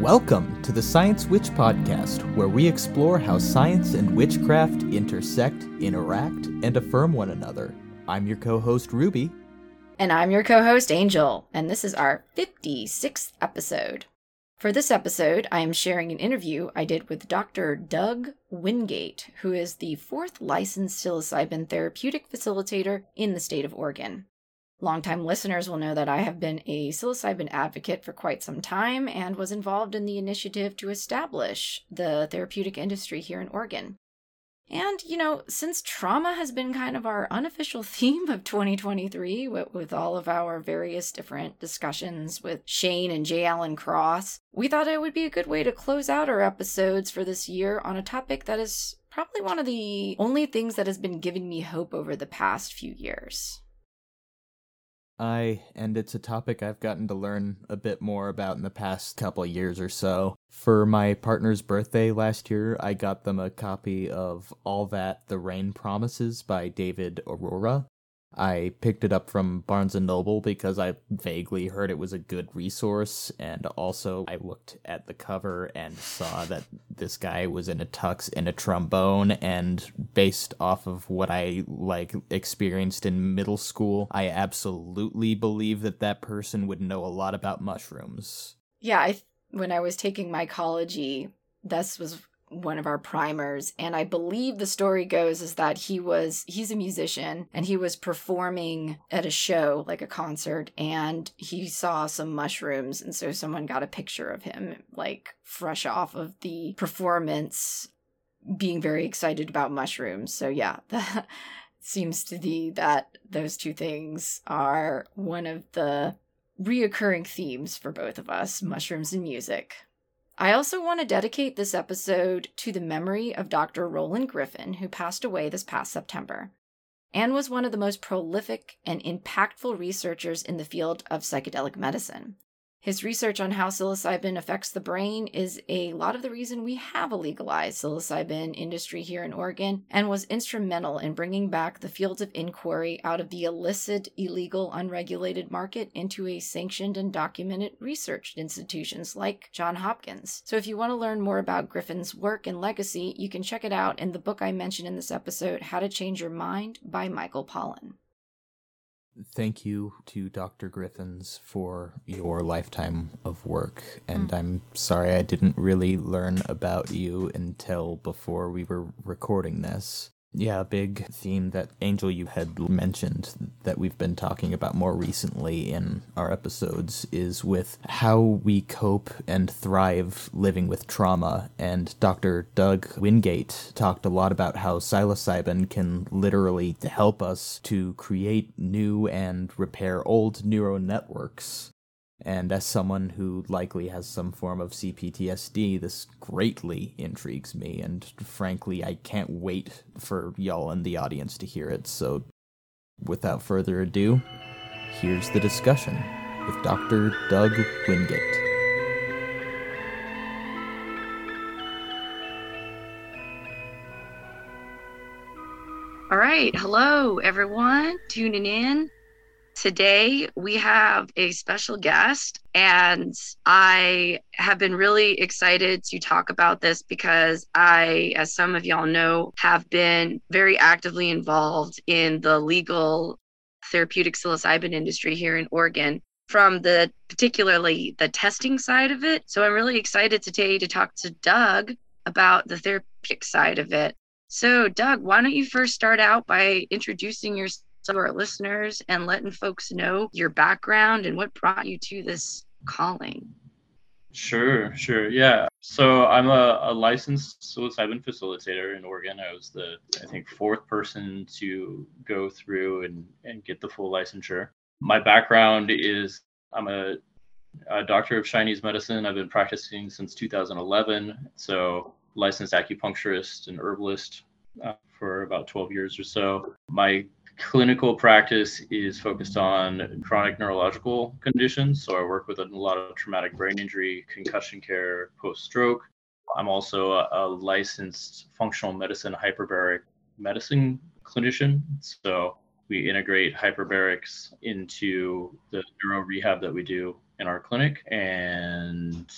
Welcome 0.00 0.62
to 0.62 0.72
the 0.72 0.80
Science 0.80 1.26
Witch 1.26 1.50
Podcast, 1.50 2.22
where 2.34 2.48
we 2.48 2.66
explore 2.66 3.18
how 3.18 3.36
science 3.36 3.92
and 3.92 4.16
witchcraft 4.16 4.82
intersect, 4.84 5.64
interact, 5.78 6.46
and 6.46 6.74
affirm 6.78 7.12
one 7.12 7.28
another. 7.28 7.74
I'm 8.08 8.26
your 8.26 8.38
co 8.38 8.58
host, 8.58 8.94
Ruby. 8.94 9.30
And 9.98 10.10
I'm 10.10 10.30
your 10.30 10.42
co 10.42 10.64
host, 10.64 10.88
Anjel, 10.88 11.44
and 11.52 11.68
this 11.68 11.84
is 11.84 11.92
our 11.92 12.24
56th 12.34 13.32
episode. 13.42 14.06
For 14.56 14.72
this 14.72 14.90
episode, 14.90 15.46
I 15.52 15.60
am 15.60 15.74
sharing 15.74 16.10
an 16.10 16.18
interview 16.18 16.70
I 16.74 16.86
did 16.86 17.10
with 17.10 17.28
Dr. 17.28 17.76
Dug 17.76 18.30
Wingate, 18.50 19.30
who 19.42 19.52
is 19.52 19.74
the 19.74 19.96
fourth 19.96 20.40
licensed 20.40 21.04
psilocybin 21.04 21.68
therapeutic 21.68 22.26
facilitator 22.30 23.02
in 23.16 23.34
the 23.34 23.40
state 23.40 23.66
of 23.66 23.74
Oregon. 23.74 24.24
Longtime 24.80 25.24
listeners 25.24 25.68
will 25.68 25.76
know 25.76 25.94
that 25.94 26.08
I 26.08 26.18
have 26.18 26.40
been 26.40 26.62
a 26.66 26.90
psilocybin 26.90 27.48
advocate 27.50 28.04
for 28.04 28.12
quite 28.12 28.42
some 28.42 28.60
time 28.60 29.08
and 29.08 29.36
was 29.36 29.52
involved 29.52 29.94
in 29.94 30.06
the 30.06 30.18
initiative 30.18 30.76
to 30.78 30.90
establish 30.90 31.84
the 31.90 32.28
therapeutic 32.30 32.78
industry 32.78 33.20
here 33.20 33.40
in 33.40 33.48
Oregon. 33.48 33.96
And, 34.70 35.02
you 35.02 35.16
know, 35.16 35.42
since 35.48 35.82
trauma 35.82 36.34
has 36.34 36.52
been 36.52 36.72
kind 36.72 36.96
of 36.96 37.04
our 37.04 37.26
unofficial 37.30 37.82
theme 37.84 38.28
of 38.28 38.44
2023 38.44 39.48
with, 39.48 39.92
all 39.92 40.16
of 40.16 40.28
our 40.28 40.60
various 40.60 41.10
different 41.10 41.58
discussions 41.58 42.40
with 42.40 42.60
Shane 42.64 43.10
and 43.10 43.26
J. 43.26 43.44
Allen 43.44 43.74
Cross, 43.74 44.38
we 44.52 44.68
thought 44.68 44.86
it 44.86 45.00
would 45.00 45.14
be 45.14 45.24
a 45.24 45.30
good 45.30 45.48
way 45.48 45.64
to 45.64 45.72
close 45.72 46.08
out 46.08 46.28
our 46.28 46.40
episodes 46.40 47.10
for 47.10 47.24
this 47.24 47.48
year 47.48 47.80
on 47.80 47.96
a 47.96 48.02
topic 48.02 48.44
that 48.44 48.60
is 48.60 48.96
probably 49.10 49.42
one 49.42 49.58
of 49.58 49.66
the 49.66 50.14
only 50.20 50.46
things 50.46 50.76
that 50.76 50.86
has 50.86 50.98
been 50.98 51.18
giving 51.18 51.48
me 51.48 51.60
hope 51.60 51.92
over 51.92 52.14
the 52.14 52.26
past 52.26 52.72
few 52.72 52.94
years. 52.96 53.60
I, 55.20 55.60
and 55.74 55.98
it's 55.98 56.14
a 56.14 56.18
topic 56.18 56.62
I've 56.62 56.80
gotten 56.80 57.06
to 57.08 57.14
learn 57.14 57.58
a 57.68 57.76
bit 57.76 58.00
more 58.00 58.28
about 58.28 58.56
in 58.56 58.62
the 58.62 58.70
past 58.70 59.18
couple 59.18 59.44
years 59.44 59.78
or 59.78 59.90
so. 59.90 60.36
For 60.48 60.86
my 60.86 61.14
partner's 61.14 61.60
birthday 61.60 62.10
last 62.10 62.50
year, 62.50 62.76
I 62.80 62.94
got 62.94 63.24
them 63.24 63.38
a 63.38 63.50
copy 63.50 64.10
of 64.10 64.54
All 64.64 64.86
That 64.86 65.28
the 65.28 65.38
Rain 65.38 65.72
Promises 65.74 66.42
by 66.42 66.68
David 66.68 67.20
Arora. 67.26 67.86
I 68.36 68.72
picked 68.80 69.04
it 69.04 69.12
up 69.12 69.28
from 69.28 69.60
Barnes 69.62 69.94
and 69.94 70.06
Noble 70.06 70.40
because 70.40 70.78
I 70.78 70.94
vaguely 71.10 71.68
heard 71.68 71.90
it 71.90 71.98
was 71.98 72.12
a 72.12 72.18
good 72.18 72.48
resource, 72.54 73.32
and 73.38 73.66
also 73.66 74.24
I 74.28 74.36
looked 74.36 74.78
at 74.84 75.06
the 75.06 75.14
cover 75.14 75.70
and 75.74 75.98
saw 75.98 76.44
that 76.44 76.64
this 76.94 77.16
guy 77.16 77.46
was 77.46 77.68
in 77.68 77.80
a 77.80 77.86
tux 77.86 78.30
and 78.36 78.48
a 78.48 78.52
trombone, 78.52 79.32
and 79.32 79.90
based 80.14 80.54
off 80.60 80.86
of 80.86 81.10
what 81.10 81.30
I 81.30 81.64
like 81.66 82.14
experienced 82.30 83.04
in 83.04 83.34
middle 83.34 83.56
school, 83.56 84.06
I 84.10 84.28
absolutely 84.28 85.34
believe 85.34 85.82
that 85.82 86.00
that 86.00 86.20
person 86.20 86.66
would 86.68 86.80
know 86.80 87.04
a 87.04 87.06
lot 87.06 87.34
about 87.34 87.60
mushrooms. 87.60 88.54
Yeah, 88.80 89.00
I 89.00 89.20
when 89.50 89.72
I 89.72 89.80
was 89.80 89.96
taking 89.96 90.30
mycology, 90.30 91.30
this 91.64 91.98
was 91.98 92.22
one 92.50 92.78
of 92.78 92.86
our 92.86 92.98
primers 92.98 93.72
and 93.78 93.94
i 93.94 94.04
believe 94.04 94.58
the 94.58 94.66
story 94.66 95.04
goes 95.04 95.40
is 95.40 95.54
that 95.54 95.78
he 95.78 96.00
was 96.00 96.44
he's 96.46 96.70
a 96.70 96.76
musician 96.76 97.46
and 97.54 97.64
he 97.64 97.76
was 97.76 97.96
performing 97.96 98.98
at 99.10 99.24
a 99.24 99.30
show 99.30 99.84
like 99.86 100.02
a 100.02 100.06
concert 100.06 100.70
and 100.76 101.30
he 101.36 101.68
saw 101.68 102.06
some 102.06 102.34
mushrooms 102.34 103.00
and 103.00 103.14
so 103.14 103.30
someone 103.30 103.66
got 103.66 103.82
a 103.82 103.86
picture 103.86 104.28
of 104.28 104.42
him 104.42 104.82
like 104.94 105.34
fresh 105.44 105.86
off 105.86 106.14
of 106.14 106.38
the 106.40 106.74
performance 106.76 107.88
being 108.56 108.80
very 108.80 109.04
excited 109.04 109.48
about 109.48 109.72
mushrooms. 109.72 110.32
So 110.32 110.48
yeah 110.48 110.76
that 110.88 111.26
seems 111.80 112.24
to 112.24 112.38
be 112.38 112.70
that 112.70 113.18
those 113.28 113.56
two 113.56 113.72
things 113.72 114.40
are 114.46 115.06
one 115.14 115.46
of 115.46 115.70
the 115.72 116.16
reoccurring 116.60 117.26
themes 117.26 117.78
for 117.78 117.90
both 117.90 118.18
of 118.18 118.28
us 118.28 118.60
mushrooms 118.60 119.14
and 119.14 119.22
music 119.22 119.76
I 120.40 120.54
also 120.54 120.82
want 120.82 121.00
to 121.00 121.06
dedicate 121.06 121.56
this 121.56 121.74
episode 121.74 122.48
to 122.56 122.72
the 122.72 122.80
memory 122.80 123.36
of 123.36 123.50
Dr. 123.50 123.86
Roland 123.86 124.30
Griffiths, 124.30 124.78
who 124.78 124.88
passed 124.88 125.22
away 125.22 125.50
this 125.50 125.62
past 125.62 125.92
September 125.92 126.50
and 127.12 127.34
was 127.34 127.50
one 127.50 127.66
of 127.66 127.72
the 127.72 127.76
most 127.76 128.00
prolific 128.00 128.78
and 128.86 129.04
impactful 129.04 129.78
researchers 129.78 130.42
in 130.42 130.56
the 130.56 130.64
field 130.64 131.04
of 131.10 131.20
psychedelic 131.20 131.76
medicine. 131.76 132.36
His 132.82 133.04
research 133.04 133.40
on 133.40 133.50
how 133.50 133.68
psilocybin 133.68 134.38
affects 134.38 134.70
the 134.70 134.80
brain 134.80 135.26
is 135.26 135.60
a 135.68 135.92
lot 135.92 136.16
of 136.16 136.22
the 136.22 136.30
reason 136.30 136.62
we 136.62 136.76
have 136.76 137.12
a 137.12 137.16
legalized 137.16 137.76
psilocybin 137.76 138.56
industry 138.56 139.02
here 139.02 139.22
in 139.22 139.34
Oregon 139.34 139.84
and 139.90 140.08
was 140.08 140.24
instrumental 140.24 140.96
in 140.96 141.12
bringing 141.12 141.50
back 141.50 141.80
the 141.80 141.90
fields 141.90 142.22
of 142.22 142.30
inquiry 142.32 142.98
out 143.04 143.20
of 143.20 143.28
the 143.28 143.44
illicit, 143.44 144.08
illegal, 144.16 144.72
unregulated 144.72 145.50
market 145.50 145.90
into 145.92 146.26
a 146.26 146.40
sanctioned 146.40 146.96
and 146.96 147.12
documented 147.12 147.72
research 147.80 148.32
institutions 148.38 149.14
like 149.14 149.50
John 149.52 149.76
Hopkins. 149.76 150.40
So 150.46 150.56
if 150.56 150.66
you 150.66 150.78
want 150.78 150.88
to 150.88 150.96
learn 150.96 151.20
more 151.20 151.38
about 151.38 151.68
Griffiths's 151.68 152.14
work 152.14 152.46
and 152.46 152.62
legacy, 152.62 153.14
you 153.18 153.28
can 153.28 153.42
check 153.42 153.62
it 153.62 153.74
out 153.74 153.98
in 153.98 154.12
the 154.12 154.18
book 154.18 154.40
I 154.40 154.52
mentioned 154.52 154.88
in 154.88 154.96
this 154.96 155.10
episode, 155.10 155.60
How 155.60 155.80
to 155.80 155.88
Change 155.90 156.22
Your 156.22 156.30
Mind 156.30 156.78
by 156.82 157.10
Michael 157.10 157.44
Pollan 157.44 157.96
thank 159.34 159.64
you 159.64 159.94
to 160.06 160.28
Dr. 160.28 160.68
Griffiths 160.68 161.40
for 161.42 161.94
your 162.06 162.40
lifetime 162.40 163.10
of 163.24 163.44
work. 163.44 163.82
And 164.08 164.30
mm. 164.30 164.34
I'm 164.34 164.62
sorry 164.74 165.12
I 165.14 165.22
didn't 165.22 165.56
really 165.56 165.96
learn 165.96 166.42
about 166.46 166.90
you 166.90 167.30
until 167.34 167.96
before 167.96 168.50
we 168.50 168.64
were 168.64 168.86
recording 169.04 169.62
this. 169.62 170.10
Yeah, 170.32 170.60
a 170.60 170.64
big 170.64 171.06
theme 171.06 171.50
that 171.50 171.78
Anjel 171.80 172.14
you 172.14 172.26
had 172.26 172.56
mentioned 172.68 173.50
that 173.64 173.78
we've 173.78 173.98
been 173.98 174.14
talking 174.14 174.54
about 174.54 174.76
more 174.76 174.94
recently 174.94 175.72
in 175.72 176.02
our 176.16 176.32
episodes 176.32 177.04
is 177.10 177.42
with 177.42 177.78
how 177.88 178.20
we 178.20 178.60
cope 178.60 179.10
and 179.26 179.50
thrive 179.50 180.30
living 180.32 180.68
with 180.68 180.86
trauma. 180.86 181.50
And 181.58 181.94
Dr. 181.98 182.46
Dug 182.54 182.86
Wingate 182.96 183.72
talked 183.74 184.06
a 184.06 184.10
lot 184.10 184.30
about 184.30 184.58
how 184.58 184.78
psilocybin 184.78 185.68
can 185.68 186.06
literally 186.12 186.76
help 186.88 187.22
us 187.22 187.58
to 187.64 187.94
create 187.94 188.52
new 188.56 189.08
and 189.08 189.50
repair 189.58 190.06
old 190.06 190.44
neural 190.44 190.78
networks 190.78 191.72
and 192.22 192.52
as 192.52 192.64
someone 192.64 193.10
who 193.10 193.44
likely 193.48 193.88
has 193.88 194.06
some 194.06 194.32
form 194.32 194.60
of 194.60 194.72
CPTSD, 194.72 195.80
this 195.80 196.06
greatly 196.20 196.94
intrigues 196.98 197.54
me, 197.54 197.80
and 197.80 198.04
frankly, 198.22 198.84
I 198.84 198.94
can't 199.02 199.30
wait 199.30 199.84
for 199.98 200.34
y'all 200.36 200.70
in 200.70 200.82
the 200.82 200.96
audience 200.98 201.38
to 201.38 201.46
hear 201.46 201.70
it. 201.70 201.86
So, 201.86 202.24
without 203.02 203.42
further 203.42 203.80
ado, 203.80 204.20
here's 205.00 205.30
the 205.30 205.40
discussion 205.40 205.96
with 206.46 206.62
Dr. 206.62 207.12
Dug 207.30 207.52
Wingate. 207.88 208.20
All 216.10 216.18
right. 216.18 216.54
Hello, 216.56 217.18
everyone 217.18 217.96
tuning 218.08 218.44
in. 218.44 218.90
Today, 219.60 220.26
we 220.36 220.56
have 220.56 221.10
a 221.16 221.32
special 221.32 221.76
guest, 221.76 222.40
and 222.54 223.12
I 223.44 224.20
have 224.32 224.56
been 224.56 224.74
really 224.74 225.20
excited 225.20 225.84
to 225.84 225.98
talk 225.98 226.30
about 226.30 226.62
this 226.62 226.80
because 226.80 227.46
I, 227.54 228.14
as 228.16 228.32
some 228.32 228.54
of 228.54 228.64
y'all 228.64 228.86
know, 228.86 229.34
have 229.36 229.68
been 229.68 230.22
very 230.30 230.56
actively 230.56 231.10
involved 231.10 231.78
in 231.86 232.22
the 232.22 232.40
legal 232.40 233.18
therapeutic 233.70 234.14
psilocybin 234.14 234.72
industry 234.72 235.14
here 235.14 235.36
in 235.36 235.46
Oregon 235.50 236.00
from 236.30 236.62
the 236.62 236.90
particularly 237.08 237.94
the 237.98 238.08
testing 238.08 238.58
side 238.58 238.90
of 238.90 239.04
it. 239.04 239.24
So 239.26 239.44
I'm 239.44 239.52
really 239.52 239.76
excited 239.76 240.22
today 240.22 240.58
to 240.58 240.68
talk 240.68 240.94
to 240.94 241.10
Dug 241.10 241.74
about 242.06 242.48
the 242.48 242.56
therapeutic 242.56 243.24
side 243.24 243.58
of 243.58 243.74
it. 243.74 243.94
So, 244.28 244.68
Dug, 244.70 245.02
why 245.02 245.20
don't 245.20 245.32
you 245.32 245.44
first 245.44 245.74
start 245.74 246.00
out 246.00 246.26
by 246.26 246.66
introducing 246.70 247.36
yourself? 247.36 247.66
Some 247.82 247.96
of 247.96 248.00
our 248.00 248.12
listeners 248.12 248.82
and 248.88 249.06
letting 249.06 249.30
folks 249.30 249.72
know 249.72 250.08
your 250.12 250.28
background 250.28 251.06
and 251.06 251.16
what 251.16 251.34
brought 251.34 251.66
you 251.66 251.78
to 251.78 252.02
this 252.02 252.44
calling. 252.66 253.28
Sure, 254.12 254.74
sure. 254.76 255.08
Yeah. 255.08 255.46
So 255.60 256.06
I'm 256.06 256.28
a, 256.28 256.58
a 256.62 256.72
licensed 256.72 257.42
psilocybin 257.42 258.04
facilitator 258.04 258.76
in 258.76 258.84
Oregon. 258.84 259.20
I 259.20 259.32
was 259.32 259.50
the, 259.50 259.76
I 260.02 260.06
think, 260.06 260.28
fourth 260.28 260.66
person 260.66 261.26
to 261.38 261.86
go 262.04 262.28
through 262.28 262.84
and, 262.84 263.04
and 263.24 263.44
get 263.44 263.60
the 263.60 263.68
full 263.68 263.90
licensure. 263.90 264.48
My 264.80 264.98
background 264.98 265.70
is 265.70 266.22
I'm 266.52 266.66
a, 266.66 266.96
a 267.70 267.84
doctor 267.84 268.18
of 268.18 268.24
Chinese 268.24 268.62
medicine. 268.62 269.06
I've 269.06 269.14
been 269.14 269.28
practicing 269.28 269.88
since 269.90 270.14
2011. 270.14 271.30
So 271.36 271.94
licensed 272.16 272.52
acupuncturist 272.52 273.46
and 273.46 273.58
herbalist 273.58 274.24
uh, 274.64 274.72
for 274.98 275.22
about 275.22 275.46
12 275.46 275.70
years 275.70 275.98
or 275.98 276.04
so. 276.04 276.54
My 276.68 277.04
clinical 277.40 277.94
practice 277.94 278.60
is 278.70 279.00
focused 279.00 279.36
on 279.36 280.02
chronic 280.04 280.38
neurological 280.38 281.16
conditions. 281.20 281.82
So 281.82 281.96
I 281.96 282.02
work 282.02 282.28
with 282.28 282.38
a 282.38 282.44
lot 282.44 282.76
of 282.76 282.94
traumatic 282.94 283.36
brain 283.36 283.58
injury, 283.58 284.04
concussion 284.12 284.60
care, 284.60 285.10
post 285.20 285.44
stroke. 285.44 285.82
I'm 286.36 286.48
also 286.48 286.92
a, 286.92 287.08
a, 287.12 287.26
licensed 287.26 288.26
functional 288.38 288.72
medicine 288.72 289.16
hyperbaric 289.20 289.80
medicine 290.18 290.78
clinician. 291.02 291.62
So 291.80 292.36
we 292.68 292.88
integrate 292.88 293.34
hyperbarics 293.34 294.32
into 294.42 295.36
the 295.50 295.62
neuro 295.82 296.00
rehab 296.00 296.40
that 296.42 296.52
we 296.52 296.62
do 296.62 296.94
in 297.18 297.26
our 297.26 297.40
clinic. 297.40 297.82
And 297.90 299.10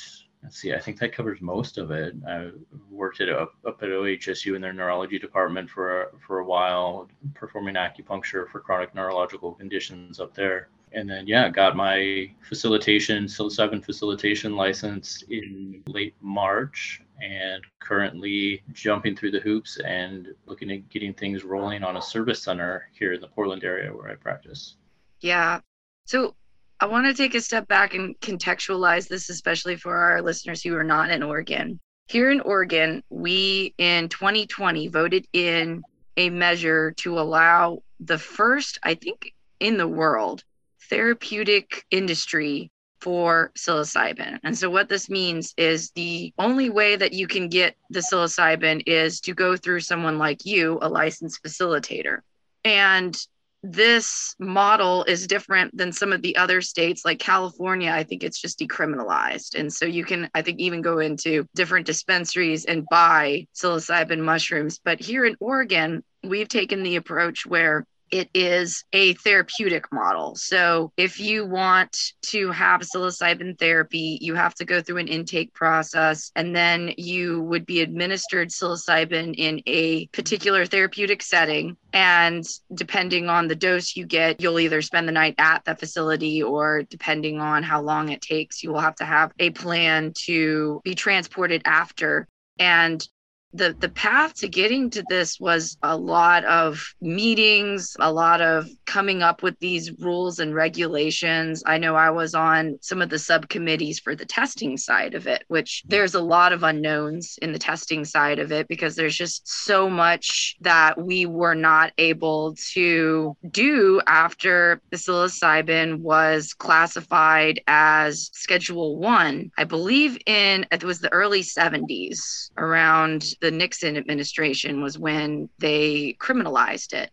let's 0.43 0.59
see, 0.59 0.75
I 0.75 0.81
think 0.81 0.99
that 0.99 1.15
covers 1.15 1.41
most 1.41 1.79
of 1.79 1.91
it. 1.91 2.15
I 2.29 2.51
worked 2.91 3.21
at 3.21 3.29
up, 3.29 3.55
up 3.67 3.83
at 3.83 3.89
OHSU 3.89 4.57
in 4.57 4.63
their 4.63 4.73
neurology 4.73 5.19
department 5.19 5.71
for 5.71 6.13
for 6.27 6.41
a 6.41 6.45
while, 6.45 7.09
performing 7.35 7.75
acupuncture 7.75 8.51
for 8.51 8.61
chronic 8.61 8.95
neurological 8.95 9.53
conditions 9.53 10.21
up 10.21 10.35
there. 10.35 10.69
And 10.95 11.09
then, 11.09 11.27
yeah, 11.27 11.49
got 11.49 11.75
my 11.75 12.31
facilitation, 12.47 13.25
psilocybin 13.25 13.83
facilitation 13.83 14.57
license 14.57 15.25
in 15.31 15.83
late 15.87 16.15
March 16.21 17.01
and 17.23 17.63
currently 17.81 18.63
jumping 18.73 19.17
through 19.17 19.31
the 19.31 19.41
hoops 19.41 19.79
and 19.79 20.29
looking 20.47 20.71
at 20.71 20.89
getting 20.91 21.15
things 21.15 21.45
rolling 21.45 21.83
on 21.83 21.97
a 21.97 22.03
service 22.03 22.43
center 22.43 22.89
here 22.93 23.15
in 23.15 23.21
the 23.21 23.29
Portland 23.29 23.65
area 23.65 23.91
where 23.91 24.11
I 24.11 24.17
practice. 24.17 24.75
Yeah. 25.21 25.61
So 26.05 26.35
I 26.83 26.87
want 26.87 27.07
to 27.07 27.15
take 27.15 27.37
a 27.37 27.41
step 27.41 27.69
back 27.69 27.95
and 27.95 28.19
contextualize 28.19 29.07
this, 29.07 29.31
especially 29.31 29.77
for 29.77 29.95
our 29.97 30.21
listeners 30.21 30.65
who 30.65 30.75
are 30.75 30.83
not 30.83 31.11
in 31.11 31.23
Oregon. 31.23 31.79
Here 32.09 32.29
in 32.29 32.41
Oregon, 32.41 33.05
we 33.09 33.73
in 33.79 34.09
2020 34.09 34.89
voted 34.89 35.29
in 35.33 35.85
a 36.17 36.29
measure 36.29 36.91
to 36.97 37.21
allow 37.21 37.85
the 38.01 38.19
first, 38.19 38.81
I 38.83 38.95
think, 38.95 39.33
in 39.61 39.77
the 39.77 39.87
world, 39.87 40.43
therapeutic 40.91 41.87
industry 41.93 42.73
for 43.01 43.53
psilocybin. 43.57 44.41
And 44.43 44.59
so, 44.59 44.69
what 44.69 44.89
this 44.89 45.09
means 45.09 45.55
is 45.57 45.93
the 45.93 46.35
only 46.37 46.69
way 46.69 46.97
that 46.97 47.13
you 47.13 47.29
can 47.29 47.49
get 47.49 47.77
the 47.91 48.01
psilocybin 48.01 48.83
is 48.89 49.21
to 49.21 49.35
go 49.35 49.57
through 49.57 49.81
someone 49.81 50.19
like 50.19 50.45
you, 50.45 50.81
a 50.83 50.89
licensed 50.89 51.45
facilitator. 51.45 52.23
And 52.65 53.17
this 53.63 54.35
model 54.41 55.05
is 55.05 55.27
different 55.27 55.77
than 55.77 55.93
some 55.93 56.13
of 56.13 56.21
the 56.23 56.37
other 56.37 56.61
states 56.61 57.05
like 57.05 57.21
California. 57.21 57.91
I 57.91 58.03
think 58.03 58.25
it's 58.25 58.41
just 58.41 58.59
decriminalized. 58.59 59.55
And 59.55 59.73
so 59.73 59.85
you 59.85 60.05
can, 60.05 60.29
I 60.35 60.43
think, 60.43 60.59
even 60.59 60.83
go 60.83 60.99
into 60.99 61.47
different 61.55 61.87
dispensaries 61.87 62.65
and 62.65 62.87
buy 62.91 63.47
psilocybin 63.55 64.21
mushrooms. 64.21 64.81
But 64.85 65.01
here 65.01 65.25
in 65.25 65.37
Oregon, 65.39 66.03
we've 66.25 66.49
taken 66.49 66.83
the 66.83 66.97
approach 66.97 67.47
where 67.47 67.87
it 68.13 68.29
is 68.35 68.85
a 68.93 69.15
therapeutic 69.15 69.91
model. 69.91 70.37
So 70.37 70.93
if 70.99 71.19
you 71.19 71.47
want 71.47 71.97
to 72.27 72.51
have 72.51 72.83
psilocybin 72.83 73.59
therapy, 73.59 74.19
you 74.21 74.35
have 74.35 74.55
to 74.57 74.67
go 74.67 74.83
through 74.83 74.99
an 74.99 75.09
intake 75.09 75.55
process 75.55 76.31
and 76.37 76.55
then 76.55 76.93
you 76.99 77.41
would 77.43 77.65
be 77.65 77.81
administered 77.81 78.51
psilocybin 78.51 79.35
in 79.37 79.63
a 79.67 80.07
particular 80.09 80.67
therapeutic 80.67 81.23
setting. 81.23 81.79
And 81.95 82.45
depending 82.75 83.31
on 83.31 83.49
the 83.49 83.57
dose 83.57 83.97
you 83.97 84.05
get, 84.05 84.41
you'll 84.43 84.61
either 84.61 84.83
spend 84.83 85.09
the 85.09 85.13
night 85.13 85.35
at 85.39 85.65
the 85.65 85.75
facility 85.75 86.43
or 86.43 86.83
depending 86.83 87.41
on 87.41 87.63
how 87.63 87.81
long 87.81 88.11
it 88.11 88.21
takes, 88.21 88.63
you 88.63 88.71
will 88.73 88.81
have 88.81 88.97
to 88.97 89.05
have 89.07 89.33
a 89.39 89.51
plan 89.51 90.13
to 90.27 90.83
be 90.85 90.95
transported 90.95 91.63
after. 91.65 92.29
And 92.59 93.07
the 93.55 93.77
the 93.79 93.89
path 93.89 94.35
to 94.35 94.49
getting 94.49 94.91
to 94.91 95.05
this 95.09 95.39
was 95.39 95.77
a 95.83 95.97
lot 95.97 96.45
of 96.45 96.95
meetings 97.01 97.97
a 98.01 98.13
lot 98.13 98.41
of 98.41 98.67
coming 98.87 99.23
up 99.23 99.43
with 99.43 99.59
these 99.59 99.93
rules 100.01 100.39
and 100.39 100.55
regulations. 100.55 101.63
I 101.67 101.79
know 101.79 101.95
i 101.95 102.11
was 102.11 102.35
on 102.35 102.79
some 102.81 103.03
of 103.03 103.11
the 103.11 103.19
subcommittees 103.19 104.01
for 104.01 104.15
the 104.15 104.25
testing 104.25 104.77
side 104.77 105.15
of 105.15 105.27
it 105.27 105.45
which 105.49 105.83
there's 105.87 106.15
a 106.15 106.21
lot 106.21 106.53
of 106.53 106.63
unknowns 106.63 107.39
in 107.43 107.53
the 107.53 107.59
testing 107.59 108.05
side 108.05 108.39
of 108.39 108.53
it 108.53 108.69
because 108.69 108.97
there's 108.97 109.17
just 109.17 109.47
so 109.49 109.89
much 109.89 110.57
that 110.61 111.01
we 111.01 111.27
were 111.27 111.55
not 111.55 111.93
able 111.99 112.55
to 112.73 113.37
do 113.51 114.01
after 114.07 114.81
the 114.91 114.97
psilocybin 114.97 115.99
was 116.01 116.55
classified 116.55 117.61
as 117.67 118.31
schedule 118.33 118.99
1 118.99 119.51
i 119.59 119.65
believe 119.65 120.19
in 120.27 120.67
it 120.71 120.85
was 120.85 121.01
the 121.01 121.13
early 121.13 121.43
70s 121.43 122.51
around 122.57 123.35
the 123.43 123.51
Nixon 123.51 123.97
administration 123.99 124.81
was 124.81 124.99
when 124.99 125.51
they 125.59 126.17
criminalized 126.19 126.95
it. 126.95 127.11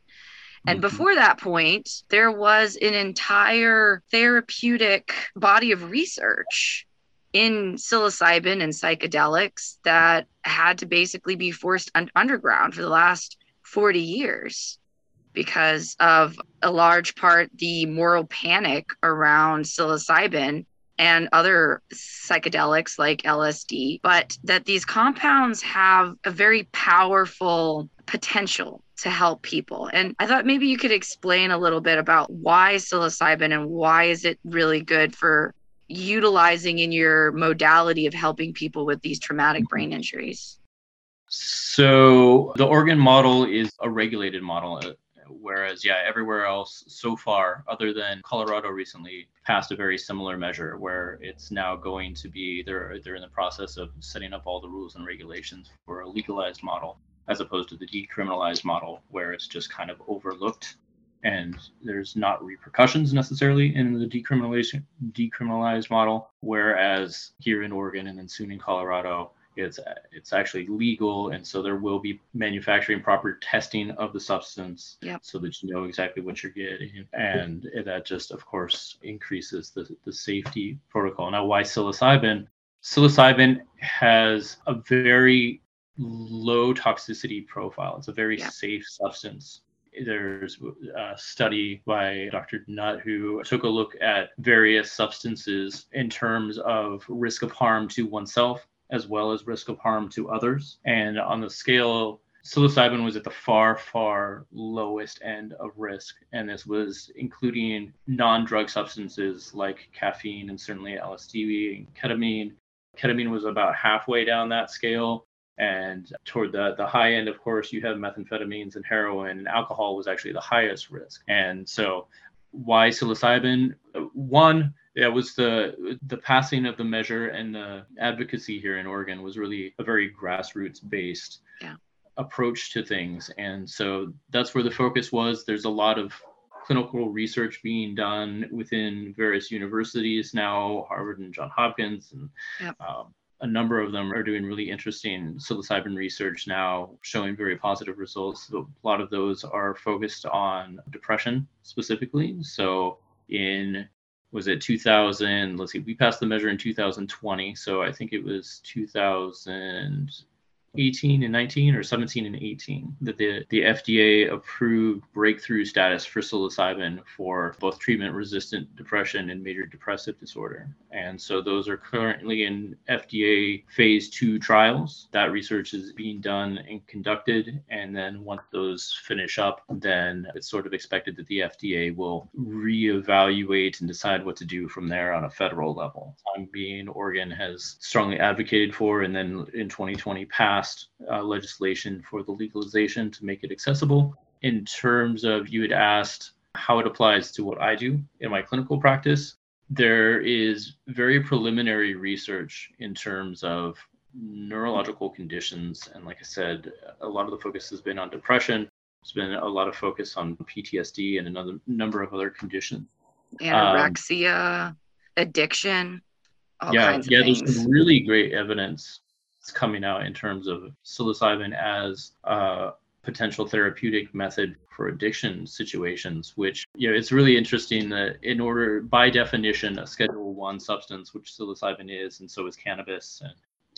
And 0.65 0.79
mm-hmm. 0.79 0.87
before 0.87 1.15
that 1.15 1.39
point, 1.39 1.89
there 2.09 2.31
was 2.31 2.77
an 2.77 2.93
entire 2.93 4.03
therapeutic 4.11 5.11
body 5.35 5.71
of 5.71 5.89
research 5.89 6.85
in 7.33 7.75
psilocybin 7.75 8.61
and 8.61 8.73
psychedelics 8.73 9.77
that 9.83 10.27
had 10.43 10.77
to 10.79 10.85
basically 10.85 11.35
be 11.35 11.51
forced 11.51 11.91
un- 11.95 12.11
underground 12.15 12.75
for 12.75 12.81
the 12.81 12.89
last 12.89 13.37
40 13.63 13.99
years 13.99 14.77
because 15.33 15.95
of 15.99 16.39
a 16.61 16.71
large 16.71 17.15
part 17.15 17.49
the 17.55 17.85
moral 17.85 18.25
panic 18.25 18.87
around 19.03 19.63
psilocybin 19.63 20.65
and 20.99 21.29
other 21.31 21.81
psychedelics 21.93 22.99
like 22.99 23.21
LSD, 23.21 24.01
but 24.03 24.37
that 24.43 24.65
these 24.65 24.83
compounds 24.83 25.61
have 25.61 26.13
a 26.25 26.29
very 26.29 26.63
powerful 26.73 27.89
potential 28.05 28.83
to 28.97 29.09
help 29.09 29.41
people. 29.41 29.89
And 29.93 30.13
I 30.19 30.27
thought 30.27 30.45
maybe 30.45 30.67
you 30.67 30.77
could 30.77 30.91
explain 30.91 31.51
a 31.51 31.57
little 31.57 31.79
bit 31.79 31.97
about 31.97 32.29
why 32.29 32.75
psilocybin 32.75 33.53
and 33.53 33.69
why 33.69 34.05
is 34.05 34.25
it 34.25 34.39
really 34.43 34.81
good 34.81 35.15
for 35.15 35.55
utilizing 35.87 36.79
in 36.79 36.91
your 36.91 37.31
modality 37.31 38.05
of 38.05 38.13
helping 38.13 38.53
people 38.53 38.85
with 38.85 39.01
these 39.01 39.19
traumatic 39.19 39.63
mm-hmm. 39.63 39.69
brain 39.69 39.93
injuries. 39.93 40.59
So 41.29 42.53
the 42.57 42.65
Oregon 42.65 42.99
model 42.99 43.45
is 43.45 43.71
a 43.79 43.89
regulated 43.89 44.43
model 44.43 44.81
uh, 44.83 44.91
whereas 45.41 45.85
yeah 45.85 46.01
everywhere 46.07 46.45
else 46.45 46.83
so 46.87 47.15
far 47.15 47.63
other 47.67 47.93
than 47.93 48.21
colorado 48.23 48.69
recently 48.69 49.27
passed 49.45 49.71
a 49.71 49.75
very 49.75 49.97
similar 49.97 50.37
measure 50.37 50.77
where 50.77 51.19
it's 51.21 51.51
now 51.51 51.75
going 51.75 52.13
to 52.13 52.29
be 52.29 52.63
they're 52.63 52.97
they're 53.03 53.15
in 53.15 53.21
the 53.21 53.27
process 53.29 53.77
of 53.77 53.89
setting 53.99 54.33
up 54.33 54.43
all 54.45 54.59
the 54.59 54.67
rules 54.67 54.95
and 54.95 55.05
regulations 55.05 55.71
for 55.85 56.01
a 56.01 56.09
legalized 56.09 56.63
model 56.63 56.99
as 57.27 57.41
opposed 57.41 57.69
to 57.69 57.77
the 57.77 57.87
decriminalized 57.87 58.65
model 58.65 59.01
where 59.09 59.31
it's 59.31 59.47
just 59.47 59.71
kind 59.71 59.89
of 59.89 60.01
overlooked 60.07 60.77
and 61.23 61.57
there's 61.83 62.15
not 62.15 62.43
repercussions 62.43 63.13
necessarily 63.13 63.75
in 63.75 63.93
the 63.99 64.05
decriminalization 64.05 64.83
decriminalized 65.11 65.89
model. 65.89 66.29
Whereas 66.39 67.31
here 67.39 67.63
in 67.63 67.71
oregon 67.71 68.07
and 68.07 68.17
then 68.17 68.29
soon 68.29 68.51
in 68.51 68.59
colorado 68.59 69.31
it's 69.59 69.79
it's 70.11 70.33
actually 70.33 70.65
legal 70.67 71.29
and 71.29 71.45
so 71.45 71.61
there 71.61 71.75
will 71.75 71.99
be 71.99 72.19
manufacturing 72.33 73.01
proper 73.01 73.33
testing 73.41 73.91
of 73.91 74.13
the 74.13 74.19
substance 74.19 74.97
yep. 75.01 75.19
so 75.23 75.37
that 75.39 75.61
you 75.61 75.73
know 75.73 75.83
exactly 75.83 76.21
what 76.21 76.41
you're 76.41 76.51
getting 76.51 77.05
and 77.13 77.67
that 77.85 78.05
just 78.05 78.31
of 78.31 78.45
course 78.45 78.97
increases 79.03 79.71
the, 79.71 79.87
the 80.05 80.13
safety 80.13 80.77
protocol 80.89 81.29
now 81.29 81.45
why 81.45 81.61
psilocybin 81.61 82.47
psilocybin 82.83 83.59
has 83.77 84.57
a 84.67 84.73
very 84.73 85.61
low 85.97 86.73
toxicity 86.73 87.45
profile 87.45 87.97
it's 87.97 88.07
a 88.07 88.13
very 88.13 88.39
yep. 88.39 88.51
safe 88.51 88.85
substance 88.87 89.61
there's 90.05 90.59
a 90.95 91.17
study 91.17 91.81
by 91.85 92.29
Dr. 92.31 92.63
Nutt 92.67 93.01
who 93.01 93.43
took 93.43 93.63
a 93.63 93.67
look 93.67 93.95
at 94.01 94.29
various 94.37 94.91
substances 94.91 95.87
in 95.93 96.09
terms 96.09 96.57
of 96.59 97.03
risk 97.09 97.41
of 97.41 97.51
harm 97.51 97.87
to 97.89 98.05
oneself 98.05 98.67
as 98.91 99.07
well 99.07 99.31
as 99.31 99.47
risk 99.47 99.69
of 99.69 99.77
harm 99.79 100.09
to 100.09 100.29
others. 100.29 100.77
And 100.85 101.19
on 101.19 101.41
the 101.41 101.49
scale, 101.49 102.21
psilocybin 102.43 103.03
was 103.03 103.15
at 103.15 103.23
the 103.23 103.29
far, 103.29 103.77
far 103.77 104.45
lowest 104.51 105.19
end 105.23 105.53
of 105.53 105.71
risk. 105.77 106.15
And 106.33 106.49
this 106.49 106.65
was 106.65 107.11
including 107.15 107.93
non 108.07 108.45
drug 108.45 108.69
substances 108.69 109.53
like 109.53 109.89
caffeine 109.93 110.49
and 110.49 110.59
certainly 110.59 110.93
LSD 110.93 111.77
and 111.77 111.93
ketamine. 111.93 112.53
Ketamine 112.97 113.29
was 113.29 113.45
about 113.45 113.75
halfway 113.75 114.25
down 114.25 114.49
that 114.49 114.71
scale. 114.71 115.25
And 115.57 116.09
toward 116.23 116.53
the, 116.53 116.73
the 116.77 116.87
high 116.87 117.13
end, 117.13 117.27
of 117.27 117.37
course, 117.39 117.73
you 117.73 117.81
have 117.81 117.97
methamphetamines 117.97 118.77
and 118.77 118.85
heroin. 118.85 119.39
and 119.39 119.47
Alcohol 119.47 119.95
was 119.97 120.07
actually 120.07 120.31
the 120.31 120.39
highest 120.39 120.89
risk. 120.89 121.21
And 121.27 121.67
so, 121.67 122.07
why 122.51 122.89
psilocybin? 122.89 123.75
One, 124.13 124.73
yeah, 124.95 125.05
it 125.05 125.13
was 125.13 125.35
the 125.35 125.99
the 126.07 126.17
passing 126.17 126.65
of 126.65 126.77
the 126.77 126.83
measure 126.83 127.27
and 127.27 127.53
the 127.53 127.85
advocacy 127.99 128.59
here 128.59 128.79
in 128.79 128.87
Oregon 128.87 129.21
was 129.21 129.37
really 129.37 129.73
a 129.79 129.83
very 129.83 130.11
grassroots 130.11 130.79
based 130.89 131.41
yeah. 131.61 131.75
approach 132.17 132.73
to 132.73 132.83
things, 132.83 133.29
and 133.37 133.69
so 133.69 134.13
that's 134.29 134.53
where 134.53 134.63
the 134.63 134.71
focus 134.71 135.11
was. 135.11 135.45
There's 135.45 135.65
a 135.65 135.69
lot 135.69 135.99
of 135.99 136.13
clinical 136.65 137.09
research 137.09 137.61
being 137.63 137.95
done 137.95 138.47
within 138.51 139.13
various 139.15 139.51
universities 139.51 140.33
now, 140.33 140.85
Harvard 140.87 141.19
and 141.19 141.33
John 141.33 141.49
Hopkins, 141.55 142.11
and 142.11 142.29
yep. 142.61 142.75
um, 142.79 143.13
a 143.41 143.47
number 143.47 143.79
of 143.79 143.91
them 143.91 144.11
are 144.11 144.23
doing 144.23 144.43
really 144.43 144.69
interesting 144.69 145.35
psilocybin 145.35 145.95
research 145.95 146.45
now, 146.45 146.91
showing 147.01 147.35
very 147.35 147.57
positive 147.57 147.97
results. 147.97 148.51
A 148.53 148.63
lot 148.83 149.01
of 149.01 149.09
those 149.09 149.43
are 149.43 149.75
focused 149.75 150.25
on 150.25 150.79
depression 150.91 151.47
specifically. 151.63 152.43
So 152.43 152.97
in 153.29 153.87
was 154.31 154.47
it 154.47 154.61
2000 154.61 155.57
let's 155.57 155.71
see 155.71 155.79
we 155.79 155.95
passed 155.95 156.19
the 156.19 156.25
measure 156.25 156.49
in 156.49 156.57
2020 156.57 157.55
so 157.55 157.81
i 157.81 157.91
think 157.91 158.13
it 158.13 158.23
was 158.23 158.61
2000 158.63 160.11
18 160.77 161.23
and 161.23 161.31
19 161.31 161.75
or 161.75 161.83
17 161.83 162.25
and 162.25 162.35
18 162.35 162.95
that 163.01 163.17
the, 163.17 163.45
the 163.49 163.61
FDA 163.61 164.31
approved 164.31 165.03
breakthrough 165.13 165.65
status 165.65 166.05
for 166.05 166.21
psilocybin 166.21 166.99
for 167.17 167.55
both 167.59 167.79
treatment 167.79 168.13
resistant 168.13 168.75
depression 168.75 169.29
and 169.29 169.43
major 169.43 169.65
depressive 169.65 170.19
disorder. 170.19 170.69
And 170.91 171.19
so 171.19 171.41
those 171.41 171.67
are 171.67 171.77
currently 171.77 172.45
in 172.45 172.75
FDA 172.89 173.63
phase 173.69 174.09
two 174.09 174.39
trials. 174.39 175.07
That 175.11 175.31
research 175.31 175.73
is 175.73 175.93
being 175.93 176.21
done 176.21 176.59
and 176.69 176.85
conducted. 176.87 177.61
And 177.69 177.95
then 177.95 178.23
once 178.23 178.41
those 178.51 178.99
finish 179.05 179.39
up, 179.39 179.63
then 179.69 180.27
it's 180.35 180.49
sort 180.49 180.67
of 180.67 180.73
expected 180.73 181.15
that 181.17 181.27
the 181.27 181.39
FDA 181.39 181.95
will 181.95 182.29
reevaluate 182.39 183.79
and 183.79 183.87
decide 183.87 184.25
what 184.25 184.35
to 184.37 184.45
do 184.45 184.67
from 184.67 184.87
there 184.87 185.13
on 185.13 185.25
a 185.25 185.29
federal 185.29 185.73
level. 185.73 186.17
I'm 186.35 186.47
being 186.51 186.87
Oregon 186.87 187.31
has 187.31 187.77
strongly 187.79 188.19
advocated 188.19 188.75
for, 188.75 189.03
and 189.03 189.15
then 189.15 189.45
in 189.53 189.69
2020 189.69 190.25
passed 190.25 190.58
passed 190.59 190.87
uh, 191.11 191.23
legislation 191.23 192.03
for 192.09 192.23
the 192.23 192.31
legalization 192.31 193.09
to 193.11 193.25
make 193.25 193.43
it 193.43 193.51
accessible. 193.51 194.13
In 194.41 194.65
terms 194.65 195.23
of 195.23 195.49
you 195.49 195.61
had 195.61 195.71
asked 195.71 196.31
how 196.55 196.79
it 196.79 196.87
applies 196.87 197.31
to 197.33 197.43
what 197.43 197.61
I 197.61 197.75
do 197.75 197.99
in 198.19 198.31
my 198.31 198.41
clinical 198.41 198.77
practice, 198.79 199.35
there 199.69 200.19
is 200.19 200.73
very 200.87 201.19
preliminary 201.21 201.95
research 201.95 202.71
in 202.79 202.93
terms 202.93 203.43
of 203.43 203.77
neurological 204.13 205.09
conditions. 205.09 205.87
And 205.93 206.03
like 206.05 206.17
I 206.19 206.23
said, 206.23 206.71
a 207.01 207.07
lot 207.07 207.25
of 207.25 207.31
the 207.31 207.37
focus 207.37 207.69
has 207.69 207.81
been 207.81 207.99
on 207.99 208.09
depression. 208.09 208.67
There's 209.01 209.13
been 209.13 209.35
a 209.35 209.45
lot 209.47 209.67
of 209.67 209.75
focus 209.75 210.17
on 210.17 210.35
PTSD 210.35 211.19
and 211.19 211.27
another 211.27 211.59
number 211.67 212.01
of 212.01 212.13
other 212.13 212.29
conditions. 212.29 212.85
Anorexia, 213.39 214.69
um, 214.69 214.77
addiction, 215.15 216.01
yeah, 216.73 216.99
yeah, 217.05 217.21
things. 217.23 217.39
there's 217.39 217.55
some 217.61 217.71
really 217.71 217.99
great 217.99 218.33
evidence 218.33 219.01
coming 219.53 219.83
out 219.83 220.05
in 220.05 220.13
terms 220.13 220.47
of 220.47 220.71
psilocybin 220.85 221.53
as 221.55 222.11
a 222.25 222.71
potential 223.03 223.47
therapeutic 223.47 224.13
method 224.13 224.55
for 224.69 224.89
addiction 224.89 225.47
situations 225.47 226.33
which 226.35 226.65
you 226.75 226.89
know 226.89 226.95
it's 226.95 227.11
really 227.11 227.37
interesting 227.37 227.89
that 227.89 228.17
in 228.23 228.39
order 228.39 228.81
by 228.81 229.09
definition 229.09 229.79
a 229.79 229.87
schedule 229.87 230.33
1 230.33 230.59
substance 230.59 231.13
which 231.13 231.31
psilocybin 231.31 231.89
is 231.89 232.19
and 232.19 232.29
so 232.29 232.45
is 232.45 232.55
cannabis 232.55 233.21
and 233.23 233.33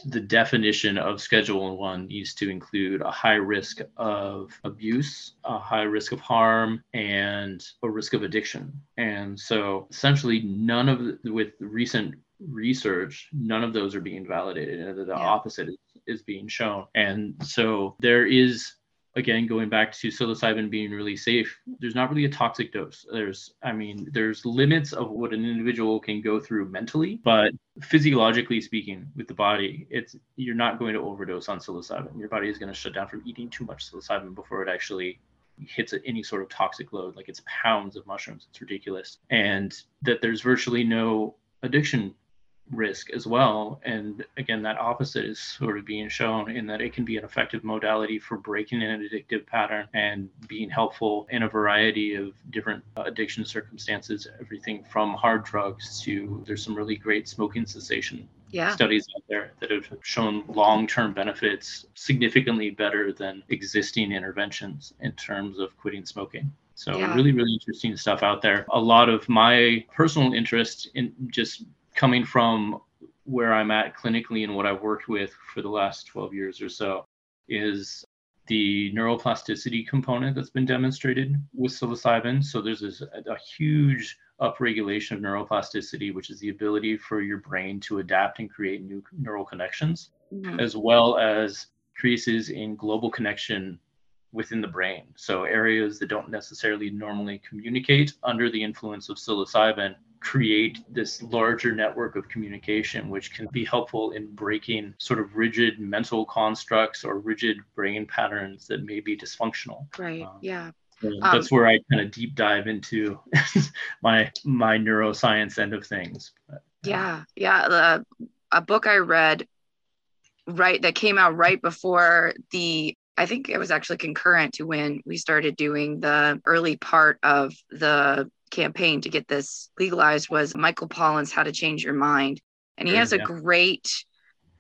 the 0.06 0.20
definition 0.20 0.98
of 0.98 1.22
schedule 1.22 1.78
1 1.78 2.08
needs 2.08 2.34
to 2.36 2.50
include 2.50 3.02
a 3.02 3.12
high 3.12 3.36
risk 3.36 3.82
of 3.98 4.52
abuse 4.64 5.34
a 5.44 5.60
high 5.60 5.84
risk 5.84 6.12
of 6.12 6.20
harm 6.20 6.84
and 6.94 7.64
a 7.84 7.90
risk 7.90 8.14
of 8.14 8.24
addiction. 8.24 8.72
And 8.98 9.40
so 9.40 9.88
essentially 9.90 10.42
none 10.42 10.90
of 10.90 11.00
the, 11.24 11.32
with 11.32 11.54
recent 11.60 12.16
research, 12.50 13.30
none 13.32 13.64
of 13.64 13.74
those 13.74 13.96
are 13.96 14.02
being 14.02 14.26
validated. 14.26 14.96
The, 14.96 15.06
the 15.06 15.14
yeah. 15.14 15.20
opposite 15.20 15.70
is, 15.70 15.78
is 16.08 16.22
being 16.22 16.48
shown. 16.48 16.88
And 16.96 17.36
so 17.44 17.96
there 18.00 18.26
is 18.26 18.74
again 19.16 19.46
going 19.46 19.70
back 19.70 19.92
to 19.92 20.08
psilocybin 20.08 20.70
being 20.70 20.92
really 20.92 21.18
safe 21.18 21.60
there's 21.80 21.96
not 21.96 22.10
really 22.10 22.26
a 22.26 22.30
toxic 22.30 22.72
dose 22.72 23.06
there's 23.12 23.54
i 23.64 23.72
mean 23.72 24.08
there's 24.14 24.46
limits 24.46 24.94
of 24.94 25.10
what 25.12 25.34
an 25.34 25.44
individual 25.46 26.00
can 26.00 26.22
go 26.22 26.40
through 26.40 26.66
mentally 26.70 27.20
but 27.24 27.52
physiologically 27.82 28.62
speaking 28.62 29.08
with 29.16 29.28
the 29.28 29.34
body 29.34 29.86
it's 29.90 30.16
you're 30.36 30.56
not 30.56 30.80
going 30.80 30.94
to 30.94 31.02
overdose 31.02 31.50
on 31.50 31.60
psilocybin 31.60 32.18
your 32.18 32.30
body 32.30 32.48
is 32.48 32.58
going 32.58 32.70
to 32.70 32.76
shut 32.76 32.94
down 32.94 33.08
from 33.08 33.22
eating 33.26 33.50
too 33.50 33.66
much 33.66 33.92
psilocybin 33.92 34.34
before 34.34 34.64
it 34.64 34.70
actually 34.70 35.20
hits 35.60 35.94
any 36.06 36.24
sort 36.24 36.42
of 36.42 36.50
toxic 36.50 36.94
load 36.94 37.16
like 37.16 37.28
it's 37.28 37.42
pounds 37.46 37.96
of 37.96 38.08
mushrooms 38.08 38.48
it's 38.50 38.62
ridiculous 38.62 39.18
and 39.30 39.84
that 40.02 40.22
there's 40.22 40.42
virtually 40.42 40.84
no 40.84 41.36
addiction 41.64 42.14
risk 42.72 43.12
as 43.12 43.28
well. 43.28 43.80
And 43.84 44.26
again, 44.38 44.62
that 44.64 44.78
opposite 44.80 45.26
is 45.26 45.40
sort 45.40 45.78
of 45.78 45.86
being 45.86 46.10
shown 46.10 46.50
in 46.50 46.66
that 46.68 46.82
it 46.82 46.94
can 46.94 47.06
be 47.06 47.18
an 47.18 47.24
effective 47.24 47.64
modality 47.64 48.20
for 48.20 48.38
breaking 48.38 48.82
an 48.82 49.02
addictive 49.02 49.46
pattern 49.46 49.88
and 49.94 50.30
being 50.48 50.70
helpful 50.70 51.28
in 51.30 51.44
a 51.44 51.50
variety 51.50 52.16
of 52.16 52.34
different 52.52 52.84
addiction 52.98 53.46
circumstances, 53.46 54.28
everything 54.40 54.84
from 54.84 55.14
hard 55.14 55.44
drugs 55.44 56.02
to 56.02 56.44
there's 56.46 56.64
some 56.64 56.76
really 56.76 56.96
great 56.96 57.28
smoking 57.28 57.66
cessation 57.66 58.28
yeah. 58.52 58.74
studies 58.74 59.08
out 59.16 59.24
there 59.30 59.54
that 59.60 59.72
have 59.72 59.88
shown 60.02 60.44
long-term 60.48 61.14
benefits 61.14 61.86
significantly 61.96 62.70
better 62.70 63.14
than 63.14 63.44
existing 63.50 64.12
interventions 64.12 64.94
in 65.00 65.12
terms 65.14 65.60
of 65.60 65.76
quitting 65.78 66.06
smoking. 66.06 66.52
So 66.76 66.98
yeah. 66.98 67.14
really, 67.14 67.32
really 67.32 67.54
interesting 67.54 67.96
stuff 67.96 68.24
out 68.24 68.42
there. 68.42 68.66
A 68.72 68.80
lot 68.80 69.10
of 69.10 69.28
my 69.30 69.86
personal 69.94 70.34
interest 70.34 70.90
in 70.96 71.14
just 71.28 71.64
coming 71.96 72.26
from 72.26 72.82
where 73.24 73.54
I'm 73.54 73.72
at 73.72 73.96
clinically 73.96 74.44
and 74.44 74.56
what 74.56 74.66
I've 74.66 74.82
worked 74.82 75.08
with 75.08 75.34
for 75.54 75.62
the 75.62 75.70
last 75.70 76.08
12 76.08 76.34
years 76.34 76.62
or 76.62 76.70
so 76.70 77.06
is 77.48 78.06
the 78.48 78.92
neuroplasticity 78.94 79.88
component 79.88 80.36
that's 80.36 80.50
been 80.50 80.66
demonstrated 80.66 81.36
with 81.54 81.72
psilocybin. 81.72 82.44
So 82.44 82.62
there's 82.62 82.82
this, 82.82 83.02
a, 83.02 83.38
huge 83.56 84.18
upregulation 84.42 85.12
of 85.12 85.20
neuroplasticity, 85.20 86.14
which 86.14 86.30
is 86.30 86.40
the 86.40 86.50
ability 86.50 86.98
for 86.98 87.22
your 87.22 87.38
brain 87.38 87.80
to 87.82 88.00
adapt 88.00 88.40
and 88.40 88.50
create 88.50 88.84
new 88.84 89.04
neural 89.18 89.46
connections, 89.46 90.10
mm-hmm. 90.34 90.60
as 90.60 90.76
well 90.76 91.18
as 91.18 91.68
increases 91.96 92.50
in 92.50 92.76
global 92.76 93.12
connection 93.12 93.80
within 94.34 94.62
the 94.62 94.68
brain. 94.68 95.04
So 95.16 95.44
areas 95.44 96.00
that 96.00 96.08
don't 96.08 96.30
necessarily 96.30 96.90
normally 96.90 97.42
communicate 97.48 98.14
under 98.24 98.50
the 98.50 98.64
influence 98.64 99.10
of 99.10 99.18
psilocybin 99.18 99.96
create 100.22 100.80
this 100.88 101.22
larger 101.24 101.74
network 101.74 102.16
of 102.16 102.30
communication, 102.30 103.10
which 103.10 103.34
can 103.34 103.48
be 103.52 103.66
helpful 103.66 104.12
in 104.12 104.28
breaking 104.34 104.94
sort 105.00 105.20
of 105.20 105.36
rigid 105.36 105.80
mental 105.80 106.26
constructs 106.26 107.04
or 107.04 107.20
rigid 107.20 107.58
brain 107.76 108.06
patterns 108.06 108.68
that 108.68 108.86
may 108.86 109.00
be 109.00 109.18
dysfunctional. 109.18 109.88
Right. 109.98 110.22
Um, 110.22 110.38
yeah. 110.42 110.72
So 111.02 111.12
that's 111.22 111.52
um, 111.52 111.58
where 111.58 111.68
I 111.68 111.80
kind 111.92 112.02
of 112.02 112.12
deep 112.12 112.36
dive 112.36 112.68
into 112.68 113.20
my 114.04 114.32
my 114.46 114.78
neuroscience 114.78 115.58
end 115.58 115.74
of 115.74 115.86
things. 115.86 116.32
But, 116.48 116.62
yeah, 116.84 117.24
yeah. 117.36 117.68
The, 117.68 118.06
a 118.52 118.62
book 118.62 118.86
I 118.86 118.98
read 118.98 119.48
right 120.48 120.82
that 120.84 120.94
came 120.94 121.18
out 121.18 121.36
right 121.36 121.60
before 121.60 122.34
the 122.52 122.96
I 123.18 123.26
think 123.26 123.50
it 123.50 123.58
was 123.58 123.72
actually 123.72 123.98
concurrent 123.98 124.56
to 124.56 124.68
when 124.68 125.02
we 125.06 125.18
started 125.18 125.56
doing 125.56 126.00
the 126.00 126.42
early 126.46 126.78
part 126.78 127.18
of 127.24 127.54
the 127.72 128.30
campaign 128.52 129.02
to 129.02 129.10
get 129.10 129.28
this 129.28 129.70
legalized 129.80 130.30
was 130.30 130.56
Michael 130.56 130.88
Pollan's 130.88 131.32
How 131.32 131.44
to 131.44 131.52
Change 131.52 131.84
Your 131.84 131.94
Mind. 131.94 132.42
And 132.78 132.88
he 132.88 132.96
has 132.96 133.14
a 133.14 133.20
great 133.20 133.88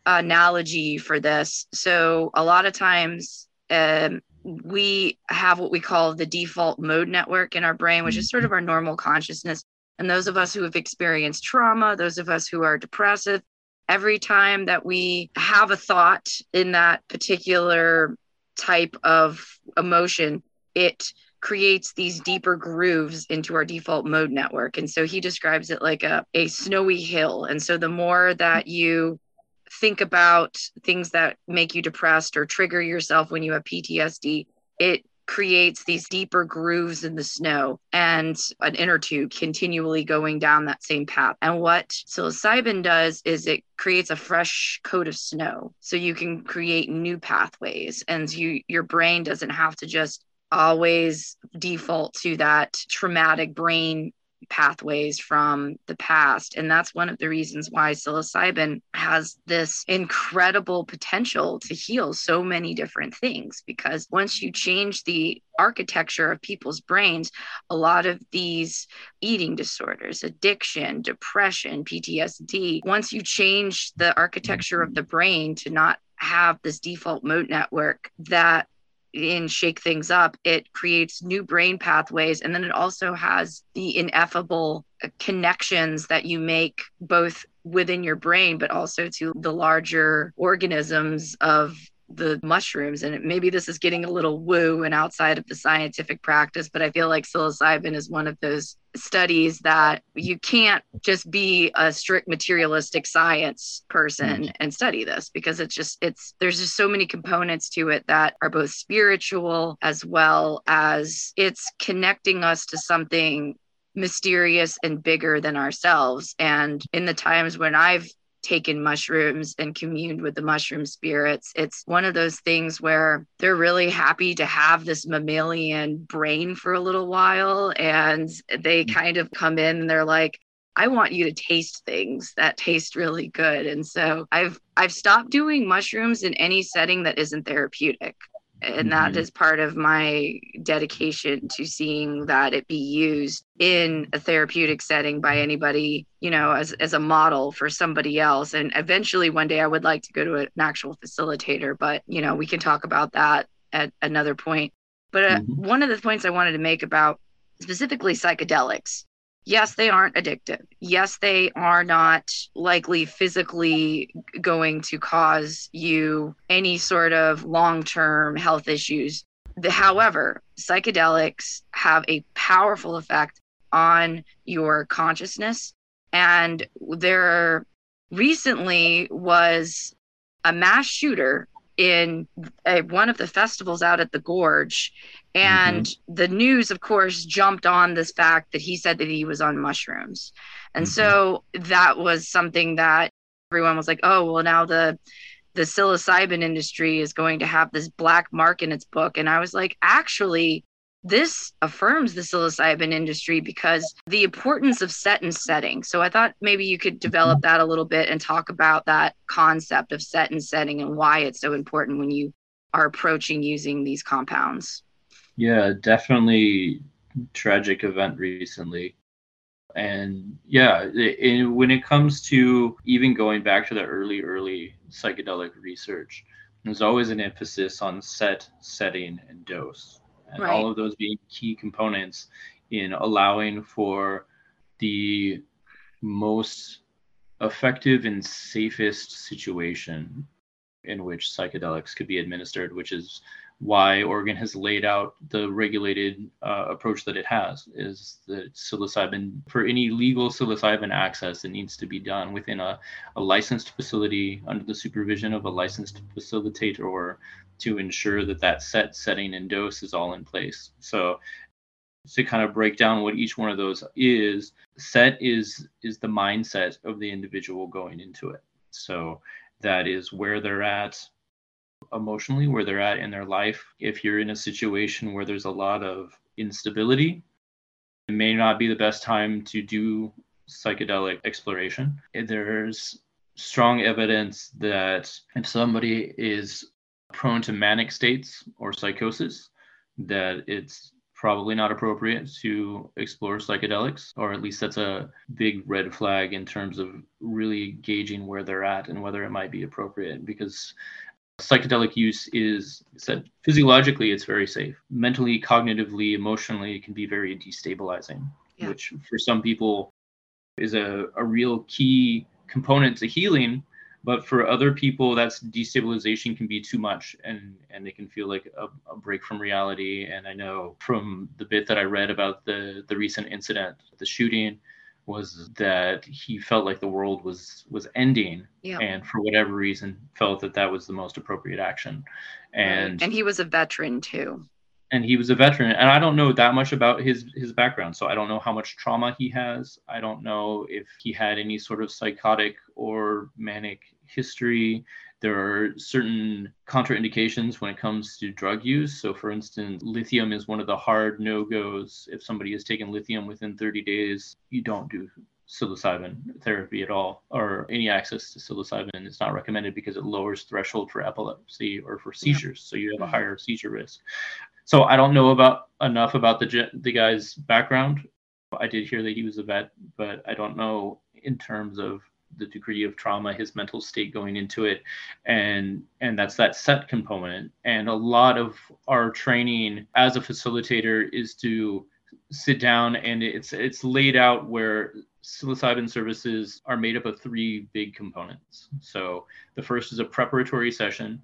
analogy 0.05 0.97
for 0.97 1.19
this. 1.19 1.67
So, 1.73 2.31
a 2.33 2.43
lot 2.43 2.65
of 2.65 2.73
times, 2.73 3.47
um, 3.69 4.21
we 4.43 5.19
have 5.29 5.59
what 5.59 5.71
we 5.71 5.79
call 5.79 6.15
the 6.15 6.25
default 6.25 6.79
mode 6.79 7.07
network 7.07 7.55
in 7.55 7.63
our 7.63 7.73
brain, 7.73 8.03
which 8.03 8.17
is 8.17 8.29
sort 8.29 8.45
of 8.45 8.51
our 8.51 8.61
normal 8.61 8.95
consciousness. 8.95 9.63
And 9.99 10.09
those 10.09 10.27
of 10.27 10.37
us 10.37 10.53
who 10.53 10.63
have 10.63 10.75
experienced 10.75 11.43
trauma, 11.43 11.95
those 11.95 12.17
of 12.17 12.29
us 12.29 12.47
who 12.47 12.63
are 12.63 12.77
depressive, 12.77 13.41
every 13.87 14.19
time 14.19 14.65
that 14.65 14.85
we 14.85 15.29
have 15.35 15.69
a 15.69 15.77
thought 15.77 16.27
in 16.53 16.71
that 16.71 17.07
particular 17.07 18.15
type 18.57 18.95
of 19.03 19.45
emotion, 19.77 20.41
it 20.73 21.13
creates 21.41 21.93
these 21.93 22.21
deeper 22.21 22.55
grooves 22.55 23.25
into 23.25 23.55
our 23.55 23.65
default 23.65 24.05
mode 24.05 24.31
network. 24.31 24.77
And 24.77 24.89
so 24.89 25.05
he 25.05 25.19
describes 25.19 25.71
it 25.71 25.81
like 25.81 26.03
a, 26.03 26.23
a 26.33 26.47
snowy 26.47 27.01
hill. 27.01 27.45
And 27.45 27.61
so 27.61 27.77
the 27.77 27.89
more 27.89 28.33
that 28.35 28.67
you 28.67 29.19
think 29.79 30.01
about 30.01 30.57
things 30.83 31.11
that 31.11 31.37
make 31.47 31.73
you 31.73 31.81
depressed 31.81 32.37
or 32.37 32.45
trigger 32.45 32.81
yourself 32.81 33.31
when 33.31 33.41
you 33.41 33.53
have 33.53 33.63
PTSD, 33.63 34.45
it 34.79 35.03
creates 35.27 35.85
these 35.85 36.09
deeper 36.09 36.43
grooves 36.43 37.05
in 37.05 37.15
the 37.15 37.23
snow 37.23 37.79
and 37.93 38.37
an 38.59 38.75
inner 38.75 38.99
tube 38.99 39.31
continually 39.31 40.03
going 40.03 40.39
down 40.39 40.65
that 40.65 40.83
same 40.83 41.05
path. 41.05 41.37
And 41.41 41.61
what 41.61 41.87
psilocybin 41.89 42.83
does 42.83 43.21
is 43.23 43.47
it 43.47 43.63
creates 43.77 44.09
a 44.09 44.15
fresh 44.15 44.81
coat 44.83 45.07
of 45.07 45.15
snow 45.15 45.73
so 45.79 45.95
you 45.95 46.15
can 46.15 46.43
create 46.43 46.89
new 46.89 47.17
pathways 47.17 48.03
and 48.07 48.31
you 48.31 48.61
your 48.67 48.83
brain 48.83 49.23
doesn't 49.23 49.51
have 49.51 49.75
to 49.77 49.85
just 49.85 50.25
always 50.51 51.37
default 51.57 52.13
to 52.21 52.37
that 52.37 52.73
traumatic 52.89 53.55
brain 53.55 54.11
pathways 54.49 55.19
from 55.19 55.75
the 55.87 55.95
past. 55.95 56.55
And 56.57 56.69
that's 56.69 56.93
one 56.93 57.09
of 57.09 57.17
the 57.17 57.29
reasons 57.29 57.69
why 57.71 57.91
psilocybin 57.91 58.81
has 58.93 59.37
this 59.45 59.83
incredible 59.87 60.83
potential 60.83 61.59
to 61.61 61.73
heal 61.73 62.13
so 62.13 62.43
many 62.43 62.73
different 62.73 63.15
things. 63.15 63.63
Because 63.65 64.07
once 64.11 64.41
you 64.41 64.51
change 64.51 65.03
the 65.03 65.41
architecture 65.57 66.31
of 66.31 66.41
people's 66.41 66.81
brains, 66.81 67.31
a 67.69 67.75
lot 67.75 68.05
of 68.05 68.19
these 68.31 68.87
eating 69.21 69.55
disorders, 69.55 70.23
addiction, 70.23 71.01
depression, 71.01 71.83
PTSD, 71.83 72.81
once 72.85 73.13
you 73.13 73.21
change 73.21 73.93
the 73.95 74.15
architecture 74.17 74.81
of 74.81 74.93
the 74.93 75.03
brain 75.03 75.55
to 75.55 75.69
not 75.69 75.99
have 76.15 76.59
this 76.61 76.79
default 76.79 77.23
mode 77.23 77.49
network 77.49 78.11
that 78.19 78.67
and 79.13 79.51
shake 79.51 79.81
things 79.81 80.11
up, 80.11 80.37
it 80.43 80.71
creates 80.73 81.21
new 81.21 81.43
brain 81.43 81.77
pathways. 81.77 82.41
And 82.41 82.53
then 82.53 82.63
it 82.63 82.71
also 82.71 83.13
has 83.13 83.63
the 83.73 83.97
ineffable 83.97 84.85
uh, 85.03 85.09
connections 85.19 86.07
that 86.07 86.25
you 86.25 86.39
make 86.39 86.81
both 86.99 87.45
within 87.63 88.03
your 88.03 88.15
brain, 88.15 88.57
but 88.57 88.71
also 88.71 89.09
to 89.09 89.33
the 89.35 89.53
larger 89.53 90.33
organisms 90.35 91.35
of 91.41 91.77
the 92.15 92.39
mushrooms 92.43 93.03
and 93.03 93.23
maybe 93.23 93.49
this 93.49 93.67
is 93.67 93.77
getting 93.77 94.05
a 94.05 94.09
little 94.09 94.39
woo 94.39 94.83
and 94.83 94.93
outside 94.93 95.37
of 95.37 95.45
the 95.47 95.55
scientific 95.55 96.21
practice 96.21 96.69
but 96.69 96.81
i 96.81 96.91
feel 96.91 97.09
like 97.09 97.25
psilocybin 97.25 97.93
is 97.93 98.09
one 98.09 98.27
of 98.27 98.37
those 98.41 98.77
studies 98.95 99.59
that 99.59 100.03
you 100.15 100.37
can't 100.39 100.83
just 101.01 101.29
be 101.31 101.71
a 101.75 101.91
strict 101.93 102.27
materialistic 102.27 103.07
science 103.07 103.83
person 103.89 104.43
mm. 104.43 104.51
and 104.59 104.73
study 104.73 105.03
this 105.03 105.29
because 105.29 105.59
it's 105.59 105.73
just 105.73 105.97
it's 106.01 106.33
there's 106.39 106.59
just 106.59 106.75
so 106.75 106.87
many 106.87 107.05
components 107.05 107.69
to 107.69 107.89
it 107.89 108.05
that 108.07 108.35
are 108.41 108.49
both 108.49 108.71
spiritual 108.71 109.77
as 109.81 110.03
well 110.05 110.61
as 110.67 111.33
it's 111.37 111.71
connecting 111.79 112.43
us 112.43 112.65
to 112.65 112.77
something 112.77 113.55
mysterious 113.95 114.77
and 114.83 115.03
bigger 115.03 115.39
than 115.41 115.55
ourselves 115.55 116.35
and 116.39 116.83
in 116.93 117.05
the 117.05 117.13
times 117.13 117.57
when 117.57 117.75
i've 117.75 118.07
taken 118.41 118.83
mushrooms 118.83 119.55
and 119.57 119.75
communed 119.75 120.21
with 120.21 120.35
the 120.35 120.41
mushroom 120.41 120.85
spirits. 120.85 121.51
It's 121.55 121.83
one 121.85 122.05
of 122.05 122.13
those 122.13 122.39
things 122.39 122.81
where 122.81 123.25
they're 123.39 123.55
really 123.55 123.89
happy 123.89 124.35
to 124.35 124.45
have 124.45 124.85
this 124.85 125.05
mammalian 125.05 125.97
brain 125.97 126.55
for 126.55 126.73
a 126.73 126.79
little 126.79 127.07
while. 127.07 127.73
And 127.77 128.29
they 128.59 128.85
mm. 128.85 128.93
kind 128.93 129.17
of 129.17 129.31
come 129.31 129.57
in 129.57 129.81
and 129.81 129.89
they're 129.89 130.05
like, 130.05 130.39
I 130.75 130.87
want 130.87 131.11
you 131.11 131.25
to 131.25 131.33
taste 131.33 131.83
things 131.85 132.33
that 132.37 132.57
taste 132.57 132.95
really 132.95 133.27
good. 133.27 133.67
And 133.67 133.85
so 133.85 134.25
I've 134.31 134.59
I've 134.77 134.93
stopped 134.93 135.29
doing 135.29 135.67
mushrooms 135.67 136.23
in 136.23 136.33
any 136.35 136.63
setting 136.63 137.03
that 137.03 137.19
isn't 137.19 137.45
therapeutic 137.45 138.15
and 138.61 138.91
that 138.91 139.11
mm-hmm. 139.11 139.19
is 139.19 139.31
part 139.31 139.59
of 139.59 139.75
my 139.75 140.39
dedication 140.61 141.47
to 141.47 141.65
seeing 141.65 142.25
that 142.27 142.53
it 142.53 142.67
be 142.67 142.75
used 142.75 143.43
in 143.59 144.07
a 144.13 144.19
therapeutic 144.19 144.81
setting 144.81 145.19
by 145.19 145.37
anybody 145.37 146.05
you 146.19 146.29
know 146.29 146.51
as, 146.51 146.71
as 146.73 146.93
a 146.93 146.99
model 146.99 147.51
for 147.51 147.69
somebody 147.69 148.19
else 148.19 148.53
and 148.53 148.71
eventually 148.75 149.29
one 149.29 149.47
day 149.47 149.59
i 149.59 149.67
would 149.67 149.83
like 149.83 150.01
to 150.03 150.13
go 150.13 150.23
to 150.23 150.35
an 150.35 150.47
actual 150.59 150.95
facilitator 150.97 151.77
but 151.77 152.03
you 152.07 152.21
know 152.21 152.35
we 152.35 152.45
can 152.45 152.59
talk 152.59 152.83
about 152.83 153.11
that 153.13 153.47
at 153.73 153.91
another 154.01 154.35
point 154.35 154.71
but 155.11 155.23
uh, 155.23 155.39
mm-hmm. 155.39 155.67
one 155.67 155.83
of 155.83 155.89
the 155.89 155.97
points 155.97 156.25
i 156.25 156.29
wanted 156.29 156.51
to 156.51 156.59
make 156.59 156.83
about 156.83 157.19
specifically 157.59 158.13
psychedelics 158.13 159.05
yes, 159.45 159.75
they 159.75 159.89
aren't 159.89 160.15
addictive. 160.15 160.61
Yes, 160.79 161.17
they 161.17 161.51
are 161.51 161.83
not 161.83 162.31
likely 162.55 163.05
physically 163.05 164.13
going 164.39 164.81
to 164.81 164.99
cause 164.99 165.69
you 165.71 166.35
any 166.49 166.77
sort 166.77 167.13
of 167.13 167.43
long 167.43 167.83
term 167.83 168.35
health 168.35 168.67
issues. 168.67 169.23
However, 169.69 170.41
psychedelics 170.59 171.61
have 171.71 172.05
a 172.07 172.23
powerful 172.35 172.95
effect 172.95 173.39
on 173.71 174.23
your 174.45 174.85
consciousness. 174.85 175.73
And 176.13 176.67
there 176.79 177.65
recently 178.11 179.07
was 179.09 179.95
a 180.43 180.51
mass 180.51 180.85
shooter 180.85 181.47
in 181.77 182.27
a, 182.65 182.81
one 182.81 183.09
of 183.09 183.17
the 183.17 183.27
festivals 183.27 183.81
out 183.81 183.99
at 183.99 184.11
the 184.11 184.19
gorge 184.19 184.93
and 185.33 185.85
mm-hmm. 185.85 186.13
the 186.13 186.27
news, 186.27 186.71
of 186.71 186.79
course, 186.79 187.23
jumped 187.23 187.65
on 187.65 187.93
this 187.93 188.11
fact 188.11 188.51
that 188.51 188.61
he 188.61 188.77
said 188.77 188.97
that 188.97 189.07
he 189.07 189.25
was 189.25 189.41
on 189.41 189.57
mushrooms. 189.57 190.33
And 190.73 190.85
mm-hmm. 190.85 190.91
so 190.91 191.43
that 191.53 191.97
was 191.97 192.27
something 192.27 192.75
that 192.75 193.11
everyone 193.51 193.77
was 193.77 193.87
like, 193.87 194.01
oh, 194.03 194.31
well, 194.31 194.43
now 194.43 194.65
the 194.65 194.97
the 195.53 195.63
psilocybin 195.63 196.41
industry 196.41 196.99
is 196.99 197.11
going 197.11 197.39
to 197.39 197.45
have 197.45 197.71
this 197.71 197.89
black 197.89 198.27
mark 198.31 198.61
in 198.61 198.71
its 198.71 198.85
book. 198.85 199.17
And 199.17 199.27
I 199.27 199.39
was 199.39 199.53
like, 199.53 199.75
actually, 199.81 200.63
this 201.03 201.51
affirms 201.61 202.13
the 202.13 202.21
psilocybin 202.21 202.93
industry 202.93 203.41
because 203.41 203.93
the 204.07 204.23
importance 204.23 204.81
of 204.81 204.91
set 204.91 205.21
and 205.21 205.35
setting. 205.35 205.83
So 205.83 206.01
I 206.01 206.09
thought 206.09 206.35
maybe 206.39 206.65
you 206.65 206.77
could 206.77 206.99
develop 206.99 207.39
mm-hmm. 207.39 207.47
that 207.47 207.59
a 207.59 207.65
little 207.65 207.85
bit 207.85 208.07
and 208.07 208.21
talk 208.21 208.49
about 208.49 208.85
that 208.85 209.15
concept 209.27 209.91
of 209.91 210.01
set 210.01 210.31
and 210.31 210.43
setting 210.43 210.81
and 210.81 210.95
why 210.95 211.19
it's 211.19 211.41
so 211.41 211.53
important 211.53 211.99
when 211.99 212.11
you 212.11 212.33
are 212.73 212.85
approaching 212.85 213.43
using 213.43 213.83
these 213.83 214.03
compounds. 214.03 214.83
Yeah, 215.41 215.73
definitely 215.81 216.83
tragic 217.33 217.83
event 217.83 218.19
recently. 218.19 218.95
And 219.75 220.37
yeah, 220.45 220.83
it, 220.83 221.17
it, 221.17 221.45
when 221.47 221.71
it 221.71 221.83
comes 221.83 222.21
to 222.27 222.77
even 222.85 223.15
going 223.15 223.41
back 223.41 223.67
to 223.67 223.73
the 223.73 223.83
early, 223.83 224.21
early 224.21 224.75
psychedelic 224.91 225.53
research, 225.59 226.23
there's 226.63 226.83
always 226.83 227.09
an 227.09 227.19
emphasis 227.19 227.81
on 227.81 228.03
set, 228.03 228.47
setting, 228.59 229.19
and 229.29 229.43
dose. 229.45 230.01
And 230.31 230.43
right. 230.43 230.51
all 230.51 230.69
of 230.69 230.75
those 230.75 230.93
being 230.93 231.17
key 231.27 231.55
components 231.55 232.27
in 232.69 232.93
allowing 232.93 233.63
for 233.63 234.27
the 234.77 235.41
most 236.03 236.81
effective 237.41 238.05
and 238.05 238.23
safest 238.23 239.25
situation 239.25 240.27
in 240.83 241.03
which 241.03 241.31
psychedelics 241.35 241.95
could 241.95 242.05
be 242.05 242.19
administered, 242.19 242.75
which 242.75 242.91
is 242.91 243.21
why 243.61 244.01
Oregon 244.01 244.35
has 244.35 244.55
laid 244.55 244.83
out 244.83 245.15
the 245.29 245.49
regulated 245.51 246.29
uh, 246.41 246.65
approach 246.69 247.05
that 247.05 247.15
it 247.15 247.27
has 247.27 247.69
is 247.75 248.17
that 248.27 248.51
psilocybin 248.55 249.39
for 249.47 249.65
any 249.65 249.91
legal 249.91 250.29
psilocybin 250.29 250.91
access 250.91 251.45
it 251.45 251.49
needs 251.49 251.77
to 251.77 251.85
be 251.85 251.99
done 251.99 252.33
within 252.33 252.59
a, 252.59 252.79
a 253.17 253.21
licensed 253.21 253.75
facility 253.75 254.41
under 254.47 254.63
the 254.63 254.73
supervision 254.73 255.31
of 255.31 255.45
a 255.45 255.49
licensed 255.49 256.01
facilitator 256.17 257.17
to 257.59 257.77
ensure 257.77 258.25
that 258.25 258.41
that 258.41 258.63
set 258.63 258.95
setting 258.95 259.35
and 259.35 259.47
dose 259.47 259.83
is 259.83 259.93
all 259.93 260.15
in 260.15 260.25
place. 260.25 260.71
So 260.79 261.19
to 262.13 262.23
kind 262.23 262.43
of 262.43 262.55
break 262.55 262.77
down 262.77 263.03
what 263.03 263.13
each 263.13 263.37
one 263.37 263.51
of 263.51 263.57
those 263.57 263.83
is 263.95 264.53
set 264.79 265.21
is 265.21 265.67
is 265.83 265.99
the 265.99 266.07
mindset 266.07 266.79
of 266.83 266.99
the 266.99 267.11
individual 267.11 267.67
going 267.67 267.99
into 267.99 268.31
it. 268.31 268.41
So 268.71 269.21
that 269.59 269.87
is 269.87 270.11
where 270.11 270.41
they're 270.41 270.63
at 270.63 270.99
emotionally, 271.93 272.47
where 272.47 272.65
they're 272.65 272.79
at 272.79 272.99
in 272.99 273.11
their 273.11 273.25
life. 273.25 273.63
If 273.79 274.03
you're 274.03 274.19
in 274.19 274.29
a 274.29 274.35
situation 274.35 275.13
where 275.13 275.25
there's 275.25 275.45
a 275.45 275.51
lot 275.51 275.83
of 275.83 276.17
instability, 276.37 277.23
it 278.07 278.13
may 278.13 278.33
not 278.33 278.59
be 278.59 278.67
the 278.67 278.75
best 278.75 279.03
time 279.03 279.43
to 279.45 279.61
do 279.61 280.11
psychedelic 280.49 281.19
exploration. 281.23 282.01
There's 282.13 283.01
strong 283.35 283.81
evidence 283.81 284.49
that 284.57 285.11
if 285.35 285.47
somebody 285.47 286.13
is 286.17 286.71
prone 287.13 287.41
to 287.43 287.53
manic 287.53 287.91
states 287.91 288.43
or 288.57 288.73
psychosis, 288.73 289.49
that 289.97 290.43
it's 290.47 290.93
probably 291.13 291.53
not 291.53 291.71
appropriate 291.71 292.27
to 292.41 292.89
explore 292.97 293.37
psychedelics, 293.37 294.11
or 294.17 294.33
at 294.33 294.41
least 294.41 294.59
that's 294.59 294.77
a 294.77 295.09
big 295.35 295.61
red 295.67 295.93
flag 295.93 296.33
in 296.33 296.45
terms 296.45 296.79
of 296.79 296.95
really 297.19 297.73
gauging 297.73 298.25
where 298.25 298.43
they're 298.43 298.63
at 298.63 298.89
and 298.89 298.99
whether 299.01 299.23
it 299.23 299.29
might 299.29 299.51
be 299.51 299.61
appropriate. 299.61 300.25
Because 300.25 300.73
psychedelic 301.41 301.95
use 301.95 302.27
is 302.33 302.83
said 302.97 303.29
physiologically 303.43 304.11
it's 304.11 304.25
very 304.25 304.47
safe 304.47 304.75
mentally 304.89 305.39
cognitively 305.39 306.13
emotionally 306.13 306.75
it 306.75 306.83
can 306.83 306.93
be 306.93 307.05
very 307.05 307.37
destabilizing 307.37 308.21
yeah. 308.57 308.67
which 308.67 308.93
for 309.09 309.17
some 309.17 309.41
people 309.41 309.91
is 310.57 310.73
a, 310.73 311.05
a 311.15 311.23
real 311.23 311.59
key 311.67 312.25
component 312.47 312.97
to 312.97 313.07
healing 313.07 313.63
but 314.03 314.25
for 314.25 314.47
other 314.47 314.71
people 314.71 315.13
that's 315.15 315.39
destabilization 315.39 316.35
can 316.35 316.47
be 316.47 316.61
too 316.61 316.77
much 316.77 317.15
and 317.23 317.55
and 317.69 317.85
they 317.85 317.91
can 317.91 318.07
feel 318.07 318.27
like 318.27 318.51
a, 318.57 318.67
a, 318.91 318.95
break 318.95 319.23
from 319.23 319.39
reality 319.39 320.05
and 320.05 320.27
i 320.27 320.33
know 320.33 320.75
from 320.79 321.29
the 321.37 321.45
bit 321.45 321.67
that 321.67 321.77
i 321.77 321.83
read 321.83 322.09
about 322.09 322.45
the 322.45 322.83
the 322.87 322.95
recent 322.95 323.27
incident 323.27 323.75
the 323.97 324.05
shooting 324.05 324.59
was 325.11 325.49
that 325.57 326.05
he 326.05 326.39
felt 326.39 326.65
like 326.65 326.79
the 326.79 326.87
world 326.87 327.23
was 327.23 327.65
was 327.69 327.87
ending 327.95 328.47
yeah. 328.63 328.79
and 328.79 329.05
for 329.05 329.21
whatever 329.21 329.53
reason 329.53 329.97
felt 330.15 330.39
that 330.39 330.53
that 330.53 330.71
was 330.71 330.87
the 330.87 330.93
most 330.93 331.17
appropriate 331.17 331.59
action. 331.59 332.03
And 332.53 332.93
right. 332.93 333.03
and 333.03 333.13
he 333.13 333.23
was 333.23 333.39
a 333.39 333.45
veteran 333.45 334.01
too. 334.01 334.45
And 334.93 335.05
he 335.05 335.15
was 335.17 335.29
a 335.29 335.35
veteran. 335.35 335.71
And 335.71 335.89
i 335.89 335.99
don't 335.99 336.15
know 336.15 336.31
that 336.33 336.53
much 336.53 336.71
about 336.71 337.01
his 337.01 337.25
his 337.35 337.51
background 337.53 337.95
so 337.95 338.07
i 338.07 338.15
don't 338.15 338.29
know 338.29 338.39
how 338.39 338.53
much 338.53 338.77
trauma 338.77 339.15
he 339.19 339.29
has. 339.29 339.79
I 339.87 339.99
don't 339.99 340.23
know 340.23 340.65
if 340.69 340.87
he 341.03 341.11
had 341.11 341.37
any 341.37 341.57
sort 341.59 341.83
of 341.83 341.91
psychotic 341.91 342.55
or 342.75 343.29
manic 343.37 343.81
history 344.05 344.85
there 345.21 345.39
are 345.39 345.77
certain 345.77 346.51
contraindications 346.67 347.61
when 347.61 347.71
it 347.71 347.77
comes 347.77 348.17
to 348.17 348.31
drug 348.31 348.65
use. 348.65 348.99
So, 348.99 349.13
for 349.13 349.31
instance, 349.31 349.83
lithium 349.83 350.33
is 350.33 350.47
one 350.47 350.59
of 350.59 350.67
the 350.67 350.75
hard 350.75 351.19
no 351.19 351.45
goes. 351.45 352.09
If 352.11 352.23
somebody 352.23 352.51
has 352.53 352.63
taken 352.63 352.91
lithium 352.91 353.27
within 353.27 353.55
30 353.55 353.83
days, 353.83 354.35
you 354.49 354.61
don't 354.61 354.89
do 354.91 355.07
psilocybin 355.47 356.41
therapy 356.41 356.81
at 356.81 356.89
all 356.89 357.23
or 357.29 357.67
any 357.69 357.89
access 357.89 358.31
to 358.31 358.39
psilocybin 358.39 359.05
is 359.05 359.19
not 359.19 359.33
recommended 359.33 359.75
because 359.75 359.97
it 359.97 360.05
lowers 360.05 360.43
threshold 360.43 360.89
for 360.89 361.05
epilepsy 361.05 361.79
or 361.79 361.99
for 361.99 362.13
seizures 362.13 362.61
so 362.61 362.77
you 362.77 362.89
have 362.91 363.01
a 363.01 363.03
mm-hmm. 363.03 363.13
higher 363.13 363.37
seizure 363.37 363.69
risk 363.69 363.99
so 364.63 364.83
i 364.83 364.95
don't 364.95 365.13
know 365.13 365.31
about 365.31 365.67
enough 365.81 366.15
about 366.15 366.39
the 366.39 366.69
the 366.75 366.91
guy's 366.93 367.33
background 367.33 367.99
i 368.61 368.67
did 368.67 368.87
hear 368.87 369.03
that 369.03 369.11
he 369.11 369.23
was 369.23 369.39
a 369.39 369.43
vet 369.43 369.71
but 369.97 370.23
i 370.25 370.33
don't 370.33 370.55
know 370.55 371.01
in 371.23 371.37
terms 371.37 371.79
of 371.79 372.01
the 372.37 372.45
degree 372.45 372.83
of 372.83 372.95
trauma 372.95 373.33
his 373.33 373.55
mental 373.55 373.81
state 373.81 374.13
going 374.13 374.35
into 374.35 374.65
it 374.65 374.83
and 375.25 375.83
and 376.01 376.17
that's 376.17 376.35
that 376.35 376.55
set 376.55 376.87
component 376.87 377.51
and 377.65 377.87
a 377.87 377.93
lot 377.93 378.37
of 378.37 378.57
our 378.87 379.09
training 379.09 379.85
as 379.95 380.15
a 380.15 380.21
facilitator 380.21 381.09
is 381.13 381.35
to 381.35 381.85
sit 382.31 382.59
down 382.59 382.95
and 382.95 383.21
it's 383.23 383.53
it's 383.53 383.83
laid 383.83 384.15
out 384.15 384.49
where 384.49 384.93
psilocybin 385.23 385.89
services 385.89 386.61
are 386.65 386.77
made 386.77 386.97
up 386.97 387.05
of 387.05 387.19
three 387.19 387.67
big 387.73 387.93
components 387.93 388.69
so 388.79 389.25
the 389.55 389.61
first 389.61 389.91
is 389.93 389.99
a 389.99 390.05
preparatory 390.05 390.71
session 390.71 391.21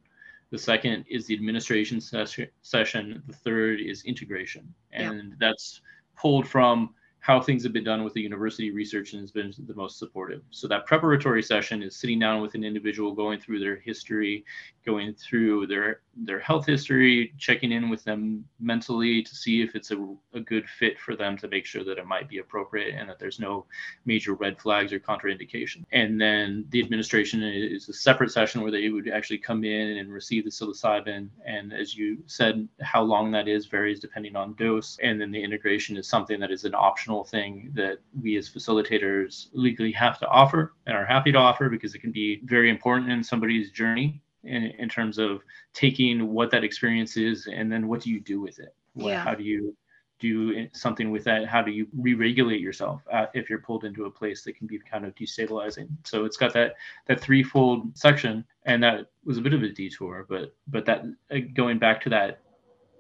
The 0.50 0.58
second 0.58 1.06
is 1.10 1.26
the 1.26 1.34
administration 1.34 2.00
ses- 2.00 2.48
session. 2.62 3.22
The 3.28 3.34
third 3.34 3.82
is 3.82 4.04
integration. 4.06 4.74
And 4.94 5.18
yeah. 5.18 5.36
that's 5.40 5.82
pulled 6.16 6.48
from 6.48 6.94
how 7.28 7.42
things 7.42 7.62
have 7.62 7.74
been 7.74 7.84
done 7.84 8.06
with 8.06 8.14
the 8.14 8.22
university 8.22 8.72
research 8.72 9.12
and 9.12 9.20
has 9.20 9.32
been 9.32 9.54
the 9.68 9.76
most 9.76 10.00
supportive. 10.00 10.42
So 10.50 10.66
that 10.70 10.86
preparatory 10.86 11.44
session 11.44 11.84
is 11.84 11.94
sitting 11.94 12.20
down 12.20 12.42
with 12.42 12.56
an 12.56 12.64
individual, 12.64 13.12
going 13.12 13.38
through 13.38 13.60
their 13.60 13.76
history, 13.76 14.46
going 14.86 15.14
through 15.14 15.68
their 15.68 16.00
their 16.16 16.40
health 16.40 16.66
history, 16.66 17.34
checking 17.38 17.72
in 17.72 17.90
with 17.90 18.04
them 18.04 18.44
mentally 18.60 19.22
to 19.22 19.36
see 19.36 19.62
if 19.62 19.76
it's 19.76 19.92
a, 19.92 20.16
a 20.34 20.40
good 20.40 20.68
fit 20.80 21.00
for 21.00 21.16
them 21.16 21.38
to 21.38 21.48
make 21.48 21.66
sure 21.66 21.84
that 21.84 22.00
it 22.00 22.08
might 22.08 22.28
be 22.28 22.40
appropriate 22.40 22.96
and 22.96 23.08
that 23.08 23.20
there's 23.20 23.40
no 23.40 23.66
major 24.06 24.34
red 24.34 24.58
flags 24.58 24.92
or 24.92 25.00
contraindication. 25.00 25.84
And 25.92 26.20
then 26.20 26.66
the 26.70 26.80
administration 26.80 27.44
is 27.44 27.88
a 27.90 27.94
separate 27.94 28.32
session 28.32 28.62
where 28.62 28.72
they 28.72 28.90
would 28.90 29.10
actually 29.10 29.38
come 29.38 29.64
in 29.64 29.98
and 29.98 30.12
receive 30.12 30.44
the 30.44 30.50
psilocybin. 30.50 31.30
And 31.46 31.72
as 31.72 31.96
you 31.96 32.18
said, 32.26 32.68
how 32.82 33.04
long 33.04 33.30
that 33.32 33.48
is 33.48 33.68
varies 33.68 34.00
depending 34.00 34.36
on 34.36 34.54
dose. 34.54 34.98
And 35.04 35.22
then 35.22 35.30
the 35.30 35.44
integration 35.44 35.98
is 35.98 36.08
something 36.08 36.40
that 36.40 36.52
is 36.52 36.64
an 36.64 36.74
optional 36.74 37.17
thing 37.24 37.72
that 37.74 38.00
we 38.22 38.38
as 38.38 38.50
facilitators 38.50 39.48
legally 39.54 39.92
have 39.92 40.20
to 40.20 40.28
offer 40.28 40.74
and 40.86 40.96
are 40.96 41.06
happy 41.06 41.32
to 41.32 41.38
offer 41.38 41.70
because 41.70 41.96
it 41.96 42.00
can 42.00 42.12
be 42.12 42.42
very 42.46 42.70
important 42.70 43.12
in 43.12 43.24
somebody's 43.24 43.72
journey 43.72 44.22
in, 44.44 44.64
in 44.64 44.90
terms 44.90 45.18
of 45.18 45.42
taking 45.74 46.34
what 46.34 46.52
that 46.52 46.64
experience 46.64 47.18
is 47.18 47.48
and 47.48 47.72
then 47.72 47.88
what 47.88 48.02
do 48.02 48.10
you 48.10 48.20
do 48.20 48.40
with 48.40 48.60
it? 48.60 48.74
What, 48.94 49.10
yeah. 49.10 49.24
how 49.24 49.36
do 49.36 49.44
you 49.44 49.76
do 50.20 50.68
something 50.74 51.12
with 51.12 51.24
that? 51.26 51.46
How 51.46 51.62
do 51.62 51.72
you 51.72 51.88
re-regulate 51.96 52.60
yourself 52.60 53.02
uh, 53.12 53.28
if 53.34 53.50
you're 53.50 53.60
pulled 53.60 53.84
into 53.84 54.06
a 54.06 54.12
place 54.12 54.44
that 54.44 54.58
can 54.58 54.66
be 54.66 54.80
kind 54.80 55.06
of 55.06 55.14
destabilizing? 55.16 55.90
So 56.06 56.26
it's 56.26 56.38
got 56.38 56.54
that 56.54 56.76
that 57.06 57.20
threefold 57.20 57.96
section 57.98 58.44
and 58.66 58.82
that 58.84 59.08
was 59.26 59.38
a 59.38 59.42
bit 59.42 59.54
of 59.54 59.64
a 59.64 59.70
detour 59.70 60.26
but 60.28 60.56
but 60.68 60.86
that 60.86 61.04
uh, 61.32 61.38
going 61.54 61.78
back 61.78 62.02
to 62.02 62.10
that 62.10 62.42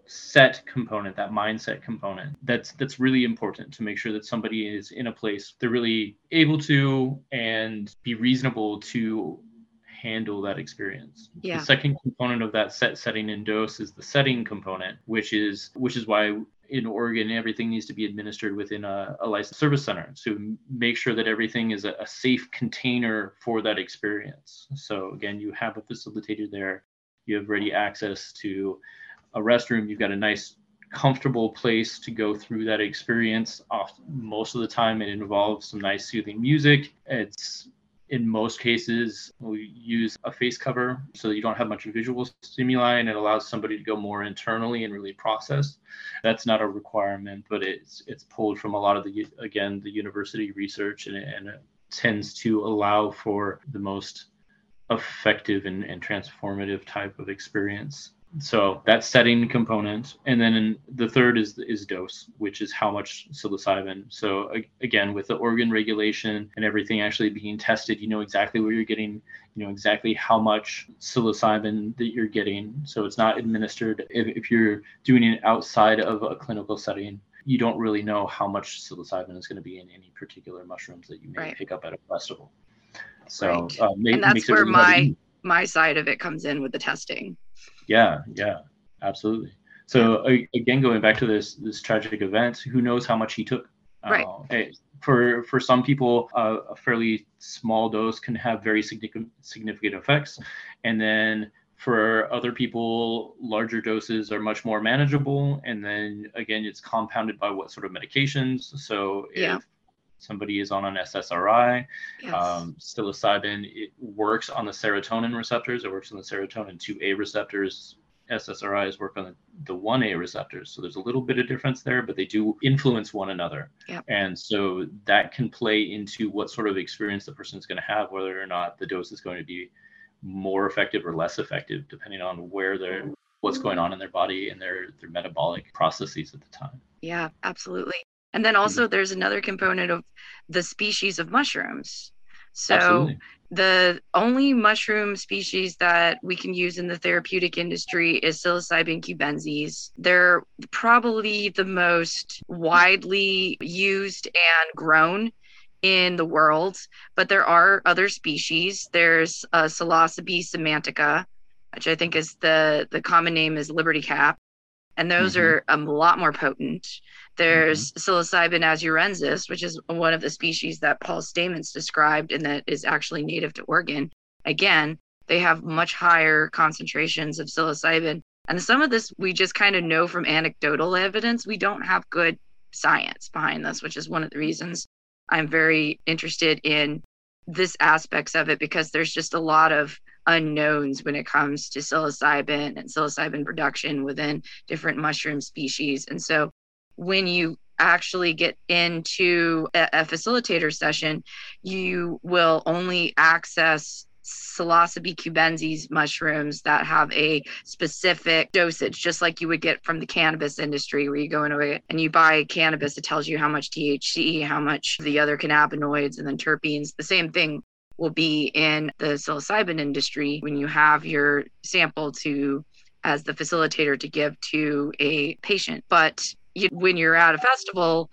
set 0.09 0.65
component 0.65 1.15
that 1.15 1.31
mindset 1.31 1.81
component 1.81 2.35
that's 2.43 2.71
that's 2.73 2.99
really 2.99 3.23
important 3.25 3.73
to 3.73 3.83
make 3.83 3.97
sure 3.97 4.13
that 4.13 4.25
somebody 4.25 4.67
is 4.67 4.91
in 4.91 5.07
a 5.07 5.11
place 5.11 5.55
they're 5.59 5.69
really 5.69 6.17
able 6.31 6.57
to 6.57 7.19
and 7.31 7.95
be 8.03 8.13
reasonable 8.13 8.79
to 8.79 9.39
handle 10.01 10.41
that 10.41 10.59
experience. 10.59 11.29
Yeah. 11.41 11.59
The 11.59 11.65
second 11.65 11.97
component 12.01 12.41
of 12.41 12.51
that 12.51 12.73
set 12.73 12.97
setting 12.97 13.29
and 13.31 13.45
dose 13.45 13.79
is 13.79 13.91
the 13.91 14.03
setting 14.03 14.43
component, 14.43 14.97
which 15.05 15.33
is 15.33 15.71
which 15.75 15.97
is 15.97 16.07
why 16.07 16.37
in 16.69 16.85
Oregon 16.85 17.31
everything 17.31 17.69
needs 17.69 17.85
to 17.87 17.93
be 17.93 18.05
administered 18.05 18.55
within 18.55 18.83
a, 18.83 19.15
a 19.21 19.27
licensed 19.27 19.59
service 19.59 19.83
center 19.83 20.13
to 20.23 20.57
make 20.69 20.97
sure 20.97 21.15
that 21.15 21.27
everything 21.27 21.71
is 21.71 21.85
a, 21.85 21.93
a 21.99 22.07
safe 22.07 22.49
container 22.51 23.33
for 23.41 23.61
that 23.61 23.79
experience. 23.79 24.67
So 24.75 25.11
again, 25.13 25.39
you 25.39 25.51
have 25.53 25.77
a 25.77 25.81
facilitator 25.81 26.49
there, 26.49 26.83
you 27.25 27.35
have 27.37 27.49
ready 27.49 27.73
access 27.73 28.33
to 28.33 28.79
a 29.37 29.41
restroom, 29.41 29.87
you've 29.87 29.99
got 29.99 30.11
a 30.11 30.15
nice 30.15 30.55
comfortable 30.93 31.49
place 31.49 31.99
to 31.99 32.11
go 32.11 32.33
through 32.33 32.65
that 32.65 32.81
experience. 32.81 33.61
Most 34.07 34.55
of 34.55 34.61
the 34.61 34.67
time, 34.67 35.01
it 35.01 35.09
involves 35.09 35.67
some 35.67 35.79
nice 35.79 36.09
soothing 36.09 36.41
music. 36.41 36.93
It's 37.05 37.69
in 38.09 38.27
most 38.27 38.61
cases, 38.61 39.33
we 39.39 39.69
use 39.75 40.17
a 40.23 40.31
face 40.31 40.57
cover 40.57 41.01
so 41.13 41.29
you 41.31 41.41
don't 41.41 41.57
have 41.57 41.67
much 41.67 41.83
visual 41.83 42.27
stimuli 42.41 42.99
and 42.99 43.09
it 43.09 43.17
allows 43.17 43.45
somebody 43.45 43.77
to 43.77 43.83
go 43.83 43.97
more 43.97 44.23
internally 44.23 44.85
and 44.85 44.93
really 44.93 45.11
process. 45.11 45.77
That's 46.23 46.45
not 46.45 46.61
a 46.61 46.67
requirement, 46.67 47.45
but 47.49 47.63
it's 47.63 48.03
it's 48.07 48.23
pulled 48.23 48.59
from 48.59 48.75
a 48.75 48.79
lot 48.79 48.95
of 48.95 49.03
the 49.03 49.27
again 49.39 49.81
the 49.83 49.91
university 49.91 50.53
research 50.53 51.07
and, 51.07 51.17
and 51.17 51.49
it 51.49 51.61
tends 51.91 52.33
to 52.35 52.65
allow 52.65 53.11
for 53.11 53.59
the 53.73 53.79
most 53.79 54.27
effective 54.89 55.65
and, 55.65 55.83
and 55.83 56.01
transformative 56.01 56.85
type 56.85 57.19
of 57.19 57.27
experience 57.27 58.11
so 58.39 58.81
that 58.85 59.03
setting 59.03 59.47
component. 59.47 60.17
And 60.25 60.39
then 60.39 60.77
the 60.95 61.07
third 61.07 61.37
is 61.37 61.57
is 61.59 61.85
dose 61.85 62.29
which 62.37 62.61
is 62.61 62.71
how 62.71 62.91
much 62.91 63.27
psilocybin. 63.31 64.05
So 64.09 64.51
again 64.81 65.13
with 65.13 65.27
the 65.27 65.35
Oregon 65.35 65.71
regulation 65.71 66.49
and 66.55 66.65
everything 66.65 67.01
actually 67.01 67.29
being 67.29 67.57
tested 67.57 67.99
you 67.99 68.07
know 68.07 68.21
exactly 68.21 68.59
where 68.59 68.71
you're 68.71 68.83
getting 68.83 69.21
you 69.55 69.63
know 69.63 69.69
exactly 69.69 70.13
how 70.13 70.39
much 70.39 70.87
psilocybin 70.99 71.95
that 71.97 72.13
you're 72.13 72.27
getting. 72.27 72.75
So 72.83 73.05
it's 73.05 73.17
not 73.17 73.37
administered. 73.37 74.05
If, 74.09 74.27
if 74.35 74.51
you're 74.51 74.81
doing 75.03 75.23
it 75.23 75.43
outside 75.43 75.99
of 75.99 76.23
a 76.23 76.35
clinical 76.35 76.77
setting 76.77 77.19
you 77.45 77.57
don't 77.57 77.77
really 77.77 78.01
know 78.01 78.27
how 78.27 78.45
much 78.45 78.81
psilocybin 78.81 79.37
is 79.37 79.47
going 79.47 79.55
to 79.55 79.61
be 79.61 79.79
in 79.79 79.89
any 79.89 80.11
particular 80.15 80.65
mushrooms 80.65 81.07
that 81.07 81.23
you 81.23 81.29
may 81.29 81.43
right. 81.43 81.55
pick 81.55 81.71
up 81.71 81.85
at 81.85 81.93
a 81.93 81.97
festival. 82.09 82.51
So 83.29 83.61
right. 83.61 83.79
uh, 83.79 83.93
and 83.93 84.21
that's 84.21 84.49
where 84.49 84.65
really 84.65 84.71
my 84.71 85.15
my 85.47 85.65
side 85.65 85.97
of 85.97 86.07
it 86.07 86.19
comes 86.19 86.45
in 86.45 86.61
with 86.61 86.71
the 86.71 86.79
testing 86.79 87.35
yeah, 87.87 88.19
yeah, 88.33 88.59
absolutely. 89.01 89.51
So 89.87 90.25
again, 90.53 90.81
going 90.81 91.01
back 91.01 91.17
to 91.19 91.25
this 91.25 91.55
this 91.55 91.81
tragic 91.81 92.21
event, 92.21 92.59
who 92.59 92.81
knows 92.81 93.05
how 93.05 93.15
much 93.15 93.33
he 93.33 93.43
took? 93.43 93.69
Right. 94.07 94.25
Uh, 94.51 94.63
for 95.01 95.43
for 95.43 95.59
some 95.59 95.81
people, 95.81 96.29
uh, 96.35 96.57
a 96.69 96.75
fairly 96.75 97.25
small 97.39 97.89
dose 97.89 98.19
can 98.19 98.35
have 98.35 98.63
very 98.63 98.83
significant 98.83 99.29
significant 99.41 99.95
effects, 99.95 100.39
and 100.83 100.99
then 100.99 101.49
for 101.77 102.31
other 102.33 102.51
people, 102.51 103.35
larger 103.39 103.81
doses 103.81 104.31
are 104.31 104.39
much 104.39 104.65
more 104.65 104.81
manageable. 104.81 105.61
And 105.63 105.83
then 105.83 106.29
again, 106.35 106.65
it's 106.65 106.81
compounded 106.81 107.39
by 107.39 107.51
what 107.51 107.71
sort 107.71 107.85
of 107.85 107.91
medications. 107.91 108.63
So 108.63 109.27
if 109.33 109.41
yeah. 109.41 109.59
Somebody 110.17 110.59
is 110.59 110.71
on 110.71 110.85
an 110.85 110.95
SSRI, 110.95 111.85
yes. 112.21 112.33
um, 112.33 112.75
psilocybin 112.79 113.65
it 113.73 113.91
works 113.99 114.49
on 114.49 114.65
the 114.65 114.71
serotonin 114.71 115.35
receptors. 115.35 115.83
It 115.83 115.91
works 115.91 116.11
on 116.11 116.17
the 116.17 116.23
serotonin 116.23 116.77
2A 116.77 117.17
receptors 117.17 117.95
SSRIs 118.29 118.99
work 118.99 119.17
on 119.17 119.35
the 119.63 119.75
1A 119.75 120.17
receptors. 120.17 120.71
So 120.71 120.81
there's 120.81 120.95
a 120.95 121.01
little 121.01 121.21
bit 121.21 121.39
of 121.39 121.47
difference 121.47 121.81
there, 121.81 122.01
but 122.01 122.15
they 122.15 122.25
do 122.25 122.57
influence 122.63 123.13
one 123.13 123.29
another. 123.29 123.69
Yep. 123.87 124.05
And 124.07 124.37
so 124.37 124.87
that 125.05 125.31
can 125.31 125.49
play 125.49 125.81
into 125.81 126.29
what 126.29 126.49
sort 126.49 126.67
of 126.67 126.77
experience 126.77 127.25
the 127.25 127.31
person 127.31 127.57
is 127.57 127.65
going 127.65 127.77
to 127.77 127.83
have, 127.83 128.11
whether 128.11 128.41
or 128.41 128.45
not 128.47 128.77
the 128.77 128.85
dose 128.85 129.11
is 129.11 129.21
going 129.21 129.37
to 129.37 129.45
be 129.45 129.71
more 130.21 130.67
effective 130.67 131.05
or 131.05 131.15
less 131.15 131.39
effective, 131.39 131.87
depending 131.89 132.21
on 132.21 132.49
where 132.49 132.77
they're 132.77 133.11
what's 133.41 133.59
going 133.59 133.77
on 133.77 133.93
in 133.93 133.99
their 133.99 134.09
body 134.09 134.49
and 134.49 134.59
their 134.59 134.87
their 134.99 135.09
metabolic 135.09 135.71
processes 135.73 136.33
at 136.33 136.41
the 136.41 136.49
time. 136.49 136.81
Yeah, 137.01 137.29
absolutely. 137.43 137.93
And 138.33 138.43
then 138.43 138.55
also 138.55 138.83
mm-hmm. 138.83 138.91
there's 138.91 139.11
another 139.11 139.41
component 139.41 139.91
of 139.91 140.03
the 140.49 140.63
species 140.63 141.19
of 141.19 141.31
mushrooms. 141.31 142.11
So 142.53 142.75
Absolutely 142.75 143.19
the 143.49 144.01
only 144.13 144.53
mushroom 144.53 145.15
species 145.15 145.77
that 145.77 146.19
we 146.21 146.35
can 146.35 146.53
use 146.53 146.77
in 146.77 146.87
the 146.87 146.97
therapeutic 146.97 147.57
industry 147.57 148.17
is 148.17 148.41
psilocybin 148.41 149.01
cubensis. 149.01 149.91
They're 149.97 150.43
probably 150.71 151.49
the 151.49 151.63
most 151.63 152.43
widely 152.47 153.57
used 153.61 154.27
and 154.27 154.75
grown 154.75 155.31
in 155.81 156.17
the 156.17 156.25
world, 156.25 156.77
but 157.15 157.29
there 157.29 157.45
are 157.45 157.81
other 157.85 158.09
species. 158.09 158.89
There's 158.91 159.45
uh, 159.53 159.65
Psilocybe 159.65 160.39
semilanceata, 160.39 161.25
which 161.73 161.87
I 161.87 161.95
think 161.95 162.15
is 162.15 162.35
the 162.41 162.87
the 162.91 163.01
common 163.01 163.33
name 163.33 163.57
is 163.57 163.71
liberty 163.71 164.01
cap, 164.01 164.37
and 164.97 165.09
those 165.09 165.35
mm-hmm. 165.35 165.43
are 165.43 165.63
a 165.69 165.77
lot 165.77 166.19
more 166.19 166.33
potent. 166.33 166.85
There's 167.37 167.91
mm-hmm. 167.91 168.11
psilocybin 168.11 168.63
azurescens, 168.63 169.49
which 169.49 169.63
is 169.63 169.79
one 169.87 170.13
of 170.13 170.21
the 170.21 170.29
species 170.29 170.79
that 170.79 170.99
Paul 170.99 171.21
Stamets 171.21 171.71
described 171.71 172.31
and 172.31 172.45
that 172.45 172.63
is 172.67 172.83
actually 172.83 173.23
native 173.23 173.53
to 173.53 173.63
Oregon. 173.63 174.11
Again, 174.45 174.97
they 175.27 175.39
have 175.39 175.63
much 175.63 175.93
higher 175.93 176.49
concentrations 176.49 177.39
of 177.39 177.47
psilocybin. 177.47 178.21
And 178.47 178.61
some 178.61 178.81
of 178.81 178.89
this 178.89 179.13
we 179.17 179.33
just 179.33 179.53
kind 179.53 179.75
of 179.75 179.83
know 179.83 180.07
from 180.07 180.25
anecdotal 180.25 180.95
evidence. 180.95 181.45
We 181.45 181.57
don't 181.57 181.81
have 181.81 182.09
good 182.09 182.39
science 182.71 183.29
behind 183.29 183.65
this, 183.65 183.81
which 183.81 183.97
is 183.97 184.09
one 184.09 184.23
of 184.23 184.29
the 184.29 184.39
reasons 184.39 184.87
I'm 185.29 185.47
very 185.47 185.99
interested 186.05 186.61
in 186.63 187.03
this 187.45 187.75
aspects 187.79 188.35
of 188.35 188.49
it 188.49 188.59
because 188.59 188.91
there's 188.91 189.11
just 189.11 189.33
a 189.33 189.39
lot 189.39 189.71
of 189.71 189.97
unknowns 190.25 191.03
when 191.03 191.15
it 191.15 191.25
comes 191.25 191.69
to 191.69 191.79
psilocybin 191.79 192.77
and 192.77 192.89
psilocybin 192.89 193.45
production 193.45 194.03
within 194.03 194.43
different 194.67 194.97
mushroom 194.97 195.39
species. 195.39 196.05
And 196.09 196.21
so 196.21 196.51
when 196.97 197.27
you 197.27 197.57
actually 197.79 198.33
get 198.33 198.57
into 198.67 199.67
a, 199.73 199.87
a 199.93 200.05
facilitator 200.05 200.75
session, 200.75 201.23
you 201.63 202.19
will 202.23 202.63
only 202.65 203.13
access 203.17 204.07
psilocybe 204.27 205.15
cubensis 205.15 205.89
mushrooms 205.89 206.61
that 206.63 206.85
have 206.85 207.11
a 207.13 207.41
specific 207.63 208.51
dosage, 208.51 209.01
just 209.01 209.21
like 209.21 209.39
you 209.39 209.47
would 209.47 209.61
get 209.61 209.83
from 209.85 209.99
the 209.99 210.05
cannabis 210.05 210.59
industry, 210.59 211.07
where 211.07 211.17
you 211.17 211.29
go 211.29 211.45
into 211.45 211.59
it 211.59 211.83
and 211.89 212.01
you 212.01 212.09
buy 212.09 212.43
cannabis, 212.43 212.97
it 212.97 213.03
tells 213.03 213.27
you 213.27 213.37
how 213.37 213.47
much 213.47 213.71
THC, 213.71 214.43
how 214.43 214.59
much 214.59 214.97
the 214.99 215.19
other 215.19 215.37
cannabinoids, 215.37 216.17
and 216.17 216.27
then 216.27 216.37
terpenes. 216.37 216.93
The 216.97 217.03
same 217.03 217.31
thing 217.31 217.63
will 217.97 218.09
be 218.09 218.51
in 218.53 218.91
the 218.97 219.17
psilocybin 219.17 219.79
industry 219.79 220.39
when 220.41 220.57
you 220.57 220.67
have 220.67 221.05
your 221.05 221.45
sample 221.63 222.11
to 222.11 222.65
as 223.03 223.23
the 223.23 223.33
facilitator 223.33 223.97
to 223.99 224.09
give 224.09 224.39
to 224.41 224.91
a 224.99 225.35
patient. 225.35 225.83
But 225.87 226.27
you, 226.57 226.69
when 226.71 226.97
you're 226.97 227.15
at 227.15 227.35
a 227.35 227.37
festival, 227.37 228.09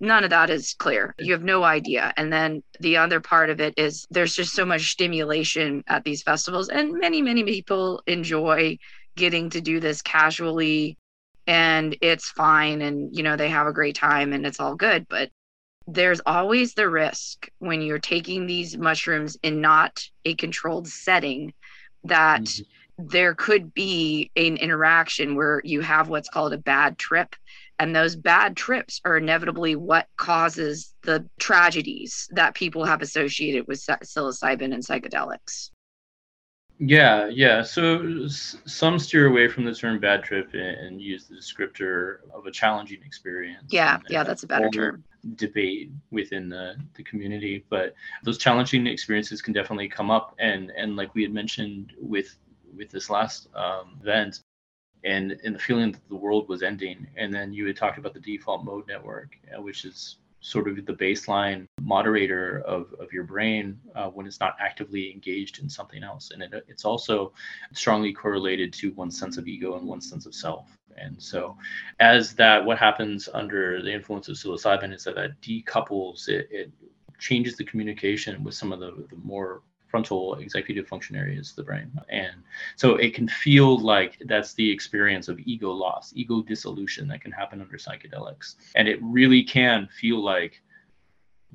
none 0.00 0.24
of 0.24 0.30
that 0.30 0.50
is 0.50 0.74
clear. 0.78 1.14
You 1.18 1.32
have 1.32 1.42
no 1.42 1.64
idea. 1.64 2.12
And 2.16 2.32
then 2.32 2.62
the 2.80 2.96
other 2.96 3.20
part 3.20 3.50
of 3.50 3.60
it 3.60 3.74
is 3.76 4.06
there's 4.10 4.34
just 4.34 4.54
so 4.54 4.64
much 4.64 4.92
stimulation 4.92 5.82
at 5.88 6.04
these 6.04 6.22
festivals, 6.22 6.68
and 6.68 6.92
many, 6.92 7.22
many 7.22 7.44
people 7.44 8.02
enjoy 8.06 8.78
getting 9.16 9.50
to 9.50 9.60
do 9.60 9.80
this 9.80 10.00
casually 10.00 10.96
and 11.48 11.96
it's 12.02 12.28
fine 12.28 12.82
and 12.82 13.16
you 13.16 13.22
know 13.22 13.34
they 13.34 13.48
have 13.48 13.66
a 13.66 13.72
great 13.72 13.96
time 13.96 14.32
and 14.32 14.46
it's 14.46 14.60
all 14.60 14.76
good 14.76 15.06
but 15.08 15.30
there's 15.88 16.20
always 16.26 16.74
the 16.74 16.88
risk 16.88 17.48
when 17.58 17.80
you're 17.80 17.98
taking 17.98 18.46
these 18.46 18.76
mushrooms 18.76 19.36
in 19.42 19.60
not 19.60 20.04
a 20.26 20.34
controlled 20.34 20.86
setting 20.86 21.52
that 22.04 22.42
mm-hmm. 22.42 23.06
there 23.08 23.34
could 23.34 23.72
be 23.72 24.30
an 24.36 24.58
interaction 24.58 25.34
where 25.34 25.62
you 25.64 25.80
have 25.80 26.08
what's 26.08 26.28
called 26.28 26.52
a 26.52 26.58
bad 26.58 26.98
trip 26.98 27.34
and 27.78 27.94
those 27.94 28.16
bad 28.16 28.56
trips 28.56 29.00
are 29.04 29.16
inevitably 29.16 29.76
what 29.76 30.06
causes 30.16 30.94
the 31.02 31.26
tragedies 31.38 32.28
that 32.32 32.54
people 32.54 32.84
have 32.84 33.02
associated 33.02 33.66
with 33.66 33.78
psilocybin 33.78 34.74
and 34.74 34.84
psychedelics 34.84 35.70
yeah, 36.78 37.26
yeah. 37.26 37.62
So 37.62 38.24
s- 38.24 38.56
some 38.66 38.98
steer 38.98 39.26
away 39.26 39.48
from 39.48 39.64
the 39.64 39.74
term 39.74 39.98
bad 39.98 40.22
trip 40.22 40.50
and, 40.52 40.62
and 40.62 41.02
use 41.02 41.26
the 41.26 41.34
descriptor 41.34 42.18
of 42.32 42.46
a 42.46 42.52
challenging 42.52 43.00
experience. 43.04 43.64
Yeah, 43.68 43.98
yeah, 44.08 44.22
that's 44.22 44.44
a 44.44 44.46
better 44.46 44.70
term. 44.70 45.04
Debate 45.34 45.90
within 46.12 46.48
the, 46.48 46.76
the 46.94 47.02
community, 47.02 47.64
but 47.68 47.94
those 48.22 48.38
challenging 48.38 48.86
experiences 48.86 49.42
can 49.42 49.52
definitely 49.52 49.88
come 49.88 50.10
up, 50.10 50.36
and 50.38 50.70
and 50.76 50.94
like 50.94 51.12
we 51.14 51.22
had 51.22 51.32
mentioned 51.32 51.92
with 52.00 52.38
with 52.76 52.90
this 52.90 53.10
last 53.10 53.48
um, 53.56 53.98
event, 54.00 54.40
and 55.04 55.38
and 55.44 55.54
the 55.54 55.58
feeling 55.58 55.92
that 55.92 56.08
the 56.08 56.16
world 56.16 56.48
was 56.48 56.62
ending, 56.62 57.06
and 57.16 57.32
then 57.32 57.52
you 57.52 57.66
had 57.66 57.76
talked 57.76 57.98
about 57.98 58.14
the 58.14 58.20
default 58.20 58.64
mode 58.64 58.86
network, 58.88 59.36
uh, 59.56 59.60
which 59.60 59.84
is 59.84 60.18
sort 60.40 60.68
of 60.68 60.76
the 60.86 60.92
baseline 60.92 61.66
moderator 61.80 62.60
of, 62.60 62.94
of 63.00 63.12
your 63.12 63.24
brain 63.24 63.78
uh, 63.96 64.08
when 64.08 64.26
it's 64.26 64.40
not 64.40 64.56
actively 64.60 65.10
engaged 65.10 65.58
in 65.58 65.68
something 65.68 66.04
else. 66.04 66.30
And 66.30 66.42
it, 66.42 66.64
it's 66.68 66.84
also 66.84 67.32
strongly 67.72 68.12
correlated 68.12 68.72
to 68.74 68.92
one's 68.92 69.18
sense 69.18 69.36
of 69.36 69.48
ego 69.48 69.76
and 69.76 69.86
one's 69.86 70.08
sense 70.08 70.26
of 70.26 70.34
self. 70.34 70.78
And 70.96 71.20
so, 71.20 71.56
as 72.00 72.34
that, 72.34 72.64
what 72.64 72.78
happens 72.78 73.28
under 73.32 73.82
the 73.82 73.92
influence 73.92 74.28
of 74.28 74.36
psilocybin 74.36 74.92
is 74.92 75.04
that 75.04 75.14
that 75.14 75.40
decouples 75.40 76.28
it, 76.28 76.48
it 76.50 76.72
changes 77.18 77.56
the 77.56 77.64
communication 77.64 78.42
with 78.44 78.54
some 78.54 78.72
of 78.72 78.80
the, 78.80 79.06
the 79.10 79.16
more 79.22 79.62
frontal 79.88 80.34
executive 80.36 80.86
function 80.86 81.16
areas 81.16 81.50
of 81.50 81.56
the 81.56 81.62
brain. 81.62 81.90
And 82.08 82.42
so 82.76 82.96
it 82.96 83.14
can 83.14 83.28
feel 83.28 83.78
like 83.78 84.18
that's 84.26 84.54
the 84.54 84.70
experience 84.70 85.28
of 85.28 85.38
ego 85.40 85.70
loss, 85.70 86.12
ego 86.14 86.42
dissolution 86.42 87.08
that 87.08 87.22
can 87.22 87.32
happen 87.32 87.60
under 87.60 87.76
psychedelics. 87.76 88.56
And 88.74 88.86
it 88.86 88.98
really 89.02 89.42
can 89.42 89.88
feel 89.88 90.22
like 90.22 90.60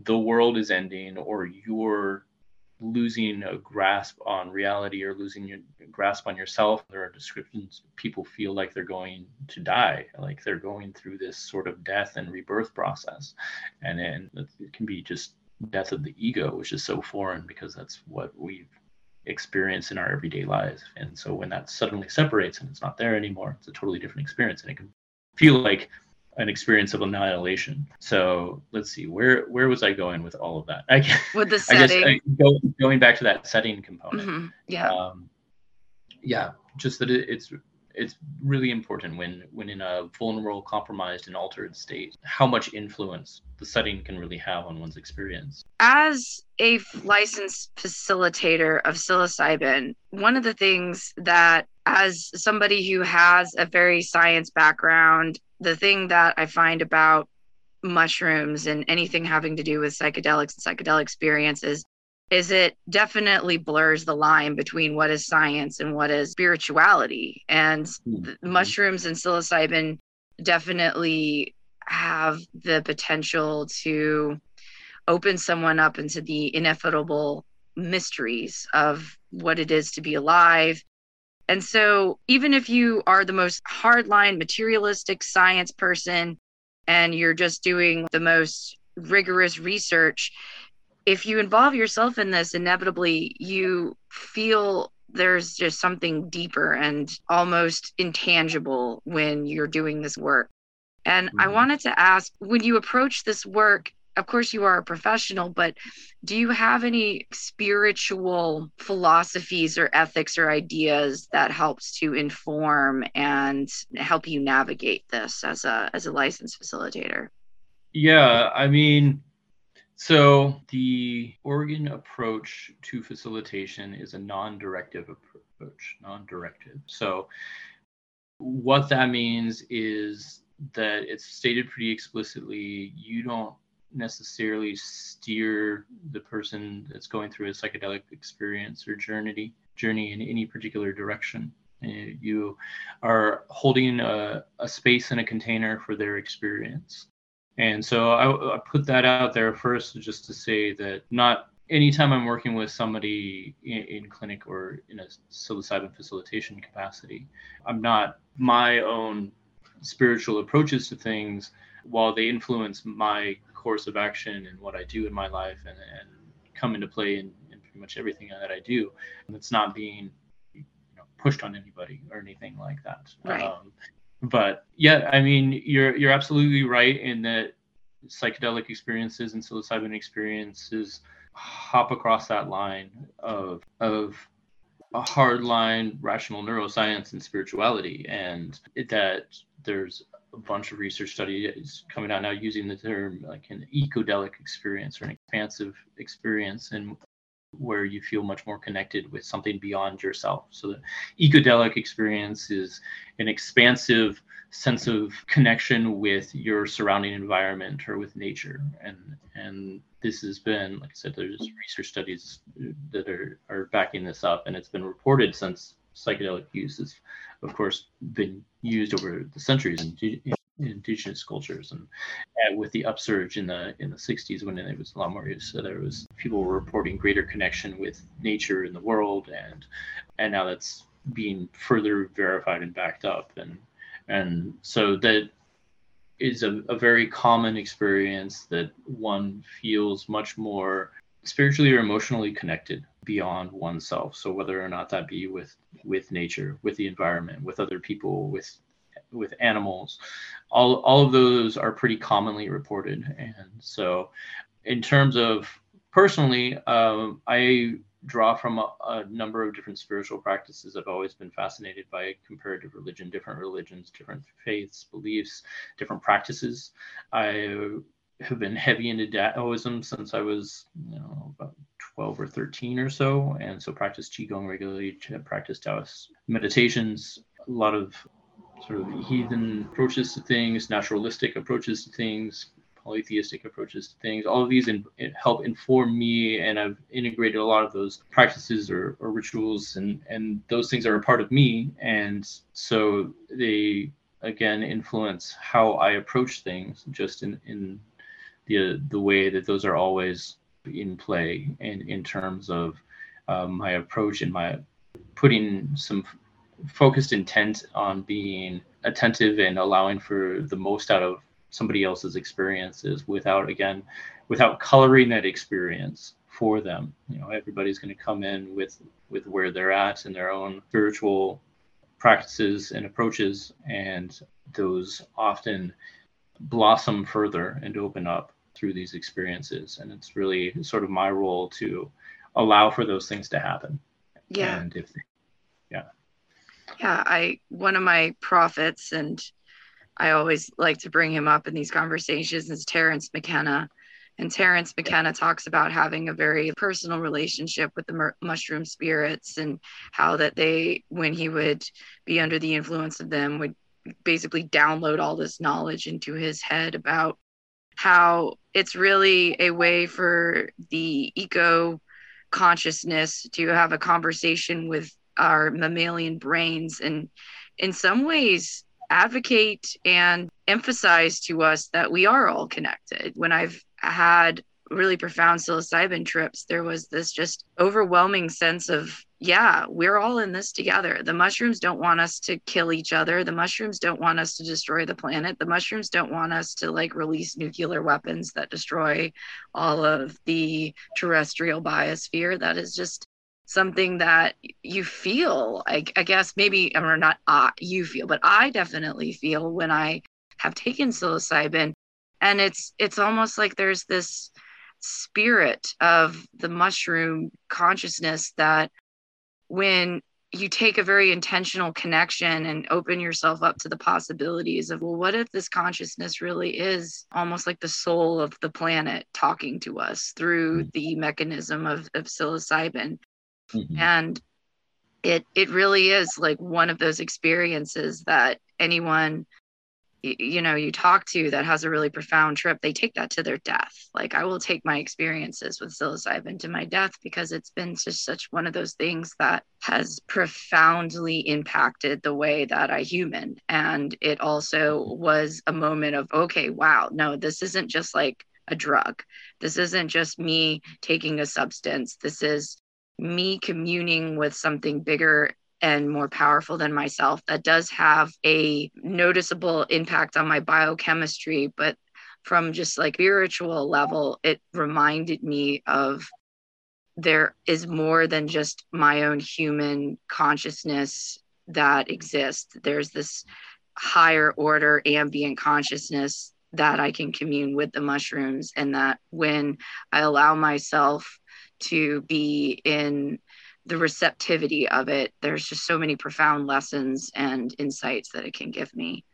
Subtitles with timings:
[0.03, 2.25] the world is ending or you're
[2.81, 5.59] losing a grasp on reality or losing your
[5.91, 6.83] grasp on yourself.
[6.89, 11.37] There are descriptions people feel like they're going to die, like they're going through this
[11.37, 13.35] sort of death and rebirth process.
[13.83, 15.35] And then it can be just
[15.69, 18.69] death of the ego, which is so foreign because that's what we've
[19.25, 20.83] experienced in our everyday lives.
[20.97, 24.21] And so when that suddenly separates and it's not there anymore, it's a totally different
[24.21, 24.93] experience, and it can
[25.35, 25.89] feel like
[26.37, 27.87] an experience of annihilation.
[27.99, 30.83] So let's see, where where was I going with all of that?
[30.89, 34.27] I, with the setting, I guess I, go, going back to that setting component.
[34.27, 34.47] Mm-hmm.
[34.67, 35.29] Yeah, um,
[36.21, 37.51] yeah, just that it, it's
[37.93, 43.41] it's really important when when in a vulnerable compromised and altered state how much influence
[43.59, 45.63] the setting can really have on one's experience.
[45.79, 53.53] As a licensed facilitator of psilocybin one of the things that as somebody who has
[53.57, 57.27] a very science background the thing that i find about
[57.83, 61.83] mushrooms and anything having to do with psychedelics and psychedelic experiences
[62.33, 67.43] is it definitely blurs the line between what is science and what is spirituality.
[67.47, 68.33] And mm-hmm.
[68.41, 69.99] mushrooms and psilocybin
[70.41, 71.53] definitely
[71.85, 74.41] have the potential to
[75.07, 80.83] open someone up into the ineffable mysteries of what it is to be alive.
[81.47, 86.39] And so, even if you are the most hardline materialistic science person
[86.87, 90.31] and you're just doing the most rigorous research,
[91.05, 97.93] if you involve yourself in this, inevitably you feel there's just something deeper and almost
[97.97, 100.49] intangible when you're doing this work.
[101.05, 101.41] And mm-hmm.
[101.41, 105.49] I wanted to ask when you approach this work, of course, you are a professional,
[105.49, 105.75] but
[106.23, 113.69] do you have any spiritual philosophies or ethics or ideas that helps to inform and
[113.95, 117.29] help you navigate this as a as a licensed facilitator?
[117.91, 119.23] Yeah, I mean,
[119.95, 126.79] so the Oregon approach to facilitation is a non-directive approach, non-directive.
[126.87, 127.27] So
[128.37, 130.41] what that means is
[130.73, 133.53] that it's stated pretty explicitly you don't
[133.93, 140.45] necessarily steer the person that's going through a psychedelic experience or journey journey in any
[140.45, 141.51] particular direction
[141.83, 141.87] uh,
[142.21, 142.57] you
[143.01, 147.07] are holding a, a space in a container for their experience
[147.57, 152.11] and so I, I, put that out there first just to say that not anytime
[152.11, 157.27] I'm working with somebody in, in, clinic or in a psilocybin facilitation capacity,
[157.65, 159.31] I'm not my own
[159.81, 161.51] spiritual approaches to things
[161.83, 165.77] while they influence my course of action and what I do in my life and,
[165.77, 166.09] and
[166.53, 168.91] come into play in, in pretty much everything that I do.
[169.27, 170.11] And it's not being
[170.53, 170.63] you
[170.95, 173.13] know, pushed on anybody or anything like that.
[173.23, 173.43] Right.
[173.43, 173.71] Um,
[174.23, 177.53] but yeah, I mean, you're you're absolutely right in that
[178.07, 181.01] psychedelic experiences and psilocybin experiences
[181.33, 184.15] hop across that line of of
[184.93, 188.59] a hard line rational neuroscience and spirituality and
[188.89, 189.25] that
[189.63, 194.39] there's a bunch of research studies coming out now using the term like an ecodelic
[194.39, 196.95] experience or an expansive experience and
[197.57, 200.45] where you feel much more connected with something beyond yourself.
[200.51, 200.81] So the
[201.19, 202.81] ecodelic experience is
[203.19, 208.61] an expansive sense of connection with your surrounding environment or with nature.
[208.81, 208.97] And
[209.35, 211.57] and this has been like i said there's mm-hmm.
[211.57, 212.39] research studies
[212.91, 216.93] that are are backing this up and it's been reported since psychedelic use has
[217.43, 219.81] of course been used over the centuries.
[219.81, 221.87] In, in indigenous cultures and,
[222.45, 225.27] and, with the upsurge in the in the 60s when it was a lot more
[225.39, 229.65] so there was people were reporting greater connection with nature in the world and
[230.19, 233.31] and now that's being further verified and backed up.
[233.37, 233.57] And
[234.07, 235.29] and so that
[236.19, 240.91] is a, a very common experience that one feels much more
[241.23, 244.15] spiritually or emotionally connected beyond oneself.
[244.15, 248.29] So whether or not that be with with nature with the environment with other people
[248.29, 248.49] with
[249.11, 249.99] with animals
[250.53, 254.09] all all of those are pretty commonly reported and so
[254.63, 255.49] in terms of
[255.91, 257.73] personally um, i
[258.05, 260.75] draw from a, a, number of different spiritual practices.
[260.75, 265.43] I've always been fascinated by comparative religion, different religions, different faiths, beliefs,
[265.77, 266.71] different practices.
[267.11, 267.77] I
[268.21, 271.55] have been heavy into Taoism since I was, you know, about
[271.95, 273.37] 12 or 13 or so.
[273.39, 277.95] And so practice Qigong regularly, practice Taoist meditations, a lot of
[278.67, 282.47] sort of heathen approaches to things, naturalistic approaches to things,
[282.83, 284.25] polytheistic approaches to things.
[284.25, 284.85] All of these in,
[285.21, 290.01] help inform me, and I've integrated a lot of those practices or, or rituals, and
[290.09, 295.93] and those things are a part of me, and so they again influence how I
[295.93, 297.79] approach things, just in in
[298.45, 302.75] the the way that those are always in play, and in terms of
[303.27, 304.59] um, my approach and my
[305.15, 306.05] putting some
[306.67, 311.17] focused intent on being attentive and allowing for the most out of
[311.49, 313.83] somebody else's experiences without again
[314.27, 316.93] without coloring that experience for them.
[317.09, 320.61] You know everybody's going to come in with with where they're at and their own
[320.69, 321.41] spiritual
[321.99, 324.19] practices and approaches and
[324.53, 325.73] those often
[326.39, 329.79] blossom further and open up through these experiences.
[329.81, 331.89] And it's really sort of my role to
[332.35, 333.79] allow for those things to happen.
[334.29, 334.59] Yeah.
[334.59, 334.91] And if
[336.79, 339.23] yeah i one of my prophets and
[339.97, 343.69] I always like to bring him up in these conversations is Terence McKenna.
[344.19, 349.59] And Terence McKenna talks about having a very personal relationship with the mushroom spirits and
[349.91, 351.63] how that they, when he would
[352.05, 353.55] be under the influence of them, would
[354.03, 357.17] basically download all this knowledge into his head about
[357.75, 361.81] how it's really a way for the eco
[362.29, 367.09] consciousness to have a conversation with our mammalian brains and
[367.57, 373.13] in some ways advocate and emphasize to us that we are all connected.
[373.15, 379.65] When I've had really profound psilocybin trips, there was this just overwhelming sense of, yeah,
[379.67, 381.01] we're all in this together.
[381.03, 383.23] The mushrooms don't want us to kill each other.
[383.23, 385.39] The mushrooms don't want us to destroy the planet.
[385.39, 389.11] The mushrooms don't want us to like release nuclear weapons that destroy
[389.53, 392.39] all of the terrestrial biosphere.
[392.39, 393.07] That is just
[393.45, 398.49] something that you feel I, I guess maybe or not uh, you feel but i
[398.49, 400.01] definitely feel when i
[400.37, 401.73] have taken psilocybin
[402.21, 404.31] and it's it's almost like there's this
[404.79, 408.71] spirit of the mushroom consciousness that
[409.47, 410.01] when
[410.33, 414.95] you take a very intentional connection and open yourself up to the possibilities of well
[414.95, 419.79] what if this consciousness really is almost like the soul of the planet talking to
[419.79, 420.71] us through mm.
[420.71, 422.97] the mechanism of, of psilocybin
[423.53, 423.77] Mm-hmm.
[423.77, 424.21] And
[425.03, 429.25] it it really is like one of those experiences that anyone
[430.03, 433.23] you know you talk to that has a really profound trip they take that to
[433.23, 437.51] their death like i will take my experiences with psilocybin to my death because it's
[437.51, 442.81] been just such one of those things that has profoundly impacted the way that i
[442.81, 445.01] human and it also mm-hmm.
[445.01, 449.01] was a moment of okay wow no this isn't just like a drug
[449.39, 452.57] this isn't just me taking a substance this is
[452.97, 459.63] me communing with something bigger and more powerful than myself that does have a noticeable
[459.63, 461.77] impact on my biochemistry but
[462.23, 466.05] from just like spiritual level it reminded me of
[466.97, 471.17] there is more than just my own human consciousness
[471.47, 472.55] that exists.
[472.61, 473.25] There's this
[473.75, 479.57] higher order ambient consciousness that I can commune with the mushrooms and that when
[479.91, 481.19] I allow myself
[481.63, 483.19] to be in
[483.65, 485.13] the receptivity of it.
[485.21, 489.05] There's just so many profound lessons and insights that it can give me.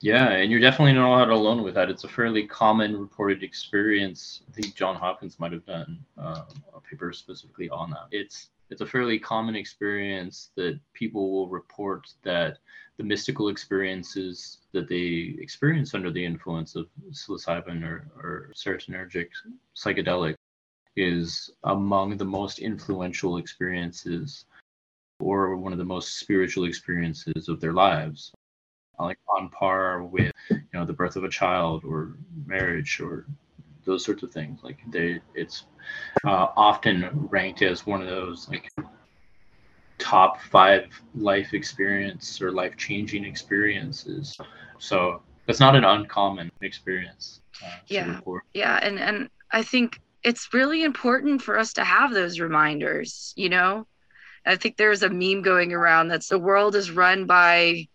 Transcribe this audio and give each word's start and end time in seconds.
Yeah 0.00 0.30
and 0.32 0.50
you're 0.50 0.60
definitely 0.60 0.92
not 0.92 1.30
alone 1.30 1.62
with 1.62 1.74
that. 1.74 1.90
It's 1.90 2.04
a 2.04 2.08
fairly 2.08 2.46
common 2.46 2.96
reported 2.96 3.42
experience. 3.42 4.42
I 4.48 4.52
think 4.52 4.74
john 4.74 4.96
hopkins 4.96 5.40
might 5.40 5.52
have 5.52 5.64
done 5.64 5.98
uh, 6.18 6.42
a 6.74 6.80
paper 6.80 7.12
specifically 7.12 7.68
on 7.70 7.90
that. 7.90 8.06
It's 8.10 8.50
it's 8.70 8.80
a 8.80 8.86
fairly 8.86 9.18
common 9.18 9.54
experience 9.54 10.50
that 10.56 10.78
people 10.94 11.30
will 11.30 11.48
report 11.48 12.06
that 12.22 12.58
the 12.96 13.04
mystical 13.04 13.48
experiences 13.48 14.58
that 14.72 14.88
they 14.88 15.36
experience 15.38 15.94
under 15.94 16.10
the 16.10 16.24
influence 16.24 16.76
of 16.76 16.86
psilocybin 17.10 17.82
or, 17.82 18.08
or 18.16 18.52
serotonergic 18.54 19.28
psychedelic 19.76 20.36
is 20.96 21.50
among 21.64 22.16
the 22.16 22.24
most 22.24 22.58
influential 22.58 23.38
experiences 23.38 24.46
or 25.20 25.56
one 25.56 25.72
of 25.72 25.78
the 25.78 25.84
most 25.84 26.18
spiritual 26.18 26.64
experiences 26.64 27.48
of 27.48 27.60
their 27.60 27.72
lives 27.72 28.32
like 28.98 29.18
on 29.36 29.48
par 29.48 30.04
with 30.04 30.32
you 30.50 30.60
know 30.72 30.84
the 30.84 30.92
birth 30.92 31.16
of 31.16 31.24
a 31.24 31.28
child 31.28 31.84
or 31.84 32.16
marriage 32.46 33.00
or 33.00 33.26
those 33.84 34.04
sorts 34.04 34.22
of 34.22 34.30
things 34.30 34.60
like 34.62 34.78
they 34.90 35.20
it's 35.34 35.64
uh, 36.26 36.48
often 36.56 37.08
ranked 37.30 37.62
as 37.62 37.86
one 37.86 38.00
of 38.00 38.08
those 38.08 38.48
like 38.48 38.70
top 39.98 40.40
five 40.40 40.86
life 41.14 41.54
experience 41.54 42.40
or 42.42 42.52
life 42.52 42.76
changing 42.76 43.24
experiences. 43.24 44.36
So 44.78 45.22
that's 45.46 45.60
not 45.60 45.76
an 45.76 45.84
uncommon 45.84 46.50
experience. 46.60 47.40
Uh, 47.64 47.70
yeah. 47.86 48.20
Yeah. 48.52 48.78
And, 48.82 48.98
and 48.98 49.30
I 49.52 49.62
think 49.62 50.00
it's 50.24 50.48
really 50.52 50.82
important 50.82 51.42
for 51.42 51.58
us 51.58 51.74
to 51.74 51.84
have 51.84 52.12
those 52.12 52.40
reminders, 52.40 53.32
you 53.36 53.48
know? 53.50 53.86
I 54.46 54.56
think 54.56 54.76
there's 54.76 55.02
a 55.02 55.10
meme 55.10 55.42
going 55.42 55.72
around 55.72 56.08
that's 56.08 56.28
the 56.28 56.38
world 56.38 56.74
is 56.74 56.90
run 56.90 57.26
by 57.26 57.88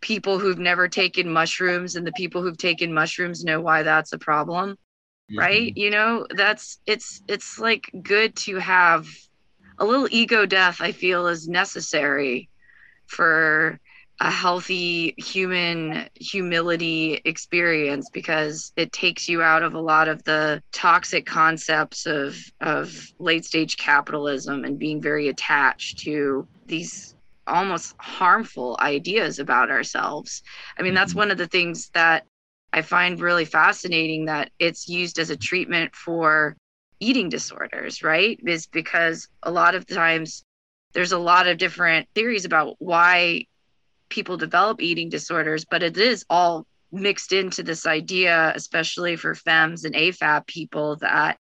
people 0.00 0.38
who've 0.38 0.58
never 0.58 0.88
taken 0.88 1.30
mushrooms 1.30 1.96
and 1.96 2.06
the 2.06 2.12
people 2.12 2.42
who've 2.42 2.56
taken 2.56 2.92
mushrooms 2.92 3.44
know 3.44 3.60
why 3.60 3.82
that's 3.82 4.12
a 4.12 4.18
problem 4.18 4.70
mm-hmm. 4.70 5.38
right 5.38 5.76
you 5.76 5.90
know 5.90 6.26
that's 6.30 6.78
it's 6.86 7.22
it's 7.28 7.58
like 7.58 7.90
good 8.02 8.34
to 8.34 8.56
have 8.56 9.06
a 9.78 9.84
little 9.84 10.08
ego 10.10 10.46
death 10.46 10.80
i 10.80 10.90
feel 10.90 11.26
is 11.26 11.48
necessary 11.48 12.48
for 13.06 13.78
a 14.20 14.30
healthy 14.30 15.14
human 15.16 16.06
humility 16.14 17.20
experience 17.24 18.10
because 18.10 18.70
it 18.76 18.92
takes 18.92 19.28
you 19.28 19.40
out 19.42 19.62
of 19.62 19.72
a 19.72 19.80
lot 19.80 20.08
of 20.08 20.22
the 20.24 20.62
toxic 20.72 21.24
concepts 21.24 22.04
of 22.06 22.36
of 22.60 23.12
late 23.18 23.46
stage 23.46 23.78
capitalism 23.78 24.64
and 24.64 24.78
being 24.78 25.00
very 25.00 25.28
attached 25.28 25.98
to 25.98 26.46
these 26.66 27.14
almost 27.46 27.94
harmful 27.98 28.76
ideas 28.80 29.38
about 29.38 29.70
ourselves. 29.70 30.42
I 30.78 30.82
mean, 30.82 30.94
that's 30.94 31.12
mm-hmm. 31.12 31.20
one 31.20 31.30
of 31.30 31.38
the 31.38 31.48
things 31.48 31.90
that 31.94 32.26
I 32.72 32.82
find 32.82 33.18
really 33.20 33.46
fascinating 33.46 34.26
that 34.26 34.50
it's 34.58 34.88
used 34.88 35.18
as 35.18 35.30
a 35.30 35.36
treatment 35.36 35.96
for 35.96 36.56
eating 37.00 37.30
disorders, 37.30 38.02
right? 38.02 38.38
Is 38.46 38.66
because 38.66 39.28
a 39.42 39.50
lot 39.50 39.74
of 39.74 39.86
times 39.86 40.44
there's 40.92 41.12
a 41.12 41.18
lot 41.18 41.48
of 41.48 41.58
different 41.58 42.06
theories 42.14 42.44
about 42.44 42.76
why 42.78 43.46
people 44.10 44.36
develop 44.36 44.82
eating 44.82 45.08
disorders, 45.08 45.64
but 45.64 45.82
it 45.82 45.96
is 45.96 46.24
all 46.28 46.66
mixed 46.92 47.32
into 47.32 47.62
this 47.62 47.86
idea, 47.86 48.52
especially 48.54 49.16
for 49.16 49.34
femmes 49.34 49.84
and 49.84 49.94
AFAB 49.94 50.46
people, 50.46 50.96
that 50.96 51.38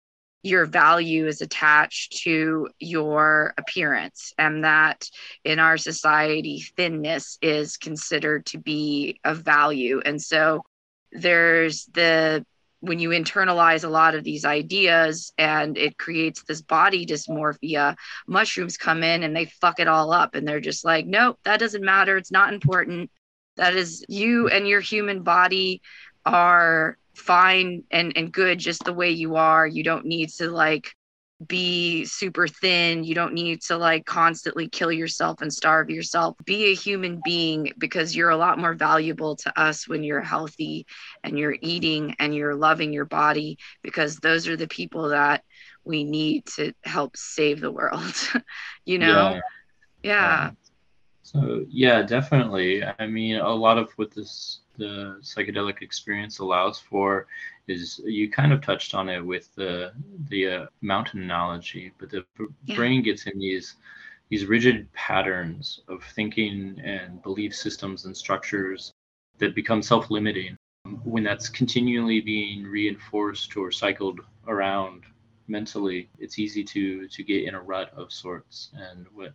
your 0.44 0.66
value 0.66 1.26
is 1.26 1.40
attached 1.40 2.22
to 2.22 2.68
your 2.80 3.54
appearance, 3.58 4.32
and 4.38 4.64
that 4.64 5.08
in 5.44 5.58
our 5.58 5.76
society, 5.76 6.64
thinness 6.76 7.38
is 7.42 7.76
considered 7.76 8.46
to 8.46 8.58
be 8.58 9.20
of 9.24 9.38
value. 9.38 10.00
And 10.04 10.20
so 10.20 10.64
there's 11.12 11.86
the 11.86 12.44
when 12.82 12.98
you 12.98 13.10
internalize 13.10 13.84
a 13.84 13.88
lot 13.88 14.16
of 14.16 14.24
these 14.24 14.44
ideas 14.44 15.32
and 15.38 15.78
it 15.78 15.96
creates 15.98 16.42
this 16.42 16.60
body 16.60 17.06
dysmorphia, 17.06 17.94
mushrooms 18.26 18.76
come 18.76 19.04
in 19.04 19.22
and 19.22 19.36
they 19.36 19.44
fuck 19.44 19.78
it 19.78 19.86
all 19.86 20.12
up. 20.12 20.34
And 20.34 20.46
they're 20.46 20.60
just 20.60 20.84
like, 20.84 21.06
nope, 21.06 21.38
that 21.44 21.60
doesn't 21.60 21.84
matter. 21.84 22.16
It's 22.16 22.32
not 22.32 22.52
important. 22.52 23.08
That 23.56 23.76
is 23.76 24.04
you 24.08 24.48
and 24.48 24.66
your 24.66 24.80
human 24.80 25.22
body 25.22 25.80
are 26.26 26.98
fine 27.14 27.84
and, 27.92 28.16
and 28.16 28.32
good 28.32 28.58
just 28.58 28.82
the 28.82 28.92
way 28.92 29.10
you 29.10 29.36
are. 29.36 29.64
You 29.64 29.84
don't 29.84 30.06
need 30.06 30.30
to 30.30 30.50
like 30.50 30.92
be 31.46 32.04
super 32.04 32.46
thin. 32.46 33.04
You 33.04 33.14
don't 33.14 33.34
need 33.34 33.62
to 33.62 33.76
like 33.76 34.04
constantly 34.04 34.68
kill 34.68 34.92
yourself 34.92 35.40
and 35.40 35.52
starve 35.52 35.90
yourself. 35.90 36.36
Be 36.44 36.66
a 36.66 36.74
human 36.74 37.20
being 37.24 37.72
because 37.78 38.14
you're 38.14 38.30
a 38.30 38.36
lot 38.36 38.58
more 38.58 38.74
valuable 38.74 39.36
to 39.36 39.60
us 39.60 39.88
when 39.88 40.02
you're 40.02 40.20
healthy 40.20 40.86
and 41.24 41.38
you're 41.38 41.56
eating 41.60 42.16
and 42.18 42.34
you're 42.34 42.54
loving 42.54 42.92
your 42.92 43.04
body 43.04 43.58
because 43.82 44.16
those 44.16 44.48
are 44.48 44.56
the 44.56 44.68
people 44.68 45.10
that 45.10 45.42
we 45.84 46.04
need 46.04 46.46
to 46.46 46.72
help 46.84 47.16
save 47.16 47.60
the 47.60 47.72
world. 47.72 48.14
you 48.84 48.98
know? 48.98 49.40
Yeah. 50.02 50.50
yeah. 50.50 50.50
So, 51.22 51.64
yeah, 51.68 52.02
definitely. 52.02 52.84
I 52.84 53.06
mean, 53.06 53.36
a 53.36 53.48
lot 53.48 53.78
of 53.78 53.90
what 53.92 54.10
this 54.10 54.60
the 54.76 55.18
psychedelic 55.20 55.82
experience 55.82 56.38
allows 56.38 56.78
for 56.78 57.26
is 57.68 58.00
you 58.04 58.30
kind 58.30 58.52
of 58.52 58.60
touched 58.60 58.94
on 58.94 59.08
it 59.08 59.24
with 59.24 59.54
the 59.54 59.92
the 60.28 60.48
uh, 60.48 60.66
mountain 60.80 61.22
analogy, 61.22 61.92
but 61.98 62.10
the 62.10 62.24
yeah. 62.64 62.76
brain 62.76 63.02
gets 63.02 63.26
in 63.26 63.38
these 63.38 63.76
these 64.28 64.46
rigid 64.46 64.90
patterns 64.94 65.80
of 65.88 66.02
thinking 66.02 66.80
and 66.82 67.22
belief 67.22 67.54
systems 67.54 68.06
and 68.06 68.16
structures 68.16 68.92
that 69.38 69.54
become 69.54 69.82
self-limiting 69.82 70.56
when 71.04 71.22
that's 71.22 71.48
continually 71.48 72.20
being 72.20 72.64
reinforced 72.64 73.56
or 73.56 73.70
cycled 73.70 74.20
around 74.48 75.02
mentally 75.48 76.08
it's 76.18 76.38
easy 76.38 76.64
to 76.64 77.06
to 77.08 77.22
get 77.22 77.44
in 77.44 77.54
a 77.54 77.60
rut 77.60 77.92
of 77.94 78.12
sorts 78.12 78.70
and 78.74 79.06
what 79.12 79.34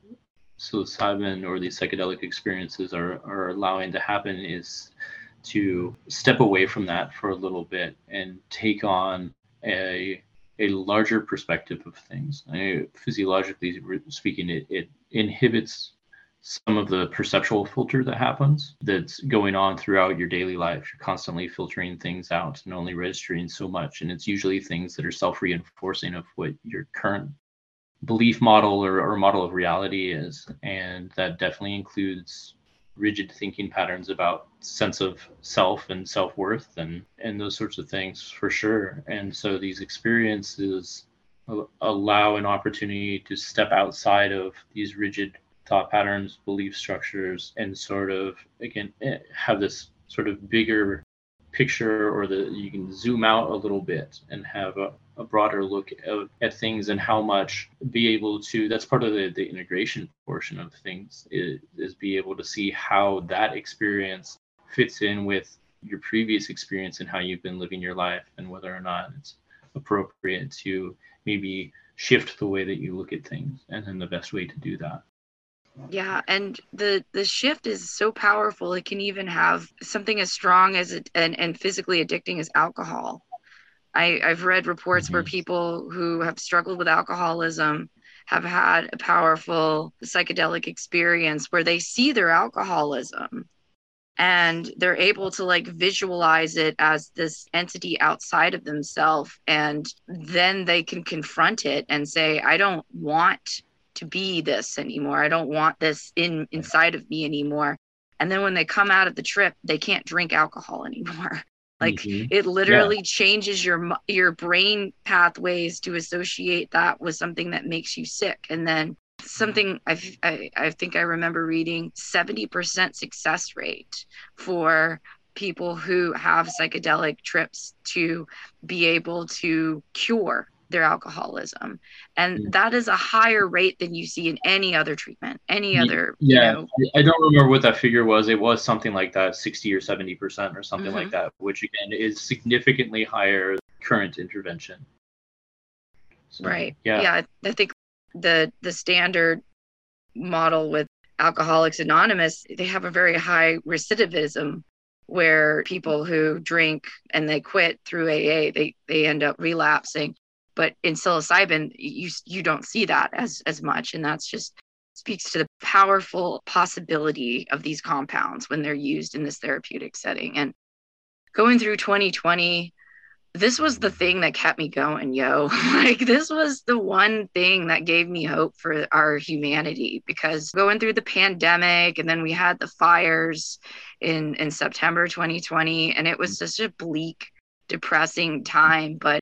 psilocybin 0.57 1.45
or 1.47 1.59
these 1.59 1.79
psychedelic 1.79 2.23
experiences 2.23 2.93
are 2.93 3.21
are 3.23 3.49
allowing 3.49 3.91
to 3.91 3.99
happen 3.99 4.35
is 4.35 4.91
to 5.43 5.95
step 6.07 6.39
away 6.39 6.65
from 6.65 6.85
that 6.85 7.13
for 7.13 7.29
a 7.29 7.35
little 7.35 7.63
bit 7.63 7.95
and 8.09 8.39
take 8.49 8.83
on 8.83 9.33
a 9.63 10.23
a 10.59 10.69
larger 10.69 11.21
perspective 11.21 11.81
of 11.85 11.95
things. 11.95 12.43
I 12.51 12.87
physiologically 12.95 13.79
speaking, 14.09 14.49
it, 14.49 14.65
it 14.69 14.89
inhibits 15.11 15.93
some 16.41 16.77
of 16.77 16.87
the 16.87 17.07
perceptual 17.07 17.65
filter 17.65 18.03
that 18.03 18.17
happens 18.17 18.75
that's 18.81 19.19
going 19.21 19.55
on 19.55 19.77
throughout 19.77 20.17
your 20.17 20.27
daily 20.27 20.55
life. 20.55 20.89
You're 20.91 21.05
constantly 21.05 21.47
filtering 21.47 21.97
things 21.97 22.31
out 22.31 22.61
and 22.65 22.73
only 22.73 22.93
registering 22.93 23.49
so 23.49 23.67
much. 23.67 24.01
And 24.01 24.11
it's 24.11 24.27
usually 24.27 24.59
things 24.59 24.95
that 24.95 25.05
are 25.05 25.11
self 25.11 25.41
reinforcing 25.41 26.15
of 26.15 26.25
what 26.35 26.53
your 26.63 26.87
current 26.95 27.31
belief 28.05 28.39
model 28.41 28.83
or, 28.85 29.01
or 29.01 29.17
model 29.17 29.43
of 29.43 29.53
reality 29.53 30.11
is. 30.11 30.47
And 30.63 31.11
that 31.15 31.39
definitely 31.39 31.75
includes 31.75 32.55
rigid 32.97 33.31
thinking 33.31 33.69
patterns 33.69 34.09
about 34.09 34.47
sense 34.59 35.01
of 35.01 35.19
self 35.41 35.89
and 35.89 36.07
self-worth 36.07 36.77
and 36.77 37.03
and 37.19 37.39
those 37.39 37.55
sorts 37.55 37.77
of 37.77 37.89
things 37.89 38.29
for 38.29 38.49
sure. 38.49 39.03
And 39.07 39.35
so 39.35 39.57
these 39.57 39.81
experiences 39.81 41.05
allow 41.81 42.35
an 42.35 42.45
opportunity 42.45 43.19
to 43.19 43.35
step 43.35 43.71
outside 43.71 44.31
of 44.31 44.53
these 44.73 44.97
rigid 44.97 45.37
thought 45.65 45.89
patterns 45.91 46.39
belief 46.45 46.75
structures 46.75 47.53
and 47.57 47.77
sort 47.77 48.11
of 48.11 48.35
again 48.61 48.91
eh, 49.01 49.17
have 49.33 49.59
this 49.59 49.91
sort 50.07 50.27
of 50.27 50.49
bigger 50.49 51.03
picture 51.57 52.15
or 52.15 52.27
the 52.27 52.51
you 52.53 52.69
can 52.69 52.93
zoom 52.93 53.23
out 53.23 53.49
a 53.49 53.55
little 53.55 53.81
bit 53.81 54.19
and 54.29 54.45
have 54.45 54.77
a, 54.77 54.91
a 55.17 55.23
broader 55.23 55.65
look 55.65 55.91
at, 55.91 56.27
at 56.39 56.53
things 56.53 56.89
and 56.89 56.99
how 56.99 57.19
much 57.19 57.71
be 57.89 58.07
able 58.09 58.39
to 58.39 58.69
that's 58.69 58.85
part 58.85 59.03
of 59.03 59.11
the, 59.11 59.33
the 59.35 59.43
integration 59.43 60.07
portion 60.23 60.59
of 60.59 60.71
things 60.83 61.27
is, 61.31 61.59
is 61.75 61.95
be 61.95 62.15
able 62.15 62.35
to 62.35 62.43
see 62.43 62.69
how 62.69 63.21
that 63.21 63.57
experience 63.57 64.37
fits 64.69 65.01
in 65.01 65.25
with 65.25 65.57
your 65.81 65.97
previous 65.99 66.49
experience 66.49 66.99
and 66.99 67.09
how 67.09 67.17
you've 67.17 67.41
been 67.41 67.57
living 67.57 67.81
your 67.81 67.95
life 67.95 68.29
and 68.37 68.47
whether 68.47 68.73
or 68.75 68.79
not 68.79 69.09
it's 69.17 69.37
appropriate 69.73 70.51
to 70.51 70.95
maybe 71.25 71.73
shift 71.95 72.37
the 72.37 72.45
way 72.45 72.63
that 72.63 72.77
you 72.77 72.95
look 72.95 73.13
at 73.13 73.27
things 73.27 73.61
and 73.69 73.83
then 73.83 73.97
the 73.97 74.05
best 74.05 74.31
way 74.31 74.45
to 74.45 74.59
do 74.59 74.77
that 74.77 75.01
yeah 75.89 76.21
and 76.27 76.59
the 76.73 77.03
the 77.13 77.25
shift 77.25 77.67
is 77.67 77.89
so 77.89 78.11
powerful 78.11 78.73
it 78.73 78.85
can 78.85 79.01
even 79.01 79.27
have 79.27 79.67
something 79.81 80.19
as 80.19 80.31
strong 80.31 80.75
as 80.75 80.91
it 80.91 81.09
and, 81.15 81.39
and 81.39 81.59
physically 81.59 82.03
addicting 82.03 82.39
as 82.39 82.49
alcohol 82.55 83.25
I, 83.93 84.19
i've 84.23 84.43
read 84.43 84.67
reports 84.67 85.07
mm-hmm. 85.07 85.13
where 85.13 85.23
people 85.23 85.89
who 85.89 86.21
have 86.21 86.39
struggled 86.39 86.77
with 86.77 86.87
alcoholism 86.87 87.89
have 88.25 88.43
had 88.43 88.89
a 88.91 88.97
powerful 88.97 89.93
psychedelic 90.03 90.67
experience 90.67 91.47
where 91.49 91.63
they 91.63 91.79
see 91.79 92.11
their 92.11 92.29
alcoholism 92.29 93.47
and 94.17 94.71
they're 94.77 94.97
able 94.97 95.31
to 95.31 95.43
like 95.43 95.67
visualize 95.67 96.57
it 96.57 96.75
as 96.79 97.11
this 97.15 97.47
entity 97.53 97.99
outside 98.01 98.53
of 98.53 98.63
themselves 98.63 99.39
and 99.47 99.93
then 100.07 100.65
they 100.65 100.83
can 100.83 101.03
confront 101.03 101.65
it 101.65 101.85
and 101.87 102.07
say 102.07 102.39
i 102.41 102.57
don't 102.57 102.85
want 102.93 103.61
to 103.97 104.05
be 104.05 104.41
this 104.41 104.77
anymore. 104.77 105.23
I 105.23 105.29
don't 105.29 105.49
want 105.49 105.79
this 105.79 106.11
in 106.15 106.47
inside 106.51 106.95
of 106.95 107.09
me 107.09 107.25
anymore. 107.25 107.77
And 108.19 108.31
then 108.31 108.41
when 108.41 108.53
they 108.53 108.65
come 108.65 108.89
out 108.89 109.07
of 109.07 109.15
the 109.15 109.21
trip, 109.21 109.53
they 109.63 109.77
can't 109.77 110.05
drink 110.05 110.33
alcohol 110.33 110.85
anymore. 110.87 111.41
like 111.79 111.95
mm-hmm. 111.95 112.27
it 112.31 112.45
literally 112.45 112.97
yeah. 112.97 113.03
changes 113.03 113.63
your 113.63 113.91
your 114.07 114.31
brain 114.31 114.93
pathways 115.03 115.79
to 115.81 115.95
associate 115.95 116.71
that 116.71 116.99
with 116.99 117.15
something 117.15 117.51
that 117.51 117.65
makes 117.65 117.97
you 117.97 118.05
sick. 118.05 118.47
And 118.49 118.67
then 118.67 118.97
something 119.21 119.79
I've, 119.85 120.17
I, 120.23 120.49
I 120.55 120.69
think 120.71 120.95
I 120.95 121.01
remember 121.01 121.45
reading 121.45 121.91
70% 121.91 122.95
success 122.95 123.55
rate 123.55 124.05
for 124.35 125.01
people 125.35 125.75
who 125.75 126.13
have 126.13 126.49
psychedelic 126.59 127.21
trips 127.21 127.75
to 127.83 128.27
be 128.65 128.85
able 128.85 129.27
to 129.27 129.83
cure 129.93 130.47
their 130.69 130.83
alcoholism 130.83 131.79
and 132.17 132.39
Mm. 132.39 132.51
that 132.51 132.73
is 132.73 132.87
a 132.87 132.95
higher 132.95 133.47
rate 133.47 133.77
than 133.79 133.93
you 133.95 134.05
see 134.05 134.27
in 134.29 134.37
any 134.45 134.75
other 134.75 134.95
treatment 134.95 135.39
any 135.49 135.77
other 135.77 136.15
Yeah, 136.19 136.49
you 136.49 136.53
know 136.53 136.67
I 136.95 137.01
don't 137.01 137.21
remember 137.21 137.49
what 137.49 137.61
that 137.61 137.77
figure 137.77 138.03
was. 138.05 138.27
It 138.27 138.39
was 138.39 138.63
something 138.63 138.93
like 138.93 139.13
that, 139.13 139.35
60 139.35 139.73
or 139.73 139.79
70% 139.81 140.57
or 140.57 140.63
something 140.63 140.91
like 140.91 141.07
Mhm. 141.07 141.11
that, 141.11 141.31
which 141.37 141.63
again 141.63 141.91
is 141.93 142.19
significantly 142.21 143.03
higher 143.03 143.51
than 143.51 143.59
current 143.81 144.17
intervention. 144.17 144.85
So, 146.29 146.43
right 146.45 146.75
Yeah. 146.83 147.01
yeah 147.01 147.21
i 147.45 147.51
think 147.53 147.71
the 148.13 148.51
the 148.61 148.71
standard 148.71 149.41
model 150.15 150.69
with 150.69 150.87
alcoholics 151.19 151.79
anonymous 151.79 152.45
they 152.57 152.65
have 152.65 152.85
a 152.85 152.91
very 152.91 153.15
high 153.15 153.57
recidivism 153.65 154.63
where 155.07 155.63
people 155.63 156.03
who 156.03 156.37
drink 156.39 156.85
and 157.11 157.27
they 157.29 157.39
quit 157.39 157.79
through 157.85 158.07
aa 158.09 158.51
they 158.53 158.75
they 158.87 159.05
end 159.07 159.23
up 159.23 159.35
relapsing 159.39 160.15
but 160.57 160.73
in 160.83 160.95
psilocybin 160.95 161.71
you 161.75 162.09
you 162.25 162.43
don't 162.43 162.65
see 162.65 162.83
that 162.83 163.11
as 163.13 163.41
as 163.45 163.61
much 163.61 163.93
and 163.93 164.03
that's 164.03 164.27
just 164.27 164.53
speaks 164.93 165.31
to 165.31 165.37
the 165.37 165.47
powerful 165.61 166.41
possibility 166.47 167.47
of 167.51 167.61
these 167.61 167.79
compounds 167.79 168.49
when 168.49 168.63
they're 168.63 168.73
used 168.73 169.13
in 169.15 169.23
this 169.23 169.37
therapeutic 169.37 169.95
setting 169.95 170.37
and 170.37 170.53
going 171.33 171.59
through 171.59 171.77
2020 171.77 172.73
this 173.33 173.59
was 173.59 173.77
the 173.77 173.91
thing 173.91 174.21
that 174.21 174.33
kept 174.33 174.57
me 174.57 174.67
going, 174.67 175.13
yo. 175.13 175.49
like, 175.75 175.99
this 175.99 176.29
was 176.29 176.63
the 176.63 176.79
one 176.79 177.27
thing 177.35 177.67
that 177.67 177.85
gave 177.85 178.07
me 178.07 178.23
hope 178.23 178.55
for 178.57 178.87
our 178.91 179.17
humanity 179.17 180.01
because 180.07 180.49
going 180.51 180.79
through 180.79 180.93
the 180.93 181.03
pandemic 181.03 181.99
and 181.99 182.09
then 182.09 182.23
we 182.23 182.31
had 182.31 182.57
the 182.57 182.67
fires 182.67 183.59
in, 184.01 184.33
in 184.35 184.49
September 184.49 185.07
2020, 185.07 185.95
and 185.95 186.07
it 186.07 186.17
was 186.17 186.31
mm. 186.31 186.47
such 186.47 186.65
a 186.65 186.73
bleak, 186.79 187.27
depressing 187.67 188.43
time. 188.43 188.97
But 188.99 189.19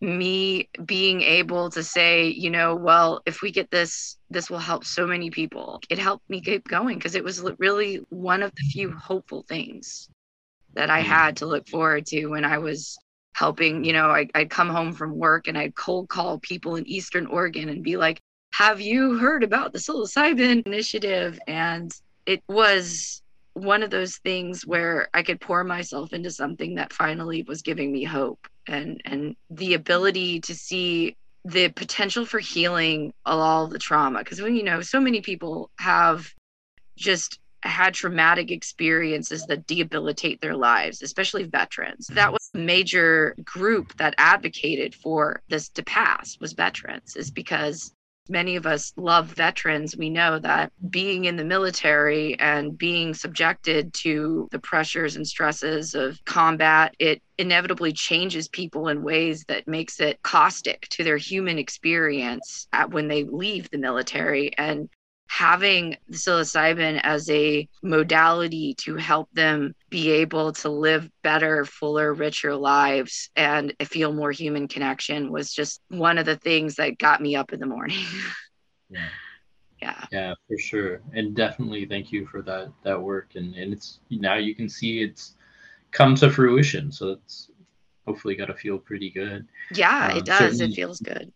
me 0.00 0.68
being 0.84 1.22
able 1.22 1.70
to 1.70 1.82
say, 1.84 2.28
you 2.28 2.50
know, 2.50 2.74
well, 2.74 3.22
if 3.26 3.42
we 3.42 3.50
get 3.50 3.70
this, 3.70 4.16
this 4.30 4.50
will 4.50 4.58
help 4.58 4.84
so 4.84 5.06
many 5.06 5.30
people. 5.30 5.80
It 5.90 5.98
helped 5.98 6.28
me 6.30 6.40
keep 6.40 6.66
going 6.68 6.96
because 6.96 7.14
it 7.14 7.24
was 7.24 7.42
really 7.58 7.96
one 8.08 8.42
of 8.42 8.52
the 8.54 8.62
few 8.72 8.92
hopeful 8.92 9.44
things 9.48 10.08
that 10.74 10.90
I 10.90 11.02
Mm. 11.02 11.06
had 11.06 11.36
to 11.38 11.46
look 11.46 11.68
forward 11.68 12.06
to 12.06 12.26
when 12.28 12.44
I 12.44 12.58
was 12.58 12.98
helping. 13.34 13.84
You 13.84 13.92
know, 13.92 14.10
I, 14.10 14.28
I'd 14.34 14.50
come 14.50 14.68
home 14.68 14.92
from 14.92 15.16
work 15.18 15.48
and 15.48 15.58
I'd 15.58 15.74
cold 15.74 16.08
call 16.08 16.38
people 16.40 16.76
in 16.76 16.86
Eastern 16.88 17.26
Oregon 17.26 17.68
and 17.68 17.82
be 17.84 17.96
like, 17.96 18.20
have 18.52 18.80
you 18.80 19.18
heard 19.18 19.44
about 19.44 19.72
the 19.72 19.78
psilocybin 19.78 20.66
initiative? 20.66 21.38
And 21.46 21.92
it 22.26 22.42
was 22.48 23.22
one 23.54 23.82
of 23.82 23.90
those 23.90 24.18
things 24.18 24.66
where 24.66 25.08
I 25.14 25.22
could 25.22 25.40
pour 25.40 25.64
myself 25.64 26.12
into 26.12 26.30
something 26.30 26.76
that 26.76 26.92
finally 26.92 27.42
was 27.42 27.62
giving 27.62 27.92
me 27.92 28.04
hope 28.04 28.38
and 28.70 29.00
and 29.04 29.36
the 29.50 29.74
ability 29.74 30.40
to 30.40 30.54
see 30.54 31.16
the 31.44 31.68
potential 31.70 32.26
for 32.26 32.38
healing 32.38 33.12
all 33.24 33.66
the 33.66 33.78
trauma. 33.78 34.20
Because 34.20 34.40
when 34.40 34.54
you 34.56 34.62
know 34.62 34.80
so 34.80 35.00
many 35.00 35.20
people 35.20 35.70
have 35.78 36.32
just 36.96 37.38
had 37.62 37.92
traumatic 37.92 38.50
experiences 38.50 39.44
that 39.46 39.66
debilitate 39.66 40.40
their 40.40 40.56
lives 40.56 41.02
especially 41.02 41.44
veterans. 41.44 42.06
That 42.06 42.26
mm-hmm. 42.26 42.32
was 42.32 42.50
a 42.54 42.58
major 42.58 43.34
group 43.44 43.96
that 43.98 44.14
advocated 44.16 44.94
for 44.94 45.42
this 45.48 45.68
to 45.70 45.82
pass 45.82 46.38
was 46.40 46.52
veterans 46.52 47.16
is 47.16 47.30
because 47.30 47.92
many 48.28 48.56
of 48.56 48.66
us 48.66 48.92
love 48.96 49.26
veterans 49.28 49.96
we 49.96 50.10
know 50.10 50.38
that 50.38 50.72
being 50.90 51.24
in 51.24 51.36
the 51.36 51.44
military 51.44 52.38
and 52.38 52.76
being 52.76 53.14
subjected 53.14 53.92
to 53.94 54.48
the 54.50 54.58
pressures 54.58 55.16
and 55.16 55.26
stresses 55.26 55.94
of 55.94 56.22
combat 56.24 56.94
it 56.98 57.22
inevitably 57.40 57.90
changes 57.90 58.48
people 58.48 58.88
in 58.88 59.02
ways 59.02 59.44
that 59.48 59.66
makes 59.66 59.98
it 59.98 60.22
caustic 60.22 60.86
to 60.90 61.02
their 61.02 61.16
human 61.16 61.58
experience 61.58 62.68
when 62.90 63.08
they 63.08 63.24
leave 63.24 63.70
the 63.70 63.78
military. 63.78 64.56
And 64.58 64.90
having 65.30 65.96
the 66.08 66.16
psilocybin 66.16 67.00
as 67.04 67.30
a 67.30 67.68
modality 67.84 68.74
to 68.74 68.96
help 68.96 69.28
them 69.32 69.72
be 69.88 70.10
able 70.10 70.52
to 70.52 70.68
live 70.68 71.08
better, 71.22 71.64
fuller, 71.64 72.12
richer 72.12 72.56
lives 72.56 73.30
and 73.36 73.72
feel 73.84 74.12
more 74.12 74.32
human 74.32 74.66
connection 74.66 75.30
was 75.30 75.52
just 75.52 75.80
one 75.88 76.18
of 76.18 76.26
the 76.26 76.36
things 76.36 76.74
that 76.76 76.98
got 76.98 77.22
me 77.22 77.36
up 77.36 77.52
in 77.52 77.60
the 77.60 77.66
morning. 77.66 78.04
Yeah. 78.90 79.08
yeah. 79.80 80.06
Yeah, 80.10 80.34
for 80.48 80.58
sure. 80.58 81.00
And 81.14 81.34
definitely 81.34 81.86
thank 81.86 82.12
you 82.12 82.26
for 82.26 82.42
that 82.42 82.72
that 82.82 83.00
work. 83.00 83.36
And 83.36 83.54
and 83.54 83.72
it's 83.72 84.00
now 84.10 84.34
you 84.34 84.54
can 84.54 84.68
see 84.68 85.02
it's 85.02 85.36
come 85.92 86.14
to 86.16 86.30
fruition. 86.30 86.90
So 86.92 87.10
it's 87.10 87.50
hopefully 88.06 88.34
got 88.34 88.46
to 88.46 88.54
feel 88.54 88.78
pretty 88.78 89.10
good. 89.10 89.46
Yeah, 89.74 90.10
Um, 90.10 90.18
it 90.18 90.24
does. 90.24 90.60
It 90.60 90.74
feels 90.74 91.00
good. 91.00 91.32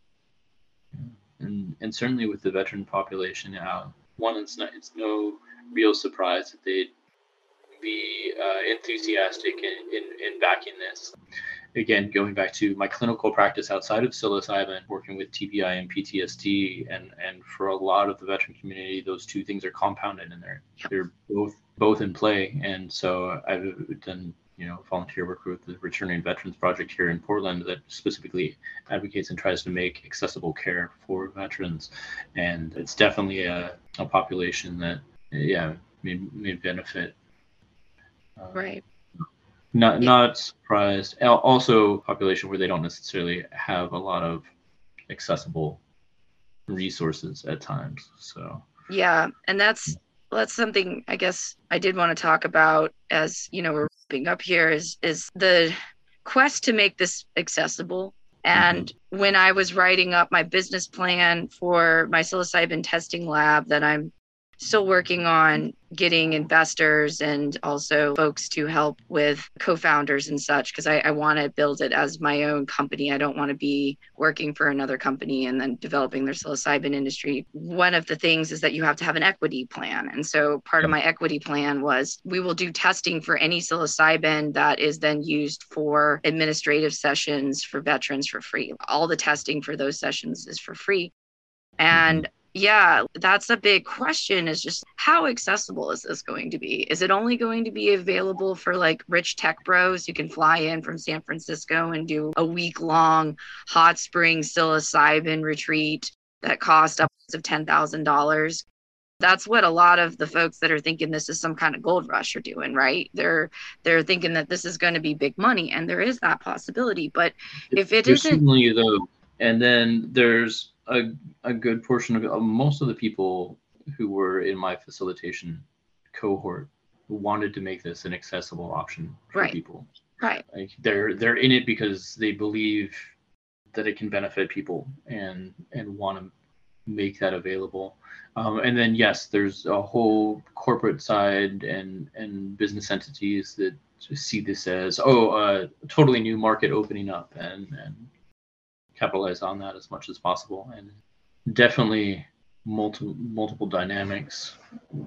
And 1.45 1.76
and 1.80 1.95
certainly 1.95 2.26
with 2.26 2.42
the 2.42 2.51
veteran 2.51 2.84
population 2.84 3.53
now, 3.53 3.92
one 4.16 4.36
it's 4.36 4.57
not 4.59 4.70
it's 4.74 4.92
no 4.97 5.34
real 5.72 5.95
surprise 5.95 6.51
that 6.53 6.64
they'd 6.64 6.90
be 7.82 8.32
uh, 8.40 8.72
enthusiastic 8.72 9.55
in, 9.59 9.97
in 9.97 10.32
in 10.32 10.40
backing 10.40 10.74
this. 10.78 11.14
Again, 11.76 12.11
going 12.12 12.34
back 12.34 12.53
to 12.55 12.74
my 12.76 12.86
clinical 12.86 13.32
practice 13.32 13.70
outside 13.70 14.05
of 14.05 14.12
psilocybin, 14.12 14.80
working 14.88 15.16
with 15.16 15.32
TBI 15.32 15.78
and 15.80 15.92
PTSD, 15.92 16.86
and 16.90 17.11
and 17.24 17.45
for 17.45 17.68
a 17.68 17.76
lot 17.76 18.09
of 18.09 18.18
the 18.18 18.26
veteran 18.26 18.57
community, 18.61 19.03
those 19.05 19.26
two 19.26 19.45
things 19.45 19.64
are 19.64 19.72
compounded 19.72 20.32
and 20.32 20.42
they're 20.42 20.62
they're 20.88 21.11
both 21.28 21.55
both 21.78 22.01
in 22.01 22.12
play. 22.12 22.61
And 22.62 22.92
so 22.92 23.40
I've 23.47 24.01
done 24.01 24.34
you 24.57 24.67
know 24.67 24.79
volunteer 24.89 25.27
work 25.27 25.45
with 25.45 25.65
the 25.67 25.77
Returning 25.81 26.23
Veterans 26.23 26.57
Project 26.57 26.93
here 26.93 27.11
in 27.11 27.19
Portland 27.19 27.65
that 27.67 27.79
specifically 27.89 28.57
advocates 28.91 29.31
and 29.31 29.39
tries 29.39 29.63
to 29.65 29.71
make 29.71 30.03
accessible 30.05 30.53
care 30.53 30.91
for 31.07 31.29
veterans. 31.29 31.91
And 32.37 32.73
it's 32.77 32.95
definitely 32.95 33.45
a, 33.45 33.77
a 33.99 34.05
population 34.05 34.79
that, 34.79 35.01
yeah, 35.33 35.73
may, 36.03 36.21
may 36.33 36.53
benefit. 36.53 37.15
Uh, 38.41 38.47
Right. 38.53 38.85
Not 39.73 40.01
Yeah. 40.03 40.07
not 40.07 40.39
surprised. 40.39 41.17
Al- 41.21 41.39
Also, 41.39 41.99
population 41.99 42.49
where 42.49 42.59
they 42.59 42.69
don't 42.69 42.83
necessarily 42.83 43.45
have 43.51 43.93
a 43.93 43.99
lot 43.99 44.23
of 44.23 44.45
accessible 45.11 45.81
resources 46.69 47.45
at 47.45 47.61
times. 47.61 48.11
So 48.19 48.63
Yeah, 48.89 49.29
and 49.49 49.59
that's 49.61 49.97
that's 50.35 50.55
something 50.55 51.05
I 51.09 51.16
guess 51.16 51.57
I 51.70 51.78
did 51.78 51.97
want 51.97 52.16
to 52.16 52.20
talk 52.20 52.45
about 52.45 52.93
as 53.11 53.49
you 53.53 53.62
know 53.62 53.72
we're 53.72 53.89
wrapping 54.11 54.28
up 54.28 54.43
here 54.43 54.68
is 54.70 54.99
is 55.03 55.28
the 55.35 55.72
quest 56.24 56.64
to 56.64 56.72
make 56.72 56.97
this 56.97 57.24
accessible. 57.37 58.14
Mm-hmm. 58.45 58.76
And 58.76 58.93
when 59.11 59.37
I 59.37 59.53
was 59.53 59.74
writing 59.74 60.14
up 60.14 60.30
my 60.30 60.43
business 60.43 60.87
plan 60.87 61.49
for 61.49 62.09
my 62.11 62.20
psilocybin 62.20 62.82
testing 62.82 63.26
lab 63.26 63.68
that 63.68 63.85
I'm 63.85 64.12
still 64.65 64.87
working 64.87 65.27
on 65.27 65.73
getting 65.95 66.33
investors 66.33 67.21
and 67.21 67.59
also 67.62 68.15
folks 68.15 68.49
to 68.49 68.67
help 68.67 69.01
with 69.09 69.49
co-founders 69.61 70.29
and 70.29 70.41
such 70.41 70.73
because 70.73 70.87
I, 70.87 70.99
I 70.99 71.11
want 71.11 71.39
to 71.39 71.51
build 71.51 71.83
it 71.83 71.93
as 71.93 72.19
my 72.19 72.45
own 72.45 72.67
company. 72.67 73.12
I 73.12 73.19
don't 73.19 73.37
want 73.37 73.51
to 73.51 73.55
be 73.55 73.99
working 74.17 74.55
for 74.55 74.69
another 74.69 74.99
company 74.99 75.47
and 75.47 75.61
then 75.61 75.77
developing 75.81 76.25
their 76.25 76.35
psilocybin 76.35 76.95
industry. 76.95 77.47
One 77.53 77.95
of 77.95 78.07
the 78.07 78.17
things 78.17 78.51
is 78.51 78.61
that 78.62 78.73
you 78.73 78.83
have 78.85 78.97
to 78.97 79.05
have 79.05 79.17
an 79.17 79.23
equity 79.23 79.67
plan. 79.67 80.09
And 80.12 80.27
so 80.27 80.62
part 80.65 80.85
of 80.85 80.89
hmm. 80.89 80.97
my 80.97 81.03
equity 81.03 81.39
plan 81.39 81.83
was 81.83 82.19
we 82.25 82.41
will 82.41 82.55
do 82.55 82.73
testing 82.73 83.21
for 83.21 83.37
any 83.37 83.61
psilocybin 83.61 84.55
that 84.55 84.81
is 84.81 84.99
then 84.99 85.23
used 85.23 85.65
for 85.71 86.21
administrative 86.25 86.95
sessions 86.95 87.62
for 87.62 87.81
veterans 87.81 88.27
for 88.29 88.41
free. 88.41 88.73
All 88.89 89.07
the 89.07 89.17
testing 89.17 89.62
for 89.62 89.77
those 89.77 90.01
sessions 90.01 90.47
is 90.47 90.59
for 90.59 90.75
free. 90.75 91.12
And 91.79 92.29
yeah, 92.55 93.03
that's 93.15 93.51
a 93.51 93.57
big 93.57 93.85
question 93.85 94.47
is 94.47 94.63
just 94.63 94.85
how 94.95 95.27
accessible 95.27 95.91
is 95.91 96.03
this 96.03 96.23
going 96.23 96.53
to 96.53 96.59
be? 96.59 96.83
Is 96.83 97.03
it 97.03 97.11
only 97.11 97.37
going 97.37 97.65
to 97.65 97.73
be 97.73 97.95
available 97.95 98.55
for 98.55 98.77
like 98.77 99.03
rich 99.09 99.35
tech 99.35 99.57
bros 99.65 100.07
who 100.07 100.13
can 100.13 100.29
fly 100.29 100.59
in 100.59 100.81
from 100.81 100.97
San 100.97 101.21
Francisco 101.23 101.91
and 101.91 102.07
do 102.07 102.33
a 102.37 102.45
week 102.45 102.81
long 102.81 103.37
hot 103.69 103.99
spring 103.99 104.39
psilocybin 104.43 105.43
retreat 105.43 106.13
that 106.43 106.61
cost 106.61 107.01
upwards 107.01 107.35
of 107.35 107.43
$10,000? 107.43 108.65
That's 109.19 109.49
what 109.49 109.65
a 109.65 109.71
lot 109.71 109.99
of 109.99 110.17
the 110.17 110.27
folks 110.27 110.59
that 110.59 110.71
are 110.71 110.81
thinking 110.81 111.11
this 111.11 111.29
is 111.29 111.41
some 111.41 111.57
kind 111.57 111.75
of 111.75 111.83
gold 111.83 112.09
rush 112.09 112.37
are 112.37 112.41
doing, 112.41 112.73
right? 112.73 113.11
They're 113.15 113.51
they're 113.83 114.03
thinking 114.05 114.35
that 114.35 114.49
this 114.49 114.65
is 114.65 114.79
going 114.79 114.95
to 114.95 115.01
be 115.01 115.15
big 115.15 115.37
money 115.37 115.73
and 115.73 115.91
there 115.91 116.01
is 116.01 116.21
that 116.21 116.41
possibility, 116.41 117.11
but 117.13 117.33
if 117.73 117.93
it 117.93 118.05
There's 118.05 118.25
isn't 118.25 118.33
certainly 118.33 118.73
though, 118.73 119.09
and 119.41 119.61
then 119.61 120.09
there's 120.13 120.71
a 120.89 121.12
a 121.45 121.53
good 121.53 121.82
portion 121.82 122.16
of 122.16 122.24
uh, 122.24 122.39
most 122.39 122.82
of 122.82 122.89
the 122.89 122.95
people 122.95 123.59
who 123.97 124.09
were 124.11 124.41
in 124.43 124.57
my 124.57 124.74
facilitation 124.76 125.62
cohort 126.12 126.68
who 127.09 127.14
wanted 127.16 127.53
to 127.55 127.61
make 127.61 127.82
this 127.82 128.05
an 128.05 128.14
accessible 128.14 128.72
option 128.72 129.14
for 129.28 129.41
Right. 129.41 129.53
people. 129.53 129.87
right, 130.22 130.45
Like 130.55 130.70
they're 130.80 131.14
they're 131.14 131.37
in 131.37 131.53
it 131.53 131.66
because 131.66 132.14
they 132.14 132.32
believe 132.32 132.97
that 133.74 133.87
it 133.87 133.97
can 133.99 134.09
benefit 134.09 134.49
people 134.49 134.89
and 135.07 135.53
and 135.72 135.97
want 135.99 136.18
to 136.18 136.30
make 136.87 137.18
that 137.18 137.35
available. 137.35 137.97
Um, 138.37 138.59
and 138.61 138.76
then 138.76 138.95
yes, 138.95 139.26
there's 139.26 139.66
a 139.66 139.80
whole 139.80 140.43
corporate 140.55 141.03
side 141.03 141.64
and 141.64 142.11
and 142.14 142.57
business 142.57 142.91
entities 142.91 143.55
that 143.57 143.74
see 144.14 144.41
this 144.41 144.66
as 144.66 145.01
oh 145.03 145.35
a 145.37 145.68
totally 145.89 146.20
new 146.20 146.37
market 146.37 146.70
opening 146.70 147.09
up 147.09 147.35
and 147.37 147.68
and 147.85 147.95
capitalize 148.99 149.42
on 149.42 149.59
that 149.61 149.76
as 149.76 149.90
much 149.90 150.09
as 150.09 150.18
possible. 150.18 150.70
And 150.76 150.90
definitely 151.53 152.26
multiple 152.64 153.14
multiple 153.18 153.66
dynamics 153.66 154.57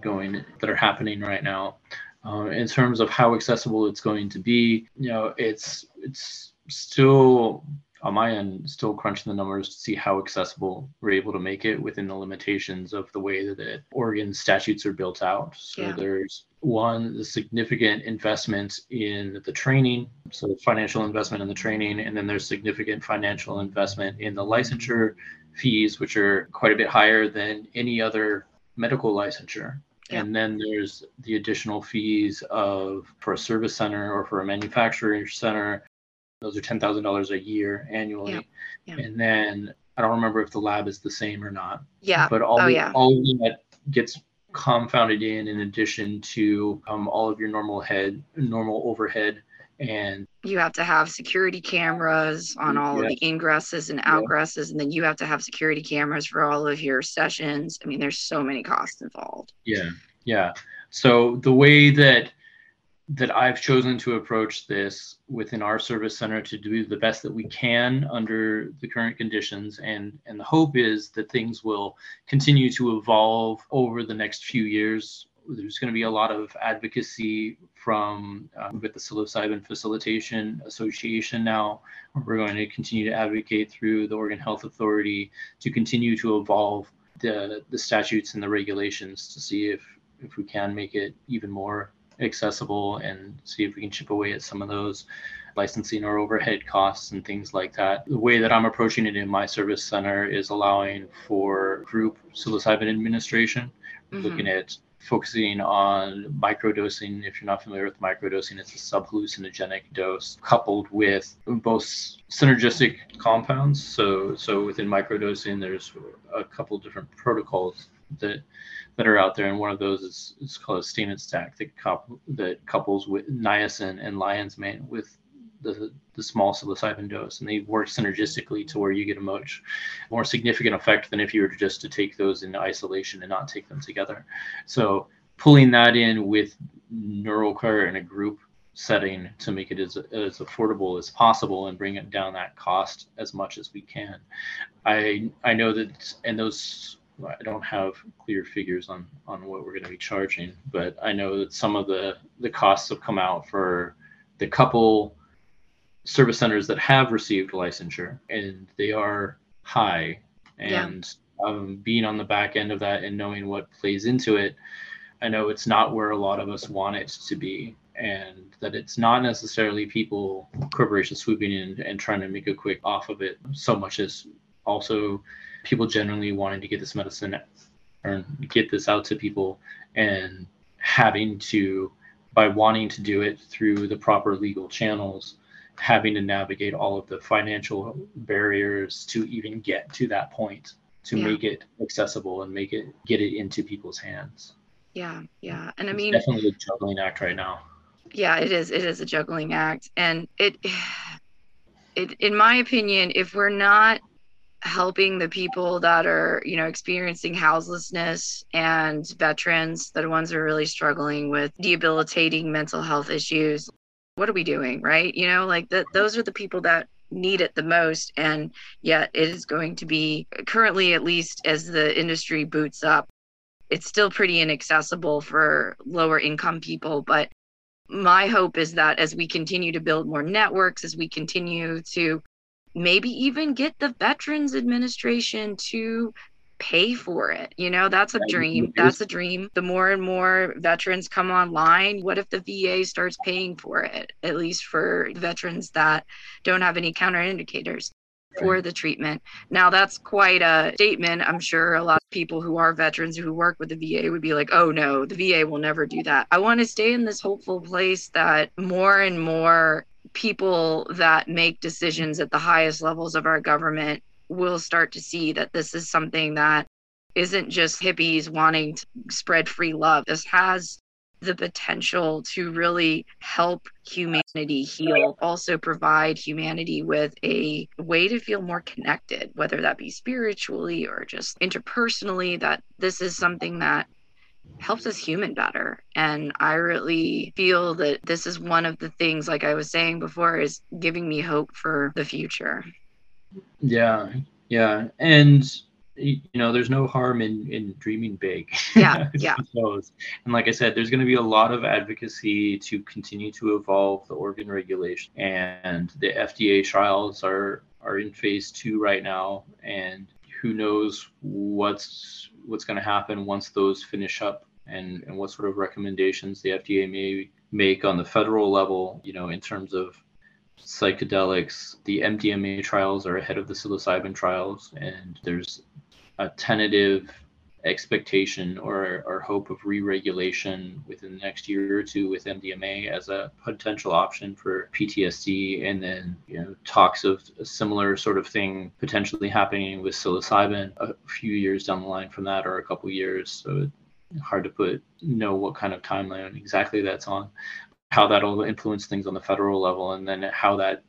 going 0.02 0.44
that 0.60 0.70
are 0.70 0.76
happening 0.76 1.22
right 1.22 1.44
now. 1.44 1.78
Uh, 2.26 2.48
in 2.48 2.68
terms 2.68 3.00
of 3.00 3.10
how 3.10 3.36
accessible 3.36 3.88
it's 3.88 4.02
going 4.02 4.28
to 4.28 4.40
be 4.40 4.88
you 4.98 5.08
know 5.08 5.34
it's 5.38 5.86
it's 6.02 6.54
still 6.68 7.64
on 8.02 8.14
my 8.14 8.32
end 8.32 8.70
still 8.70 8.94
crunching 8.94 9.32
the 9.32 9.36
numbers 9.36 9.70
to 9.70 9.76
see 9.76 9.96
how 9.96 10.20
accessible 10.20 10.90
we're 11.02 11.12
able 11.12 11.34
to 11.34 11.40
make 11.40 11.66
it 11.66 11.82
within 11.82 12.08
the 12.08 12.16
limitations 12.16 12.94
of 12.94 13.12
the 13.12 13.20
way 13.20 13.48
that 13.48 13.58
the 13.58 13.82
Oregon 13.92 14.34
statutes 14.34 14.86
are 14.86 14.94
built 14.94 15.24
out. 15.24 15.56
So 15.58 15.82
yeah. 15.82 15.92
there's 15.94 16.46
one 16.60 17.18
the 17.18 17.24
significant 17.24 18.04
investment 18.04 18.82
in 18.90 19.42
the 19.46 19.52
training, 19.52 20.10
so 20.32 20.56
financial 20.64 21.06
investment 21.06 21.42
in 21.42 21.48
the 21.48 21.54
training, 21.54 22.00
and 22.00 22.16
then 22.16 22.28
there's 22.28 22.48
significant 22.48 23.04
financial 23.04 23.60
investment 23.60 24.20
in 24.20 24.36
the 24.36 24.44
licensure 24.44 25.16
fees, 25.56 26.00
which 26.00 26.18
are 26.18 26.50
quite 26.52 26.72
a 26.72 26.76
bit 26.76 26.88
higher 26.88 27.28
than 27.30 27.68
any 27.76 28.02
other 28.02 28.46
medical 28.76 29.14
licensure. 29.14 29.80
Yeah. 30.10 30.22
And 30.22 30.36
then 30.36 30.58
there's 30.58 31.04
the 31.20 31.36
additional 31.36 31.82
fees 31.82 32.42
of 32.50 33.08
for 33.20 33.34
a 33.34 33.38
service 33.38 33.76
center 33.76 34.14
or 34.14 34.26
for 34.26 34.40
a 34.42 34.46
manufacturing 34.46 35.28
center 35.28 35.84
those 36.42 36.58
are 36.58 36.62
ten 36.62 36.80
thousand 36.80 37.04
dollars 37.04 37.32
a 37.32 37.40
year 37.40 37.88
annually, 37.92 38.34
yeah. 38.34 38.42
Yeah. 38.86 39.04
and 39.04 39.20
then 39.20 39.74
I 39.98 40.02
don't 40.02 40.12
remember 40.12 40.42
if 40.42 40.52
the 40.52 40.60
lab 40.60 40.88
is 40.88 41.00
the 41.00 41.10
same 41.10 41.44
or 41.44 41.52
not. 41.52 41.84
Yeah. 42.02 42.28
But 42.30 42.42
all 42.42 42.62
oh, 42.62 42.66
the, 42.66 42.74
yeah. 42.74 42.92
all 42.94 43.16
that 43.40 43.60
gets 43.92 44.20
compounded 44.54 45.22
in 45.22 45.48
in 45.48 45.62
addition 45.62 46.22
to 46.22 46.82
um, 46.88 47.08
all 47.08 47.30
of 47.30 47.40
your 47.40 47.50
normal 47.50 47.82
head 47.82 48.24
normal 48.36 48.82
overhead 48.86 49.42
and 49.80 50.28
you 50.44 50.58
have 50.58 50.74
to 50.74 50.84
have 50.84 51.10
security 51.10 51.62
cameras 51.62 52.56
on 52.60 52.78
all 52.78 52.98
yeah. 52.98 53.04
of 53.04 53.10
the 53.10 53.20
ingresses 53.20 53.92
and 53.92 54.02
outgresses 54.04 54.68
yeah. 54.68 54.72
and 54.72 54.80
then 54.80 54.92
you 54.92 55.04
have 55.04 55.16
to 55.16 55.26
have 55.26 55.44
security 55.44 55.84
cameras 55.84 56.26
for 56.26 56.44
all 56.44 56.66
of 56.66 56.82
your 56.82 57.02
sessions 57.02 57.78
i 57.84 57.88
mean 57.88 58.00
there's 58.00 58.20
so 58.20 58.42
many 58.42 58.64
costs 58.64 59.02
involved 59.02 59.54
yeah 59.66 59.90
yeah 60.26 60.52
so 60.90 61.36
the 61.38 61.52
way 61.52 61.92
that 61.92 62.32
that 63.10 63.36
I've 63.36 63.62
chosen 63.62 63.98
to 64.00 64.16
approach 64.16 64.68
this 64.68 65.20
within 65.30 65.62
our 65.62 65.80
service 65.80 66.18
center 66.18 66.42
to 66.42 66.58
do 66.58 66.86
the 66.86 66.98
best 66.98 67.24
that 67.24 67.34
we 67.34 67.46
can 67.46 68.06
under 68.12 68.74
the 68.82 68.88
current 68.88 69.18
conditions. 69.18 69.80
And, 69.80 70.20
and 70.26 70.38
the 70.38 70.44
hope 70.44 70.76
is 70.76 71.10
that 71.12 71.32
things 71.32 71.64
will 71.64 71.98
continue 72.28 72.70
to 72.74 72.98
evolve 72.98 73.66
over 73.72 74.04
the 74.04 74.14
next 74.14 74.46
few 74.46 74.64
years. 74.64 75.28
There's 75.48 75.80
going 75.80 75.88
to 75.88 75.94
be 75.94 76.02
a 76.02 76.10
lot 76.10 76.32
of 76.32 76.54
advocacy 76.62 77.58
from 77.76 78.50
uh, 78.60 78.72
with 78.74 78.94
the 78.94 79.00
psilocybin 79.00 79.66
facilitation 79.66 80.62
association 80.66 81.46
now. 81.46 81.80
We're 82.14 82.36
going 82.36 82.58
to 82.58 82.68
continue 82.68 83.06
to 83.06 83.16
advocate 83.16 83.72
through 83.72 84.10
the 84.10 84.16
Oregon 84.16 84.40
Health 84.40 84.66
Authority 84.66 85.32
to 85.62 85.72
continue 85.72 86.18
to 86.18 86.40
evolve 86.40 86.92
the, 87.20 87.64
the 87.70 87.78
statutes 87.78 88.34
and 88.34 88.44
the 88.44 88.50
regulations 88.50 89.34
to 89.34 89.40
see 89.40 89.70
if, 89.70 89.82
if 90.20 90.36
we 90.36 90.44
can 90.44 90.76
make 90.76 90.94
it 90.94 91.16
even 91.30 91.50
more 91.50 91.94
accessible 92.20 92.98
and 92.98 93.38
see 93.44 93.64
if 93.64 93.76
we 93.76 93.82
can 93.82 93.92
chip 93.92 94.10
away 94.10 94.34
at 94.34 94.42
some 94.42 94.62
of 94.62 94.68
those 94.68 95.06
licensing 95.56 96.04
or 96.04 96.20
overhead 96.20 96.66
costs 96.66 97.12
and 97.12 97.26
things 97.26 97.54
like 97.54 97.76
that. 97.76 98.06
The 98.06 98.18
way 98.18 98.40
that 98.40 98.52
I'm 98.52 98.66
approaching 98.66 99.06
it 99.08 99.16
in 99.16 99.28
my 99.28 99.46
service 99.46 99.84
center 99.84 100.26
is 100.26 100.50
allowing 100.50 101.08
for 101.28 101.78
group 101.86 102.18
psilocybin 102.34 102.90
administration, 102.90 103.72
mm-hmm. 104.12 104.24
looking 104.24 104.48
at 104.48 104.78
focusing 105.00 105.60
on 105.62 106.26
microdosing. 106.40 107.26
If 107.26 107.42
you're 107.42 107.48
not 107.48 107.64
familiar 107.64 107.86
with 107.86 108.00
microdosing, 108.00 108.60
it's 108.60 108.74
a 108.74 108.78
subhallucinogenic 108.78 109.82
dose 109.94 110.38
coupled 110.42 110.88
with 110.92 111.36
both 111.46 111.84
synergistic 112.30 112.98
compounds. 113.18 113.84
So, 113.84 114.36
so 114.36 114.66
within 114.66 114.88
microdosing, 114.88 115.60
there's 115.60 115.92
a 116.36 116.44
couple 116.44 116.78
different 116.78 117.10
protocols 117.16 117.90
that 118.20 118.42
that 118.98 119.08
are 119.08 119.18
out 119.18 119.36
there, 119.36 119.48
and 119.48 119.60
one 119.60 119.72
of 119.72 119.80
those 119.80 120.02
is, 120.02 120.36
is 120.42 120.58
called 120.58 120.80
a 120.80 120.82
Stamets 120.82 121.22
stack 121.22 121.56
that, 121.58 121.70
that 122.28 122.66
couples 122.66 123.08
with 123.08 123.30
niacin 123.30 124.04
and 124.04 124.18
lion's 124.18 124.58
mane 124.58 124.86
with 124.90 125.18
the, 125.62 125.92
the 126.16 126.24
small 126.24 126.54
psilocybin 126.54 127.08
dose, 127.08 127.40
and 127.40 127.50
they 127.50 127.60
work 127.60 127.88
synergistically 127.88 128.68
to 128.68 128.80
where 128.80 128.92
you 128.92 129.06
get 129.06 129.18
a 129.18 129.22
much 129.22 129.62
more 130.10 130.24
significant 130.24 130.76
effect 130.76 131.10
than 131.10 131.20
if 131.20 131.34
you 131.34 131.42
were 131.42 131.48
just 131.48 131.80
to 131.82 131.90
take 131.90 132.18
those 132.18 132.44
in 132.44 132.56
isolation 132.56 133.22
and 133.22 133.30
not 133.30 133.48
take 133.48 133.70
them 133.70 133.82
together. 133.82 134.26
So 134.66 135.08
pulling 135.38 135.72
that 135.72 135.96
in 135.96 136.28
with 136.28 136.56
NeuroCare 136.94 137.90
in 137.90 137.98
a 137.98 138.02
group 138.02 138.40
setting 138.74 139.28
to 139.40 139.52
make 139.52 139.72
it 139.72 139.80
as, 139.80 139.98
as 139.98 140.38
affordable 140.38 141.00
as 141.00 141.10
possible 141.10 141.68
and 141.68 141.78
bring 141.78 141.96
it 141.96 142.12
down 142.12 142.34
that 142.34 142.56
cost 142.56 143.10
as 143.18 143.34
much 143.34 143.58
as 143.58 143.74
we 143.74 143.82
can. 143.82 144.20
I 144.86 145.32
I 145.44 145.54
know 145.54 145.74
that 145.74 146.14
and 146.24 146.38
those 146.38 146.98
I 147.26 147.44
don't 147.44 147.64
have 147.64 147.94
clear 148.20 148.44
figures 148.44 148.90
on 148.90 149.08
on 149.28 149.46
what 149.46 149.64
we're 149.64 149.74
going 149.74 149.84
to 149.84 149.90
be 149.90 149.98
charging, 149.98 150.54
but 150.72 150.96
I 151.02 151.14
know 151.14 151.38
that 151.40 151.54
some 151.54 151.76
of 151.76 151.88
the 151.88 152.18
the 152.40 152.50
costs 152.50 152.90
have 152.90 153.02
come 153.02 153.18
out 153.18 153.48
for 153.50 153.96
the 154.38 154.48
couple 154.48 155.16
service 156.04 156.38
centers 156.38 156.68
that 156.68 156.80
have 156.80 157.12
received 157.12 157.52
licensure, 157.52 158.20
and 158.30 158.68
they 158.78 158.92
are 158.92 159.38
high. 159.64 160.20
And 160.60 161.08
yeah. 161.40 161.46
um, 161.46 161.78
being 161.84 162.06
on 162.06 162.18
the 162.18 162.24
back 162.24 162.56
end 162.56 162.72
of 162.72 162.80
that 162.80 163.04
and 163.04 163.18
knowing 163.18 163.48
what 163.48 163.72
plays 163.80 164.06
into 164.06 164.38
it, 164.38 164.56
I 165.22 165.28
know 165.30 165.50
it's 165.50 165.68
not 165.68 165.94
where 165.94 166.12
a 166.12 166.18
lot 166.18 166.40
of 166.40 166.50
us 166.50 166.70
want 166.70 166.96
it 166.96 167.10
to 167.28 167.36
be, 167.36 167.76
and 167.96 168.56
that 168.60 168.76
it's 168.76 168.98
not 168.98 169.24
necessarily 169.24 169.86
people 169.86 170.50
corporations 170.74 171.20
swooping 171.20 171.52
in 171.52 171.82
and 171.82 172.00
trying 172.00 172.22
to 172.22 172.28
make 172.30 172.48
a 172.48 172.54
quick 172.54 172.80
off 172.84 173.10
of 173.10 173.22
it 173.22 173.38
so 173.52 173.76
much 173.76 174.00
as 174.00 174.28
also 174.66 175.24
people 175.68 175.86
generally 175.86 176.32
wanting 176.32 176.62
to 176.62 176.68
get 176.68 176.80
this 176.80 176.96
medicine 176.96 177.38
or 178.06 178.24
get 178.48 178.72
this 178.72 178.88
out 178.88 179.04
to 179.06 179.16
people 179.16 179.60
and 179.96 180.48
having 180.78 181.38
to 181.38 181.92
by 182.34 182.48
wanting 182.48 182.88
to 182.88 183.02
do 183.02 183.22
it 183.22 183.40
through 183.40 183.88
the 183.88 183.98
proper 183.98 184.36
legal 184.36 184.70
channels 184.70 185.36
having 185.80 186.14
to 186.14 186.22
navigate 186.22 186.74
all 186.74 186.98
of 186.98 187.06
the 187.08 187.20
financial 187.20 187.96
barriers 188.16 189.06
to 189.06 189.26
even 189.30 189.60
get 189.60 189.92
to 189.94 190.08
that 190.08 190.32
point 190.32 190.74
to 191.04 191.18
yeah. 191.18 191.24
make 191.24 191.44
it 191.44 191.64
accessible 191.82 192.44
and 192.44 192.54
make 192.54 192.74
it 192.74 192.86
get 193.06 193.22
it 193.22 193.38
into 193.38 193.64
people's 193.64 193.98
hands. 193.98 194.54
Yeah 194.94 195.22
yeah. 195.42 195.72
And 195.78 195.90
i 195.90 195.94
mean 195.94 196.16
it's 196.16 196.26
definitely 196.26 196.50
a 196.50 196.54
juggling 196.54 197.00
act 197.00 197.20
right 197.22 197.36
now. 197.36 197.60
Yeah 198.14 198.38
it 198.38 198.52
is 198.52 198.72
it 198.72 198.86
is 198.86 199.02
a 199.02 199.06
juggling 199.06 199.54
act. 199.54 199.92
And 199.98 200.28
it 200.38 200.58
it 201.96 202.14
in 202.20 202.36
my 202.36 202.56
opinion 202.56 203.12
if 203.14 203.36
we're 203.36 203.50
not 203.50 204.00
helping 204.68 205.18
the 205.18 205.30
people 205.30 205.80
that 205.80 206.06
are 206.06 206.42
you 206.46 206.58
know 206.58 206.66
experiencing 206.66 207.34
houselessness 207.34 208.44
and 208.54 209.08
veterans 209.18 209.92
the 209.92 210.08
ones 210.10 210.30
that 210.30 210.38
are 210.38 210.44
really 210.44 210.66
struggling 210.66 211.30
with 211.30 211.52
debilitating 211.60 212.52
mental 212.52 212.82
health 212.82 213.10
issues. 213.10 213.70
What 214.16 214.30
are 214.30 214.34
we 214.34 214.44
doing 214.44 214.82
right? 214.82 215.14
You 215.14 215.28
know 215.28 215.46
like 215.46 215.70
that 215.70 215.86
those 215.94 216.18
are 216.18 216.24
the 216.24 216.32
people 216.32 216.62
that 216.62 216.88
need 217.10 217.42
it 217.42 217.56
the 217.56 217.64
most 217.64 218.12
and 218.18 218.52
yet 218.82 219.10
it 219.14 219.30
is 219.30 219.46
going 219.46 219.76
to 219.78 219.86
be 219.86 220.28
currently 220.46 220.94
at 220.94 221.04
least 221.04 221.42
as 221.46 221.66
the 221.66 221.98
industry 221.98 222.44
boots 222.44 222.84
up 222.84 223.08
it's 223.70 223.88
still 223.88 224.10
pretty 224.10 224.42
inaccessible 224.42 225.22
for 225.22 225.78
lower 225.86 226.20
income 226.20 226.60
people 226.60 227.02
but 227.02 227.30
my 227.90 228.28
hope 228.28 228.58
is 228.58 228.74
that 228.74 229.00
as 229.00 229.16
we 229.16 229.26
continue 229.26 229.72
to 229.72 229.80
build 229.80 230.06
more 230.06 230.24
networks 230.24 230.84
as 230.84 230.98
we 230.98 231.08
continue 231.08 231.82
to 231.82 232.22
maybe 232.78 233.10
even 233.10 233.54
get 233.54 233.78
the 233.80 233.96
Veterans 234.00 234.56
Administration 234.56 235.56
to 235.58 236.14
pay 236.60 236.94
for 236.94 237.32
it. 237.32 237.54
You 237.58 237.70
know, 237.70 237.90
that's 237.90 238.16
a 238.16 238.20
dream. 238.28 238.74
That's 238.76 239.02
a 239.02 239.06
dream. 239.06 239.50
The 239.54 239.62
more 239.62 239.92
and 239.92 240.02
more 240.02 240.54
veterans 240.58 241.08
come 241.08 241.32
online, 241.32 242.02
what 242.02 242.18
if 242.18 242.30
the 242.30 242.40
VA 242.40 242.86
starts 242.86 243.18
paying 243.24 243.56
for 243.56 243.84
it, 243.84 244.12
at 244.24 244.36
least 244.36 244.66
for 244.66 245.10
veterans 245.16 245.70
that 245.72 246.06
don't 246.44 246.62
have 246.62 246.78
any 246.78 246.94
counterindicators? 246.94 247.92
For 248.40 248.62
the 248.62 248.72
treatment. 248.72 249.24
Now, 249.50 249.72
that's 249.72 249.98
quite 249.98 250.44
a 250.44 250.72
statement. 250.76 251.24
I'm 251.24 251.40
sure 251.40 251.74
a 251.74 251.84
lot 251.84 251.96
of 252.04 252.10
people 252.12 252.40
who 252.40 252.58
are 252.58 252.72
veterans 252.72 253.18
who 253.18 253.34
work 253.34 253.56
with 253.58 253.70
the 253.70 253.76
VA 253.76 254.12
would 254.12 254.22
be 254.22 254.36
like, 254.36 254.50
oh 254.52 254.70
no, 254.70 255.08
the 255.08 255.16
VA 255.16 255.48
will 255.48 255.58
never 255.58 255.88
do 255.88 256.04
that. 256.04 256.28
I 256.30 256.38
want 256.38 256.60
to 256.60 256.66
stay 256.68 256.94
in 256.94 257.04
this 257.04 257.20
hopeful 257.20 257.62
place 257.62 258.10
that 258.10 258.52
more 258.56 259.02
and 259.02 259.20
more 259.20 259.88
people 260.14 260.88
that 260.92 261.28
make 261.28 261.60
decisions 261.60 262.20
at 262.20 262.32
the 262.32 262.38
highest 262.38 262.82
levels 262.82 263.16
of 263.16 263.26
our 263.26 263.40
government 263.40 264.04
will 264.30 264.60
start 264.60 264.92
to 264.92 265.02
see 265.02 265.32
that 265.34 265.54
this 265.54 265.74
is 265.74 265.90
something 265.90 266.36
that 266.36 266.68
isn't 267.16 267.50
just 267.50 267.82
hippies 267.82 268.30
wanting 268.30 268.76
to 268.76 268.86
spread 269.10 269.50
free 269.50 269.74
love. 269.74 270.04
This 270.06 270.26
has 270.26 270.80
the 271.20 271.36
potential 271.36 272.22
to 272.22 272.52
really 272.52 273.06
help 273.20 273.68
humanity 273.88 274.62
heal, 274.62 275.18
also 275.22 275.58
provide 275.58 276.18
humanity 276.18 276.84
with 276.84 277.14
a 277.24 277.68
way 277.80 278.08
to 278.08 278.20
feel 278.20 278.42
more 278.42 278.62
connected, 278.62 279.32
whether 279.34 279.62
that 279.62 279.78
be 279.78 279.90
spiritually 279.90 280.86
or 280.86 281.06
just 281.06 281.40
interpersonally, 281.40 282.40
that 282.40 282.62
this 282.78 283.02
is 283.02 283.18
something 283.18 283.60
that 283.60 283.88
helps 284.60 284.86
us 284.86 284.98
human 284.98 285.34
better. 285.34 285.84
And 285.96 286.32
I 286.40 286.54
really 286.56 287.34
feel 287.36 287.76
that 287.76 288.00
this 288.04 288.28
is 288.28 288.40
one 288.40 288.66
of 288.66 288.78
the 288.80 288.90
things, 288.92 289.28
like 289.28 289.44
I 289.44 289.54
was 289.54 289.70
saying 289.70 290.00
before, 290.00 290.38
is 290.38 290.62
giving 290.80 291.08
me 291.08 291.22
hope 291.22 291.56
for 291.56 291.92
the 291.96 292.06
future. 292.06 292.66
Yeah, 293.60 294.10
yeah. 294.50 294.88
And 295.00 295.44
you 295.98 296.22
know 296.36 296.52
there's 296.52 296.70
no 296.70 296.86
harm 296.86 297.22
in 297.22 297.52
in 297.52 297.74
dreaming 297.80 298.16
big 298.16 298.50
yeah 298.76 299.10
yeah 299.16 299.36
and 299.56 300.34
like 300.34 300.48
i 300.48 300.52
said 300.52 300.76
there's 300.76 300.90
going 300.90 301.00
to 301.00 301.06
be 301.06 301.16
a 301.16 301.22
lot 301.22 301.52
of 301.52 301.66
advocacy 301.66 302.58
to 302.58 302.82
continue 302.84 303.32
to 303.32 303.56
evolve 303.56 304.08
the 304.08 304.14
Oregon 304.14 304.48
regulation 304.48 305.12
and 305.18 305.92
the 306.00 306.14
fda 306.14 306.64
trials 306.64 307.24
are 307.24 307.64
are 307.82 308.00
in 308.00 308.12
phase 308.12 308.52
two 308.52 308.80
right 308.80 309.02
now 309.04 309.44
and 309.64 310.08
who 310.42 310.54
knows 310.54 311.10
what's 311.22 312.30
what's 312.48 312.66
going 312.66 312.78
to 312.78 312.84
happen 312.84 313.26
once 313.26 313.50
those 313.50 313.84
finish 313.84 314.22
up 314.22 314.46
and 314.68 315.04
and 315.04 315.16
what 315.16 315.32
sort 315.32 315.50
of 315.50 315.58
recommendations 315.58 316.42
the 316.42 316.50
fda 316.50 316.90
may 316.90 317.30
make 317.52 317.86
on 317.86 317.98
the 317.98 318.04
federal 318.04 318.52
level 318.52 319.00
you 319.04 319.14
know 319.14 319.30
in 319.30 319.40
terms 319.40 319.74
of 319.74 319.96
psychedelics. 320.60 321.78
The 321.86 322.02
MDMA 322.02 322.64
trials 322.64 323.06
are 323.06 323.18
ahead 323.18 323.38
of 323.38 323.48
the 323.48 323.54
psilocybin 323.54 324.14
trials, 324.14 324.74
and 324.78 325.20
there's 325.24 325.62
a 326.20 326.30
tentative 326.30 327.10
expectation 327.68 328.58
or, 328.58 329.04
or 329.06 329.20
hope 329.20 329.50
of 329.50 329.58
re-regulation 329.66 330.84
within 330.88 331.14
the 331.14 331.20
next 331.20 331.48
year 331.48 331.78
or 331.78 331.84
two 331.84 332.10
with 332.10 332.26
MDMA 332.26 332.90
as 332.90 333.10
a 333.10 333.32
potential 333.44 333.92
option 333.92 334.36
for 334.36 334.70
PTSD, 334.74 335.70
and 335.70 335.82
then 335.82 336.16
you 336.28 336.40
know 336.40 336.56
talks 336.66 337.04
of 337.04 337.24
a 337.40 337.46
similar 337.46 337.96
sort 337.98 338.18
of 338.18 338.28
thing 338.28 338.72
potentially 338.80 339.30
happening 339.30 339.82
with 339.82 339.96
psilocybin 339.96 340.72
a 340.78 340.96
few 341.08 341.34
years 341.34 341.66
down 341.66 341.82
the 341.82 341.88
line 341.88 342.10
from 342.10 342.24
that, 342.24 342.48
or 342.48 342.58
a 342.58 342.64
couple 342.64 342.90
years. 342.90 343.30
So 343.32 343.70
hard 344.24 344.44
to 344.46 344.50
put 344.50 344.84
know 345.02 345.36
what 345.36 345.56
kind 345.56 345.74
of 345.74 345.82
timeline 345.82 346.36
exactly 346.36 346.82
that's 346.82 347.08
on, 347.08 347.30
how 347.92 348.08
that'll 348.08 348.44
influence 348.44 348.88
things 348.88 349.08
on 349.08 349.14
the 349.14 349.22
federal 349.22 349.62
level, 349.62 349.94
and 349.94 350.08
then 350.08 350.24
how 350.34 350.56
that 350.58 350.84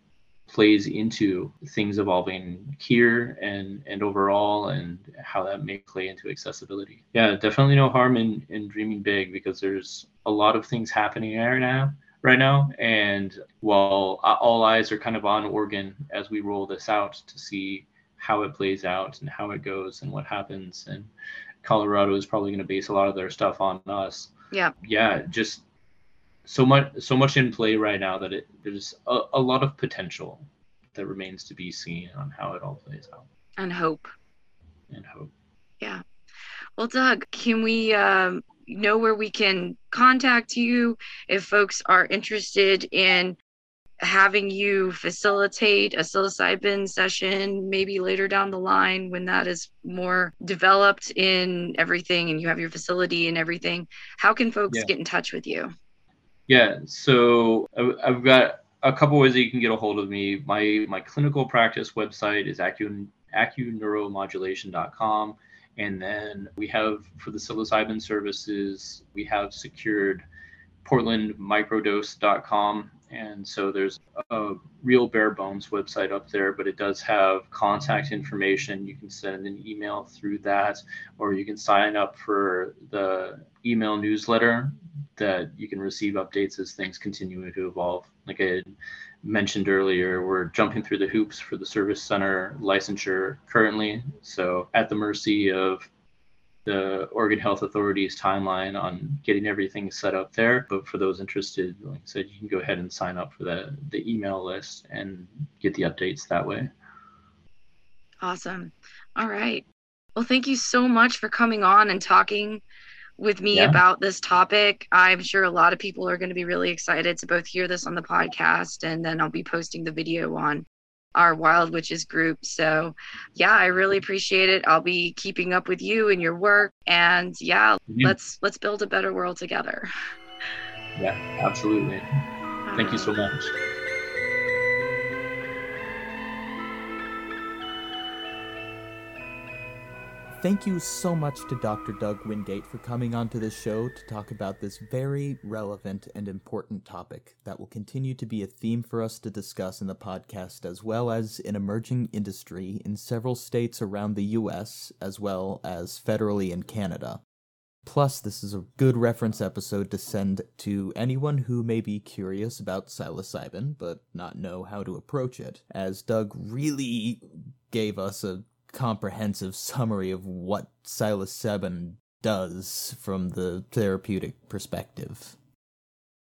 plays 0.48 0.86
into 0.86 1.52
things 1.68 1.98
evolving 1.98 2.76
here 2.80 3.38
and 3.40 3.82
and 3.86 4.02
overall 4.02 4.70
and 4.70 4.98
how 5.22 5.44
that 5.44 5.64
may 5.64 5.78
play 5.78 6.08
into 6.08 6.28
accessibility. 6.28 7.04
Yeah 7.12 7.36
definitely 7.36 7.76
no 7.76 7.88
harm 7.88 8.16
in 8.16 8.44
in 8.48 8.68
dreaming 8.68 9.02
big 9.02 9.32
because 9.32 9.60
there's 9.60 10.06
a 10.26 10.30
lot 10.30 10.56
of 10.56 10.66
things 10.66 10.90
happening 10.90 11.38
right 11.38 11.58
now 11.58 11.92
right 12.22 12.38
now. 12.38 12.70
And 12.78 13.38
while 13.60 14.20
all 14.22 14.64
eyes 14.64 14.90
are 14.90 14.98
kind 14.98 15.16
of 15.16 15.24
on 15.24 15.44
oregon 15.44 15.94
as 16.10 16.30
we 16.30 16.40
roll 16.40 16.66
this 16.66 16.88
out 16.88 17.14
to 17.26 17.38
see 17.38 17.86
how 18.16 18.42
it 18.42 18.54
plays 18.54 18.84
out 18.84 19.20
and 19.20 19.30
how 19.30 19.50
it 19.52 19.62
goes 19.62 20.02
and 20.02 20.10
what 20.10 20.26
happens 20.26 20.86
and 20.90 21.04
colorado 21.62 22.14
is 22.14 22.26
probably 22.26 22.50
going 22.50 22.58
to 22.58 22.64
base 22.64 22.88
a 22.88 22.92
lot 22.92 23.08
of 23.08 23.14
their 23.14 23.30
stuff 23.30 23.60
on 23.60 23.80
us. 23.86 24.28
Yeah. 24.50 24.72
Yeah 24.84 25.22
just 25.28 25.62
so 26.48 26.64
much 26.64 26.90
so 26.98 27.14
much 27.14 27.36
in 27.36 27.52
play 27.52 27.76
right 27.76 28.00
now 28.00 28.16
that 28.16 28.32
it 28.32 28.46
there's 28.64 28.94
a, 29.06 29.20
a 29.34 29.40
lot 29.40 29.62
of 29.62 29.76
potential 29.76 30.40
that 30.94 31.06
remains 31.06 31.44
to 31.44 31.54
be 31.54 31.70
seen 31.70 32.08
on 32.16 32.32
how 32.36 32.54
it 32.54 32.62
all 32.62 32.74
plays 32.74 33.06
out. 33.12 33.26
And 33.58 33.70
hope. 33.70 34.08
And 34.90 35.04
hope. 35.04 35.30
Yeah. 35.78 36.00
Well 36.78 36.86
Dug 36.86 37.30
can 37.30 37.62
we 37.62 37.92
um, 37.92 38.42
know 38.66 38.96
where 38.96 39.14
we 39.14 39.30
can 39.30 39.76
contact 39.90 40.56
you 40.56 40.96
if 41.28 41.44
folks 41.44 41.82
are 41.84 42.06
interested 42.06 42.88
in 42.92 43.36
having 43.98 44.48
you 44.48 44.90
facilitate 44.92 45.92
a 45.92 45.98
psilocybin 45.98 46.88
session 46.88 47.68
maybe 47.68 48.00
later 48.00 48.26
down 48.26 48.50
the 48.50 48.58
line 48.58 49.10
when 49.10 49.26
that 49.26 49.46
is 49.46 49.68
more 49.84 50.32
developed 50.42 51.10
in 51.14 51.74
everything 51.76 52.30
and 52.30 52.40
you 52.40 52.48
have 52.48 52.58
your 52.58 52.70
facility 52.70 53.28
and 53.28 53.36
everything? 53.36 53.86
How 54.16 54.32
can 54.32 54.50
folks 54.50 54.78
yeah. 54.78 54.84
get 54.84 54.98
in 54.98 55.04
touch 55.04 55.34
with 55.34 55.46
you 55.46 55.74
yeah, 56.48 56.78
so 56.86 57.68
I've 58.02 58.24
got 58.24 58.60
a 58.82 58.92
couple 58.92 59.18
ways 59.18 59.34
that 59.34 59.40
you 59.40 59.50
can 59.50 59.60
get 59.60 59.70
a 59.70 59.76
hold 59.76 59.98
of 59.98 60.08
me. 60.08 60.42
My 60.46 60.86
my 60.88 61.00
clinical 61.00 61.44
practice 61.44 61.92
website 61.92 62.46
is 62.46 62.58
acu, 62.58 63.06
acuneuromodulation.com. 63.36 65.36
And 65.76 66.00
then 66.02 66.48
we 66.56 66.66
have 66.68 67.04
for 67.18 67.30
the 67.30 67.36
psilocybin 67.38 68.00
services, 68.02 69.02
we 69.14 69.24
have 69.24 69.52
secured 69.52 70.22
portlandmicrodose.com. 70.84 72.90
And 73.10 73.46
so 73.46 73.72
there's 73.72 74.00
a 74.30 74.54
real 74.82 75.06
bare 75.06 75.30
bones 75.30 75.68
website 75.68 76.12
up 76.12 76.30
there, 76.30 76.52
but 76.52 76.66
it 76.66 76.76
does 76.76 77.00
have 77.02 77.48
contact 77.50 78.12
information. 78.12 78.86
You 78.86 78.96
can 78.96 79.08
send 79.08 79.46
an 79.46 79.62
email 79.66 80.04
through 80.04 80.38
that, 80.40 80.78
or 81.18 81.32
you 81.32 81.44
can 81.44 81.56
sign 81.56 81.96
up 81.96 82.18
for 82.18 82.74
the 82.90 83.40
email 83.64 83.96
newsletter 83.96 84.72
that 85.16 85.50
you 85.56 85.68
can 85.68 85.80
receive 85.80 86.14
updates 86.14 86.58
as 86.58 86.72
things 86.72 86.98
continue 86.98 87.50
to 87.52 87.68
evolve. 87.68 88.04
Like 88.26 88.40
I 88.40 88.62
mentioned 89.24 89.68
earlier, 89.68 90.26
we're 90.26 90.46
jumping 90.46 90.82
through 90.82 90.98
the 90.98 91.08
hoops 91.08 91.38
for 91.38 91.56
the 91.56 91.66
service 91.66 92.02
center 92.02 92.56
licensure 92.60 93.38
currently. 93.50 94.02
So 94.20 94.68
at 94.74 94.88
the 94.88 94.94
mercy 94.94 95.50
of 95.50 95.88
the 96.68 97.04
Oregon 97.12 97.38
Health 97.38 97.62
Authority's 97.62 98.20
timeline 98.20 98.78
on 98.78 99.18
getting 99.24 99.46
everything 99.46 99.90
set 99.90 100.14
up 100.14 100.34
there. 100.34 100.66
But 100.68 100.86
for 100.86 100.98
those 100.98 101.18
interested, 101.18 101.74
like 101.80 101.96
I 101.96 102.02
said, 102.04 102.26
you 102.30 102.38
can 102.38 102.48
go 102.48 102.58
ahead 102.58 102.76
and 102.76 102.92
sign 102.92 103.16
up 103.16 103.32
for 103.32 103.44
the, 103.44 103.74
the 103.88 104.06
email 104.06 104.44
list 104.44 104.86
and 104.90 105.26
get 105.60 105.72
the 105.72 105.84
updates 105.84 106.28
that 106.28 106.46
way. 106.46 106.68
Awesome. 108.20 108.70
All 109.16 109.28
right. 109.28 109.64
Well, 110.14 110.26
thank 110.26 110.46
you 110.46 110.56
so 110.56 110.86
much 110.86 111.16
for 111.16 111.30
coming 111.30 111.64
on 111.64 111.88
and 111.88 112.02
talking 112.02 112.60
with 113.16 113.40
me 113.40 113.56
yeah. 113.56 113.70
about 113.70 113.98
this 113.98 114.20
topic. 114.20 114.86
I'm 114.92 115.22
sure 115.22 115.44
a 115.44 115.50
lot 115.50 115.72
of 115.72 115.78
people 115.78 116.06
are 116.06 116.18
going 116.18 116.28
to 116.28 116.34
be 116.34 116.44
really 116.44 116.68
excited 116.68 117.16
to 117.16 117.26
both 117.26 117.46
hear 117.46 117.66
this 117.66 117.86
on 117.86 117.94
the 117.94 118.02
podcast 118.02 118.84
and 118.86 119.02
then 119.02 119.22
I'll 119.22 119.30
be 119.30 119.42
posting 119.42 119.84
the 119.84 119.92
video 119.92 120.36
on 120.36 120.66
our 121.14 121.34
Wild 121.34 121.72
Witches 121.72 122.04
group. 122.04 122.38
So, 122.42 122.94
yeah, 123.34 123.52
I 123.52 123.66
really 123.66 123.96
appreciate 123.96 124.48
it. 124.48 124.64
I'll 124.66 124.80
be 124.80 125.12
keeping 125.14 125.52
up 125.52 125.68
with 125.68 125.82
you 125.82 126.10
and 126.10 126.20
your 126.20 126.36
work 126.36 126.72
and 126.86 127.34
yeah, 127.40 127.76
mm-hmm. 127.90 128.06
let's 128.06 128.38
let's 128.42 128.58
build 128.58 128.82
a 128.82 128.86
better 128.86 129.12
world 129.12 129.36
together. 129.36 129.88
Yeah, 131.00 131.14
absolutely. 131.40 132.02
Thank 132.76 132.92
you 132.92 132.98
so 132.98 133.12
much. 133.12 133.44
Thank 140.40 140.68
you 140.68 140.78
so 140.78 141.16
much 141.16 141.48
to 141.48 141.58
Dr. 141.58 141.94
Dug 141.94 142.24
Wingate 142.24 142.64
for 142.64 142.78
coming 142.78 143.12
onto 143.12 143.40
the 143.40 143.50
show 143.50 143.88
to 143.88 144.06
talk 144.06 144.30
about 144.30 144.60
this 144.60 144.78
very 144.78 145.36
relevant 145.42 146.06
and 146.14 146.28
important 146.28 146.84
topic 146.84 147.34
that 147.42 147.58
will 147.58 147.66
continue 147.66 148.14
to 148.14 148.24
be 148.24 148.44
a 148.44 148.46
theme 148.46 148.84
for 148.84 149.02
us 149.02 149.18
to 149.18 149.30
discuss 149.30 149.80
in 149.80 149.88
the 149.88 149.96
podcast, 149.96 150.64
as 150.64 150.80
well 150.80 151.10
as 151.10 151.40
an 151.40 151.56
emerging 151.56 152.08
industry 152.12 152.80
in 152.84 152.96
several 152.96 153.34
states 153.34 153.82
around 153.82 154.14
the 154.14 154.22
US, 154.24 154.92
as 155.00 155.18
well 155.18 155.60
as 155.64 156.00
federally 156.00 156.52
in 156.52 156.62
Canada. 156.62 157.20
Plus, 157.84 158.20
this 158.20 158.44
is 158.44 158.54
a 158.54 158.64
good 158.76 158.96
reference 158.96 159.40
episode 159.40 159.90
to 159.90 159.98
send 159.98 160.42
to 160.58 160.92
anyone 160.94 161.38
who 161.38 161.64
may 161.64 161.80
be 161.80 161.98
curious 161.98 162.60
about 162.60 162.86
psilocybin 162.86 163.76
but 163.76 164.04
not 164.14 164.38
know 164.38 164.62
how 164.62 164.84
to 164.84 164.94
approach 164.94 165.40
it, 165.40 165.62
as 165.72 166.00
Dug 166.00 166.32
really 166.36 167.20
gave 167.72 167.98
us 167.98 168.22
a 168.22 168.44
comprehensive 168.72 169.54
summary 169.54 170.10
of 170.10 170.26
what 170.26 170.70
psilocybin 170.84 171.94
does 172.22 172.96
from 173.00 173.30
the 173.30 173.64
therapeutic 173.70 174.48
perspective. 174.48 175.36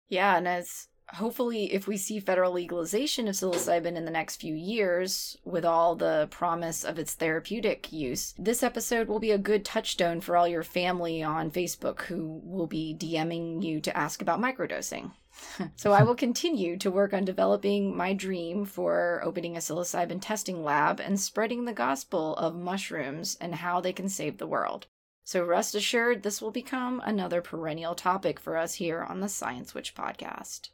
Yeah, 0.09 0.36
and 0.36 0.49
as 0.49 0.89
hopefully 1.14 1.72
if 1.72 1.86
we 1.86 1.97
see 1.97 2.20
federal 2.20 2.53
legalization 2.53 3.28
of 3.28 3.34
psilocybin 3.34 3.97
in 3.97 4.05
the 4.05 4.11
next 4.11 4.36
few 4.36 4.55
years 4.55 5.36
with 5.45 5.64
all 5.64 5.95
the 5.95 6.28
promise 6.30 6.84
of 6.84 6.99
its 6.99 7.14
therapeutic 7.14 7.91
use 7.93 8.34
this 8.39 8.62
episode 8.62 9.09
will 9.09 9.18
be 9.18 9.30
a 9.30 9.39
good 9.39 9.64
touchstone 9.64 10.20
for 10.20 10.36
all 10.36 10.47
your 10.47 10.62
family 10.62 11.22
on 11.22 11.51
facebook 11.51 12.03
who 12.03 12.41
will 12.45 12.66
be 12.66 12.95
dming 12.99 13.62
you 13.62 13.80
to 13.80 13.97
ask 13.97 14.20
about 14.20 14.41
microdosing 14.41 15.11
so 15.76 15.93
I 15.93 16.03
will 16.03 16.14
continue 16.14 16.76
to 16.78 16.91
work 16.91 17.12
on 17.12 17.24
developing 17.24 17.97
my 17.97 18.12
dream 18.12 18.64
for 18.64 19.20
opening 19.24 19.57
a 19.57 19.61
psilocybin 19.61 20.20
testing 20.20 20.62
lab 20.62 21.01
and 21.01 21.18
spreading 21.18 21.64
the 21.64 21.72
gospel 21.72 22.36
of 22.36 22.55
mushrooms 22.55 23.36
and 23.41 23.57
how 23.57 23.80
they 23.80 23.93
can 23.93 24.09
save 24.09 24.39
the 24.39 24.47
world. 24.47 24.86
So 25.24 25.45
rest 25.45 25.74
assured, 25.74 26.22
this 26.22 26.41
will 26.41 26.51
become 26.51 27.03
another 27.05 27.43
perennial 27.43 27.95
topic 27.95 28.41
for 28.41 28.57
us 28.57 28.74
here 28.74 29.03
on 29.03 29.20
the 29.20 29.28
Science 29.28 29.74
Witch 29.74 29.95
podcast. 29.95 30.70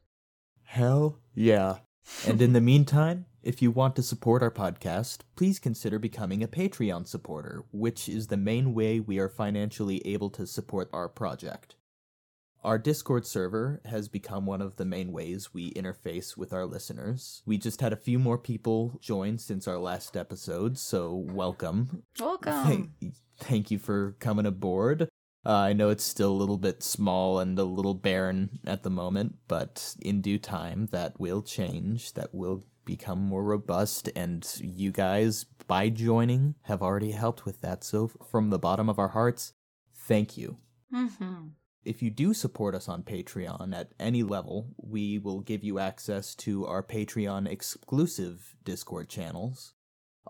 Hell 0.63 1.19
yeah. 1.35 1.79
And 2.27 2.41
in 2.41 2.53
the 2.53 2.61
meantime, 2.73 3.27
if 3.43 3.61
you 3.61 3.71
want 3.71 3.97
to 3.97 4.03
support 4.03 4.43
our 4.43 4.51
podcast, 4.51 5.19
please 5.37 5.59
consider 5.59 5.99
becoming 5.99 6.43
a 6.43 6.49
Patreon 6.49 7.07
supporter, 7.07 7.65
which 7.73 8.09
is 8.09 8.29
the 8.29 8.37
main 8.37 8.75
way 8.75 9.01
we 9.01 9.19
are 9.19 9.29
financially 9.29 10.01
able 10.07 10.31
to 10.31 10.47
support 10.47 10.89
our 10.93 11.09
project. 11.09 11.75
Our 12.65 12.79
Discord 12.79 13.27
server 13.27 13.83
has 13.85 14.09
become 14.09 14.47
one 14.47 14.63
of 14.63 14.77
the 14.77 14.87
main 14.87 15.13
ways 15.13 15.53
we 15.53 15.75
interface 15.75 16.35
with 16.35 16.55
our 16.55 16.65
listeners. 16.65 17.43
We 17.45 17.59
just 17.59 17.83
had 17.83 17.93
a 17.93 17.97
few 17.97 18.19
more 18.19 18.39
people 18.39 18.99
join 19.03 19.37
since 19.37 19.69
our 19.69 19.77
last 19.77 20.17
episode, 20.17 20.79
so 20.79 21.15
welcome. 21.15 22.05
Welcome. 22.19 22.95
Thank, 23.01 23.15
thank 23.39 23.71
you 23.71 23.79
for 23.79 24.17
coming 24.19 24.47
aboard. 24.47 25.11
Uh, 25.45 25.53
I 25.53 25.73
know 25.75 25.91
it's 25.91 26.05
still 26.05 26.33
a 26.33 26.41
little 26.41 26.57
bit 26.57 26.83
small 26.83 27.39
and 27.39 27.59
a 27.59 27.65
little 27.65 27.93
barren 27.93 28.61
at 28.67 28.83
the 28.83 28.89
moment, 28.89 29.35
but 29.47 29.95
in 30.01 30.23
due 30.23 30.39
time 30.39 30.87
that 30.87 31.21
will 31.21 31.43
change. 31.43 32.15
That 32.15 32.35
will 32.35 32.65
become 32.87 33.19
more 33.19 33.45
robust, 33.45 34.09
and 34.17 34.51
you 34.59 34.91
guys, 34.91 35.45
by 35.67 35.91
joining, 35.91 36.55
have 36.63 36.81
already 36.81 37.11
helped 37.11 37.45
with 37.45 37.61
that. 37.61 37.85
So, 37.85 38.11
from 38.31 38.49
the 38.49 38.59
bottom 38.59 38.89
of 38.89 38.99
our 38.99 39.09
hearts, 39.09 39.53
thank 39.95 40.39
you. 40.39 40.57
Mm-hmm. 40.91 41.49
If 41.85 42.01
you 42.03 42.09
do 42.09 42.33
support 42.33 42.75
us 42.75 42.89
on 42.89 43.03
Patreon 43.03 43.75
at 43.75 43.93
any 44.01 44.23
level, 44.23 44.69
we 44.79 45.19
will 45.19 45.41
give 45.41 45.63
you 45.63 45.79
access 45.79 46.35
to 46.37 46.67
our 46.67 46.83
Patreon 46.83 47.47
exclusive 47.47 48.57
Discord 48.65 49.11
channels. 49.11 49.75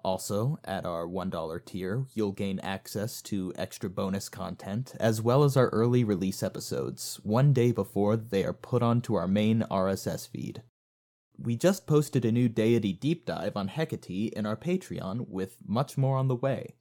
Also, 0.02 0.58
at 0.64 0.84
our 0.84 1.06
$1 1.06 1.64
tier, 1.64 2.06
you'll 2.12 2.32
gain 2.32 2.58
access 2.58 3.22
to 3.22 3.52
extra 3.56 3.88
bonus 3.88 4.28
content, 4.28 4.94
as 4.98 5.22
well 5.22 5.44
as 5.44 5.56
our 5.56 5.68
early 5.68 6.02
release 6.02 6.42
episodes, 6.42 7.20
one 7.22 7.52
day 7.52 7.70
before 7.70 8.16
they 8.16 8.44
are 8.44 8.52
put 8.52 8.82
onto 8.82 9.14
our 9.14 9.28
main 9.28 9.64
RSS 9.70 10.28
feed. 10.28 10.62
We 11.38 11.56
just 11.56 11.86
posted 11.86 12.24
a 12.24 12.32
new 12.32 12.48
deity 12.48 12.92
deep 12.92 13.26
dive 13.26 13.56
on 13.56 13.68
Hecate 13.68 14.32
in 14.32 14.44
our 14.44 14.56
Patreon, 14.56 15.28
with 15.28 15.58
much 15.64 15.96
more 15.96 16.16
on 16.16 16.26
the 16.26 16.34
way. 16.34 16.74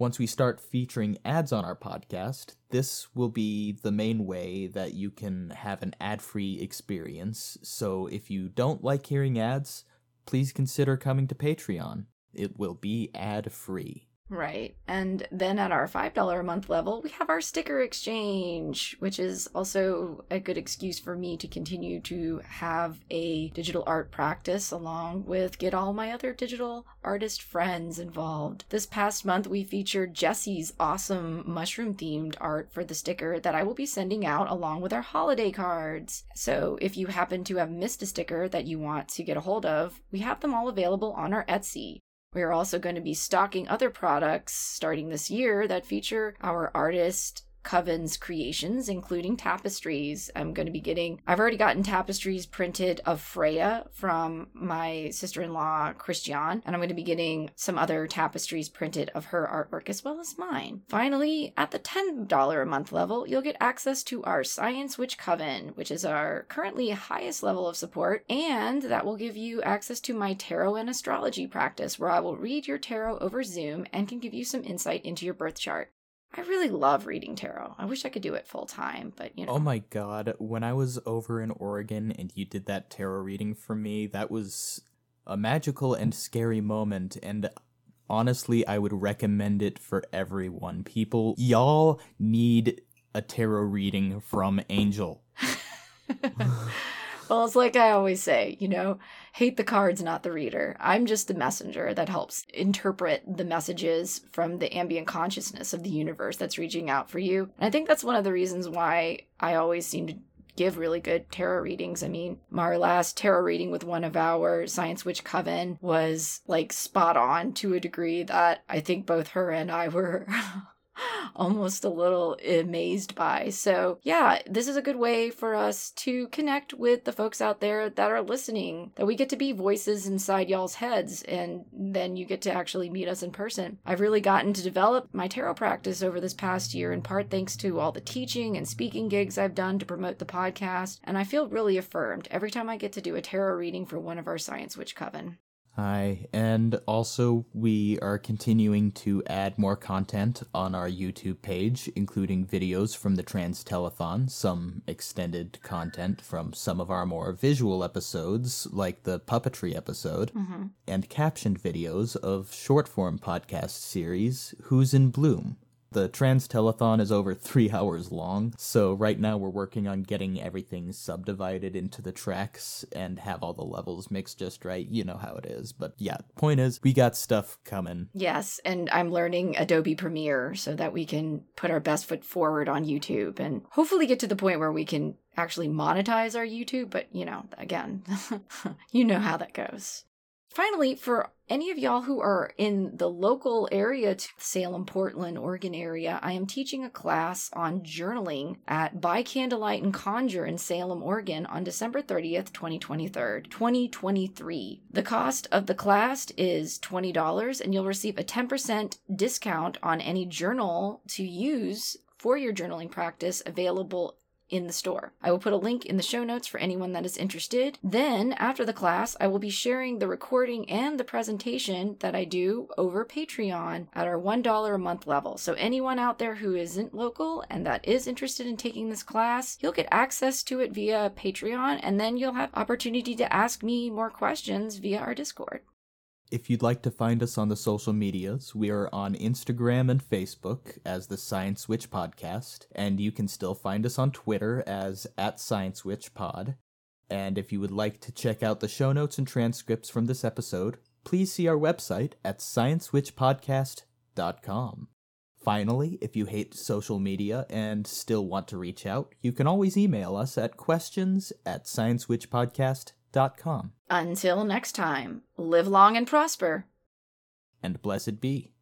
Once 0.00 0.18
we 0.18 0.26
start 0.26 0.58
featuring 0.58 1.18
ads 1.26 1.52
on 1.52 1.62
our 1.62 1.76
podcast, 1.76 2.54
this 2.70 3.14
will 3.14 3.28
be 3.28 3.70
the 3.82 3.92
main 3.92 4.24
way 4.24 4.66
that 4.66 4.94
you 4.94 5.10
can 5.10 5.50
have 5.50 5.82
an 5.82 5.94
ad 6.00 6.22
free 6.22 6.58
experience. 6.58 7.58
So 7.62 8.06
if 8.06 8.30
you 8.30 8.48
don't 8.48 8.82
like 8.82 9.04
hearing 9.04 9.38
ads, 9.38 9.84
please 10.24 10.54
consider 10.54 10.96
coming 10.96 11.26
to 11.26 11.34
Patreon. 11.34 12.06
It 12.32 12.58
will 12.58 12.72
be 12.72 13.10
ad 13.14 13.52
free. 13.52 14.08
Right. 14.30 14.76
And 14.86 15.26
then 15.32 15.58
at 15.58 15.72
our 15.72 15.88
$5 15.88 16.40
a 16.40 16.42
month 16.44 16.68
level, 16.68 17.00
we 17.02 17.10
have 17.10 17.28
our 17.28 17.40
sticker 17.40 17.80
exchange, 17.80 18.96
which 19.00 19.18
is 19.18 19.48
also 19.54 20.24
a 20.30 20.38
good 20.38 20.56
excuse 20.56 21.00
for 21.00 21.16
me 21.16 21.36
to 21.36 21.48
continue 21.48 22.00
to 22.02 22.40
have 22.46 23.00
a 23.10 23.48
digital 23.48 23.82
art 23.88 24.12
practice 24.12 24.70
along 24.70 25.26
with 25.26 25.58
get 25.58 25.74
all 25.74 25.92
my 25.92 26.12
other 26.12 26.32
digital 26.32 26.86
artist 27.02 27.42
friends 27.42 27.98
involved. 27.98 28.66
This 28.68 28.86
past 28.86 29.24
month, 29.24 29.48
we 29.48 29.64
featured 29.64 30.14
Jesse's 30.14 30.74
awesome 30.78 31.42
mushroom 31.44 31.94
themed 31.94 32.36
art 32.40 32.70
for 32.70 32.84
the 32.84 32.94
sticker 32.94 33.40
that 33.40 33.56
I 33.56 33.64
will 33.64 33.74
be 33.74 33.86
sending 33.86 34.24
out 34.24 34.48
along 34.48 34.80
with 34.80 34.92
our 34.92 35.02
holiday 35.02 35.50
cards. 35.50 36.24
So 36.36 36.78
if 36.80 36.96
you 36.96 37.08
happen 37.08 37.42
to 37.44 37.56
have 37.56 37.70
missed 37.70 38.00
a 38.02 38.06
sticker 38.06 38.48
that 38.48 38.66
you 38.66 38.78
want 38.78 39.08
to 39.08 39.24
get 39.24 39.36
a 39.36 39.40
hold 39.40 39.66
of, 39.66 40.00
we 40.12 40.20
have 40.20 40.38
them 40.38 40.54
all 40.54 40.68
available 40.68 41.12
on 41.14 41.34
our 41.34 41.44
Etsy. 41.46 41.98
We 42.32 42.42
are 42.42 42.52
also 42.52 42.78
going 42.78 42.94
to 42.94 43.00
be 43.00 43.14
stocking 43.14 43.66
other 43.68 43.90
products 43.90 44.54
starting 44.54 45.08
this 45.08 45.30
year 45.30 45.66
that 45.66 45.84
feature 45.84 46.36
our 46.40 46.70
artist 46.74 47.44
Coven's 47.62 48.16
creations, 48.16 48.88
including 48.88 49.36
tapestries. 49.36 50.30
I'm 50.34 50.54
going 50.54 50.66
to 50.66 50.72
be 50.72 50.80
getting, 50.80 51.20
I've 51.26 51.38
already 51.40 51.56
gotten 51.56 51.82
tapestries 51.82 52.46
printed 52.46 53.00
of 53.04 53.20
Freya 53.20 53.86
from 53.92 54.48
my 54.52 55.10
sister 55.10 55.42
in 55.42 55.52
law, 55.52 55.92
Christian, 55.92 56.36
and 56.36 56.62
I'm 56.66 56.76
going 56.80 56.88
to 56.88 56.94
be 56.94 57.02
getting 57.02 57.50
some 57.56 57.78
other 57.78 58.06
tapestries 58.06 58.68
printed 58.68 59.10
of 59.14 59.26
her 59.26 59.48
artwork 59.50 59.88
as 59.88 60.04
well 60.04 60.20
as 60.20 60.38
mine. 60.38 60.82
Finally, 60.88 61.52
at 61.56 61.70
the 61.70 61.78
$10 61.78 62.62
a 62.62 62.66
month 62.66 62.92
level, 62.92 63.26
you'll 63.26 63.42
get 63.42 63.56
access 63.60 64.02
to 64.04 64.22
our 64.24 64.42
Science 64.44 64.98
Witch 64.98 65.18
Coven, 65.18 65.68
which 65.74 65.90
is 65.90 66.04
our 66.04 66.46
currently 66.48 66.90
highest 66.90 67.42
level 67.42 67.68
of 67.68 67.76
support, 67.76 68.24
and 68.30 68.82
that 68.82 69.04
will 69.04 69.16
give 69.16 69.36
you 69.36 69.62
access 69.62 70.00
to 70.00 70.14
my 70.14 70.34
tarot 70.34 70.76
and 70.76 70.88
astrology 70.88 71.46
practice, 71.46 71.98
where 71.98 72.10
I 72.10 72.20
will 72.20 72.36
read 72.36 72.66
your 72.66 72.78
tarot 72.78 73.18
over 73.18 73.42
Zoom 73.42 73.86
and 73.92 74.08
can 74.08 74.18
give 74.18 74.34
you 74.34 74.44
some 74.44 74.64
insight 74.64 75.04
into 75.04 75.24
your 75.24 75.34
birth 75.34 75.58
chart. 75.58 75.92
I 76.36 76.42
really 76.42 76.68
love 76.68 77.06
reading 77.06 77.34
tarot. 77.34 77.74
I 77.78 77.86
wish 77.86 78.04
I 78.04 78.08
could 78.08 78.22
do 78.22 78.34
it 78.34 78.46
full 78.46 78.66
time, 78.66 79.12
but 79.16 79.36
you 79.36 79.44
oh 79.44 79.46
know. 79.46 79.52
Oh 79.54 79.58
my 79.58 79.78
god, 79.78 80.34
when 80.38 80.62
I 80.62 80.72
was 80.72 80.98
over 81.04 81.40
in 81.40 81.50
Oregon 81.50 82.12
and 82.12 82.32
you 82.34 82.44
did 82.44 82.66
that 82.66 82.90
tarot 82.90 83.22
reading 83.22 83.54
for 83.54 83.74
me, 83.74 84.06
that 84.08 84.30
was 84.30 84.82
a 85.26 85.36
magical 85.36 85.94
and 85.94 86.14
scary 86.14 86.60
moment 86.60 87.16
and 87.22 87.50
honestly, 88.08 88.66
I 88.66 88.78
would 88.78 88.92
recommend 88.92 89.62
it 89.62 89.78
for 89.78 90.02
everyone. 90.12 90.84
People, 90.84 91.34
y'all 91.38 92.00
need 92.18 92.82
a 93.14 93.22
tarot 93.22 93.62
reading 93.62 94.20
from 94.20 94.60
Anjel. 94.68 95.20
well, 97.30 97.44
it's 97.44 97.56
like 97.56 97.76
I 97.76 97.92
always 97.92 98.22
say, 98.22 98.56
you 98.58 98.68
know, 98.68 98.98
hate 99.32 99.56
the 99.56 99.64
cards, 99.64 100.02
not 100.02 100.24
the 100.24 100.32
reader. 100.32 100.76
I'm 100.80 101.06
just 101.06 101.28
the 101.28 101.34
messenger 101.34 101.94
that 101.94 102.08
helps 102.08 102.44
interpret 102.52 103.22
the 103.24 103.44
messages 103.44 104.22
from 104.32 104.58
the 104.58 104.76
ambient 104.76 105.06
consciousness 105.06 105.72
of 105.72 105.84
the 105.84 105.90
universe 105.90 106.36
that's 106.36 106.58
reaching 106.58 106.90
out 106.90 107.08
for 107.08 107.20
you. 107.20 107.50
And 107.58 107.66
I 107.66 107.70
think 107.70 107.86
that's 107.86 108.02
one 108.02 108.16
of 108.16 108.24
the 108.24 108.32
reasons 108.32 108.68
why 108.68 109.20
I 109.38 109.54
always 109.54 109.86
seem 109.86 110.08
to 110.08 110.16
give 110.56 110.76
really 110.76 111.00
good 111.00 111.30
tarot 111.30 111.62
readings. 111.62 112.02
I 112.02 112.08
mean, 112.08 112.40
our 112.54 112.76
last 112.76 113.16
tarot 113.16 113.42
reading 113.42 113.70
with 113.70 113.84
one 113.84 114.04
of 114.04 114.16
our 114.16 114.66
Science 114.66 115.04
Witch 115.04 115.22
Coven 115.24 115.78
was 115.80 116.42
like 116.46 116.72
spot 116.72 117.16
on 117.16 117.52
to 117.54 117.74
a 117.74 117.80
degree 117.80 118.24
that 118.24 118.64
I 118.68 118.80
think 118.80 119.06
both 119.06 119.28
her 119.28 119.50
and 119.50 119.70
I 119.70 119.88
were 119.88 120.26
almost 121.36 121.84
a 121.84 121.88
little 121.88 122.36
amazed 122.46 123.14
by. 123.14 123.48
So, 123.50 123.98
yeah, 124.02 124.40
this 124.48 124.68
is 124.68 124.76
a 124.76 124.82
good 124.82 124.96
way 124.96 125.30
for 125.30 125.54
us 125.54 125.90
to 125.92 126.28
connect 126.28 126.74
with 126.74 127.04
the 127.04 127.12
folks 127.12 127.40
out 127.40 127.60
there 127.60 127.90
that 127.90 128.10
are 128.10 128.22
listening, 128.22 128.92
that 128.96 129.06
we 129.06 129.14
get 129.14 129.28
to 129.30 129.36
be 129.36 129.52
voices 129.52 130.06
inside 130.06 130.48
y'all's 130.48 130.74
heads, 130.74 131.22
and 131.22 131.64
then 131.72 132.16
you 132.16 132.24
get 132.24 132.42
to 132.42 132.52
actually 132.52 132.90
meet 132.90 133.08
us 133.08 133.22
in 133.22 133.30
person. 133.30 133.78
I've 133.84 134.00
really 134.00 134.20
gotten 134.20 134.52
to 134.52 134.62
develop 134.62 135.08
my 135.12 135.28
tarot 135.28 135.54
practice 135.54 136.02
over 136.02 136.20
this 136.20 136.34
past 136.34 136.74
year, 136.74 136.92
in 136.92 137.02
part 137.02 137.30
thanks 137.30 137.56
to 137.58 137.80
all 137.80 137.92
the 137.92 138.00
teaching 138.00 138.56
and 138.56 138.66
speaking 138.66 139.08
gigs 139.08 139.38
I've 139.38 139.54
done 139.54 139.78
to 139.78 139.86
promote 139.86 140.18
the 140.18 140.24
podcast, 140.24 141.00
and 141.04 141.16
I 141.16 141.24
feel 141.24 141.48
really 141.48 141.76
affirmed 141.76 142.28
every 142.30 142.50
time 142.50 142.68
I 142.68 142.76
get 142.76 142.92
to 142.92 143.00
do 143.00 143.16
a 143.16 143.22
tarot 143.22 143.56
reading 143.56 143.86
for 143.86 143.98
one 143.98 144.18
of 144.18 144.26
our 144.26 144.38
Science 144.38 144.76
Witch 144.76 144.94
Coven. 144.94 145.38
Hi, 145.76 146.26
and 146.32 146.80
also 146.86 147.46
we 147.54 147.98
are 148.00 148.18
continuing 148.18 148.90
to 148.92 149.22
add 149.26 149.56
more 149.56 149.76
content 149.76 150.42
on 150.52 150.74
our 150.74 150.90
YouTube 150.90 151.42
page, 151.42 151.88
including 151.94 152.44
videos 152.44 152.96
from 152.96 153.14
the 153.14 153.22
Trans 153.22 153.62
Telethon, 153.62 154.28
some 154.28 154.82
extended 154.88 155.60
content 155.62 156.20
from 156.20 156.52
some 156.52 156.80
of 156.80 156.90
our 156.90 157.06
more 157.06 157.32
visual 157.32 157.84
episodes, 157.84 158.66
like 158.72 159.04
the 159.04 159.20
puppetry 159.20 159.74
episode, 159.76 160.32
mm-hmm. 160.32 160.64
and 160.88 161.08
captioned 161.08 161.62
videos 161.62 162.16
of 162.16 162.52
short 162.52 162.88
form 162.88 163.18
podcast 163.18 163.70
series 163.70 164.54
Who's 164.64 164.92
in 164.92 165.10
Bloom, 165.10 165.56
the 165.92 166.08
Trans 166.08 166.46
Telethon 166.46 167.00
is 167.00 167.10
over 167.10 167.34
three 167.34 167.70
hours 167.72 168.12
long, 168.12 168.54
so 168.56 168.94
right 168.94 169.18
now 169.18 169.36
we're 169.36 169.48
working 169.48 169.88
on 169.88 170.02
getting 170.02 170.40
everything 170.40 170.92
subdivided 170.92 171.74
into 171.74 172.02
the 172.02 172.12
tracks 172.12 172.84
and 172.92 173.18
have 173.18 173.42
all 173.42 173.52
the 173.52 173.64
levels 173.64 174.10
mixed 174.10 174.38
just 174.38 174.64
right. 174.64 174.86
You 174.88 175.04
know 175.04 175.16
how 175.16 175.34
it 175.34 175.46
is. 175.46 175.72
But 175.72 175.94
yeah, 175.98 176.18
point 176.36 176.60
is, 176.60 176.80
we 176.82 176.92
got 176.92 177.16
stuff 177.16 177.58
coming. 177.64 178.08
Yes, 178.12 178.60
and 178.64 178.88
I'm 178.90 179.12
learning 179.12 179.56
Adobe 179.56 179.94
Premiere 179.94 180.54
so 180.54 180.74
that 180.74 180.92
we 180.92 181.04
can 181.04 181.44
put 181.56 181.70
our 181.70 181.80
best 181.80 182.06
foot 182.06 182.24
forward 182.24 182.68
on 182.68 182.84
YouTube 182.84 183.40
and 183.40 183.62
hopefully 183.70 184.06
get 184.06 184.20
to 184.20 184.26
the 184.26 184.36
point 184.36 184.60
where 184.60 184.72
we 184.72 184.84
can 184.84 185.16
actually 185.36 185.68
monetize 185.68 186.36
our 186.36 186.46
YouTube. 186.46 186.90
But, 186.90 187.08
you 187.12 187.24
know, 187.24 187.44
again, 187.58 188.02
you 188.92 189.04
know 189.04 189.18
how 189.18 189.36
that 189.36 189.52
goes. 189.52 190.04
Finally, 190.50 190.96
for 190.96 191.30
any 191.50 191.72
of 191.72 191.78
y'all 191.78 192.02
who 192.02 192.20
are 192.20 192.52
in 192.56 192.96
the 192.96 193.10
local 193.10 193.68
area 193.72 194.14
to 194.14 194.28
Salem, 194.38 194.86
Portland, 194.86 195.36
Oregon 195.36 195.74
area, 195.74 196.20
I 196.22 196.32
am 196.32 196.46
teaching 196.46 196.84
a 196.84 196.90
class 196.90 197.50
on 197.52 197.80
journaling 197.80 198.58
at 198.68 199.00
By 199.00 199.24
Candlelight 199.24 199.82
and 199.82 199.92
Conjure 199.92 200.46
in 200.46 200.56
Salem, 200.56 201.02
Oregon 201.02 201.46
on 201.46 201.64
December 201.64 202.02
30th, 202.02 202.52
2023. 202.52 203.42
2023. 203.50 204.82
The 204.92 205.02
cost 205.02 205.48
of 205.50 205.66
the 205.66 205.74
class 205.74 206.30
is 206.36 206.78
$20 206.78 207.60
and 207.60 207.74
you'll 207.74 207.84
receive 207.84 208.18
a 208.18 208.24
10% 208.24 208.98
discount 209.16 209.76
on 209.82 210.00
any 210.00 210.26
journal 210.26 211.02
to 211.08 211.24
use 211.24 211.96
for 212.16 212.36
your 212.36 212.52
journaling 212.52 212.90
practice 212.90 213.42
available 213.44 214.19
in 214.50 214.66
the 214.66 214.72
store. 214.72 215.12
I 215.22 215.30
will 215.30 215.38
put 215.38 215.52
a 215.52 215.56
link 215.56 215.86
in 215.86 215.96
the 215.96 216.02
show 216.02 216.24
notes 216.24 216.46
for 216.46 216.58
anyone 216.58 216.92
that 216.92 217.06
is 217.06 217.16
interested. 217.16 217.78
Then, 217.82 218.32
after 218.34 218.64
the 218.64 218.72
class, 218.72 219.16
I 219.20 219.26
will 219.26 219.38
be 219.38 219.50
sharing 219.50 219.98
the 219.98 220.08
recording 220.08 220.68
and 220.70 220.98
the 220.98 221.04
presentation 221.04 221.96
that 222.00 222.14
I 222.14 222.24
do 222.24 222.68
over 222.76 223.04
Patreon 223.04 223.88
at 223.94 224.06
our 224.06 224.18
$1 224.18 224.74
a 224.74 224.78
month 224.78 225.06
level. 225.06 225.38
So, 225.38 225.54
anyone 225.54 225.98
out 225.98 226.18
there 226.18 226.36
who 226.36 226.54
isn't 226.54 226.94
local 226.94 227.44
and 227.48 227.66
that 227.66 227.86
is 227.86 228.06
interested 228.06 228.46
in 228.46 228.56
taking 228.56 228.90
this 228.90 229.02
class, 229.02 229.58
you'll 229.60 229.72
get 229.72 229.88
access 229.90 230.42
to 230.44 230.60
it 230.60 230.72
via 230.72 231.12
Patreon, 231.16 231.80
and 231.82 232.00
then 232.00 232.16
you'll 232.16 232.34
have 232.34 232.50
opportunity 232.54 233.14
to 233.16 233.32
ask 233.32 233.62
me 233.62 233.90
more 233.90 234.10
questions 234.10 234.76
via 234.76 234.98
our 234.98 235.14
Discord. 235.14 235.62
If 236.30 236.48
you'd 236.48 236.62
like 236.62 236.80
to 236.82 236.92
find 236.92 237.24
us 237.24 237.36
on 237.36 237.48
the 237.48 237.56
social 237.56 237.92
medias, 237.92 238.54
we 238.54 238.70
are 238.70 238.88
on 238.92 239.16
Instagram 239.16 239.90
and 239.90 240.00
Facebook 240.00 240.78
as 240.84 241.08
the 241.08 241.16
Science 241.16 241.68
Witch 241.68 241.90
Podcast, 241.90 242.66
and 242.70 243.00
you 243.00 243.10
can 243.10 243.26
still 243.26 243.56
find 243.56 243.84
us 243.84 243.98
on 243.98 244.12
Twitter 244.12 244.62
as 244.64 245.08
at 245.18 245.40
Science 245.40 245.84
Witch 245.84 246.14
Pod. 246.14 246.54
And 247.08 247.36
if 247.36 247.50
you 247.50 247.58
would 247.58 247.72
like 247.72 248.00
to 248.02 248.12
check 248.12 248.44
out 248.44 248.60
the 248.60 248.68
show 248.68 248.92
notes 248.92 249.18
and 249.18 249.26
transcripts 249.26 249.90
from 249.90 250.06
this 250.06 250.24
episode, 250.24 250.78
please 251.02 251.32
see 251.32 251.48
our 251.48 251.58
website 251.58 252.12
at 252.24 252.38
sciencewitchpodcast.com. 252.38 254.88
Finally, 255.44 255.98
if 256.00 256.14
you 256.14 256.26
hate 256.26 256.54
social 256.54 257.00
media 257.00 257.44
and 257.50 257.88
still 257.88 258.24
want 258.24 258.46
to 258.46 258.56
reach 258.56 258.86
out, 258.86 259.16
you 259.20 259.32
can 259.32 259.48
always 259.48 259.76
email 259.76 260.14
us 260.14 260.38
at 260.38 260.56
questions 260.56 261.32
at 261.44 261.64
sciencewitchpodcast.com. 261.64 262.99
Until 263.88 264.44
next 264.44 264.72
time, 264.72 265.22
live 265.36 265.66
long 265.66 265.96
and 265.96 266.06
prosper. 266.06 266.66
And 267.62 267.82
blessed 267.82 268.20
be. 268.20 268.52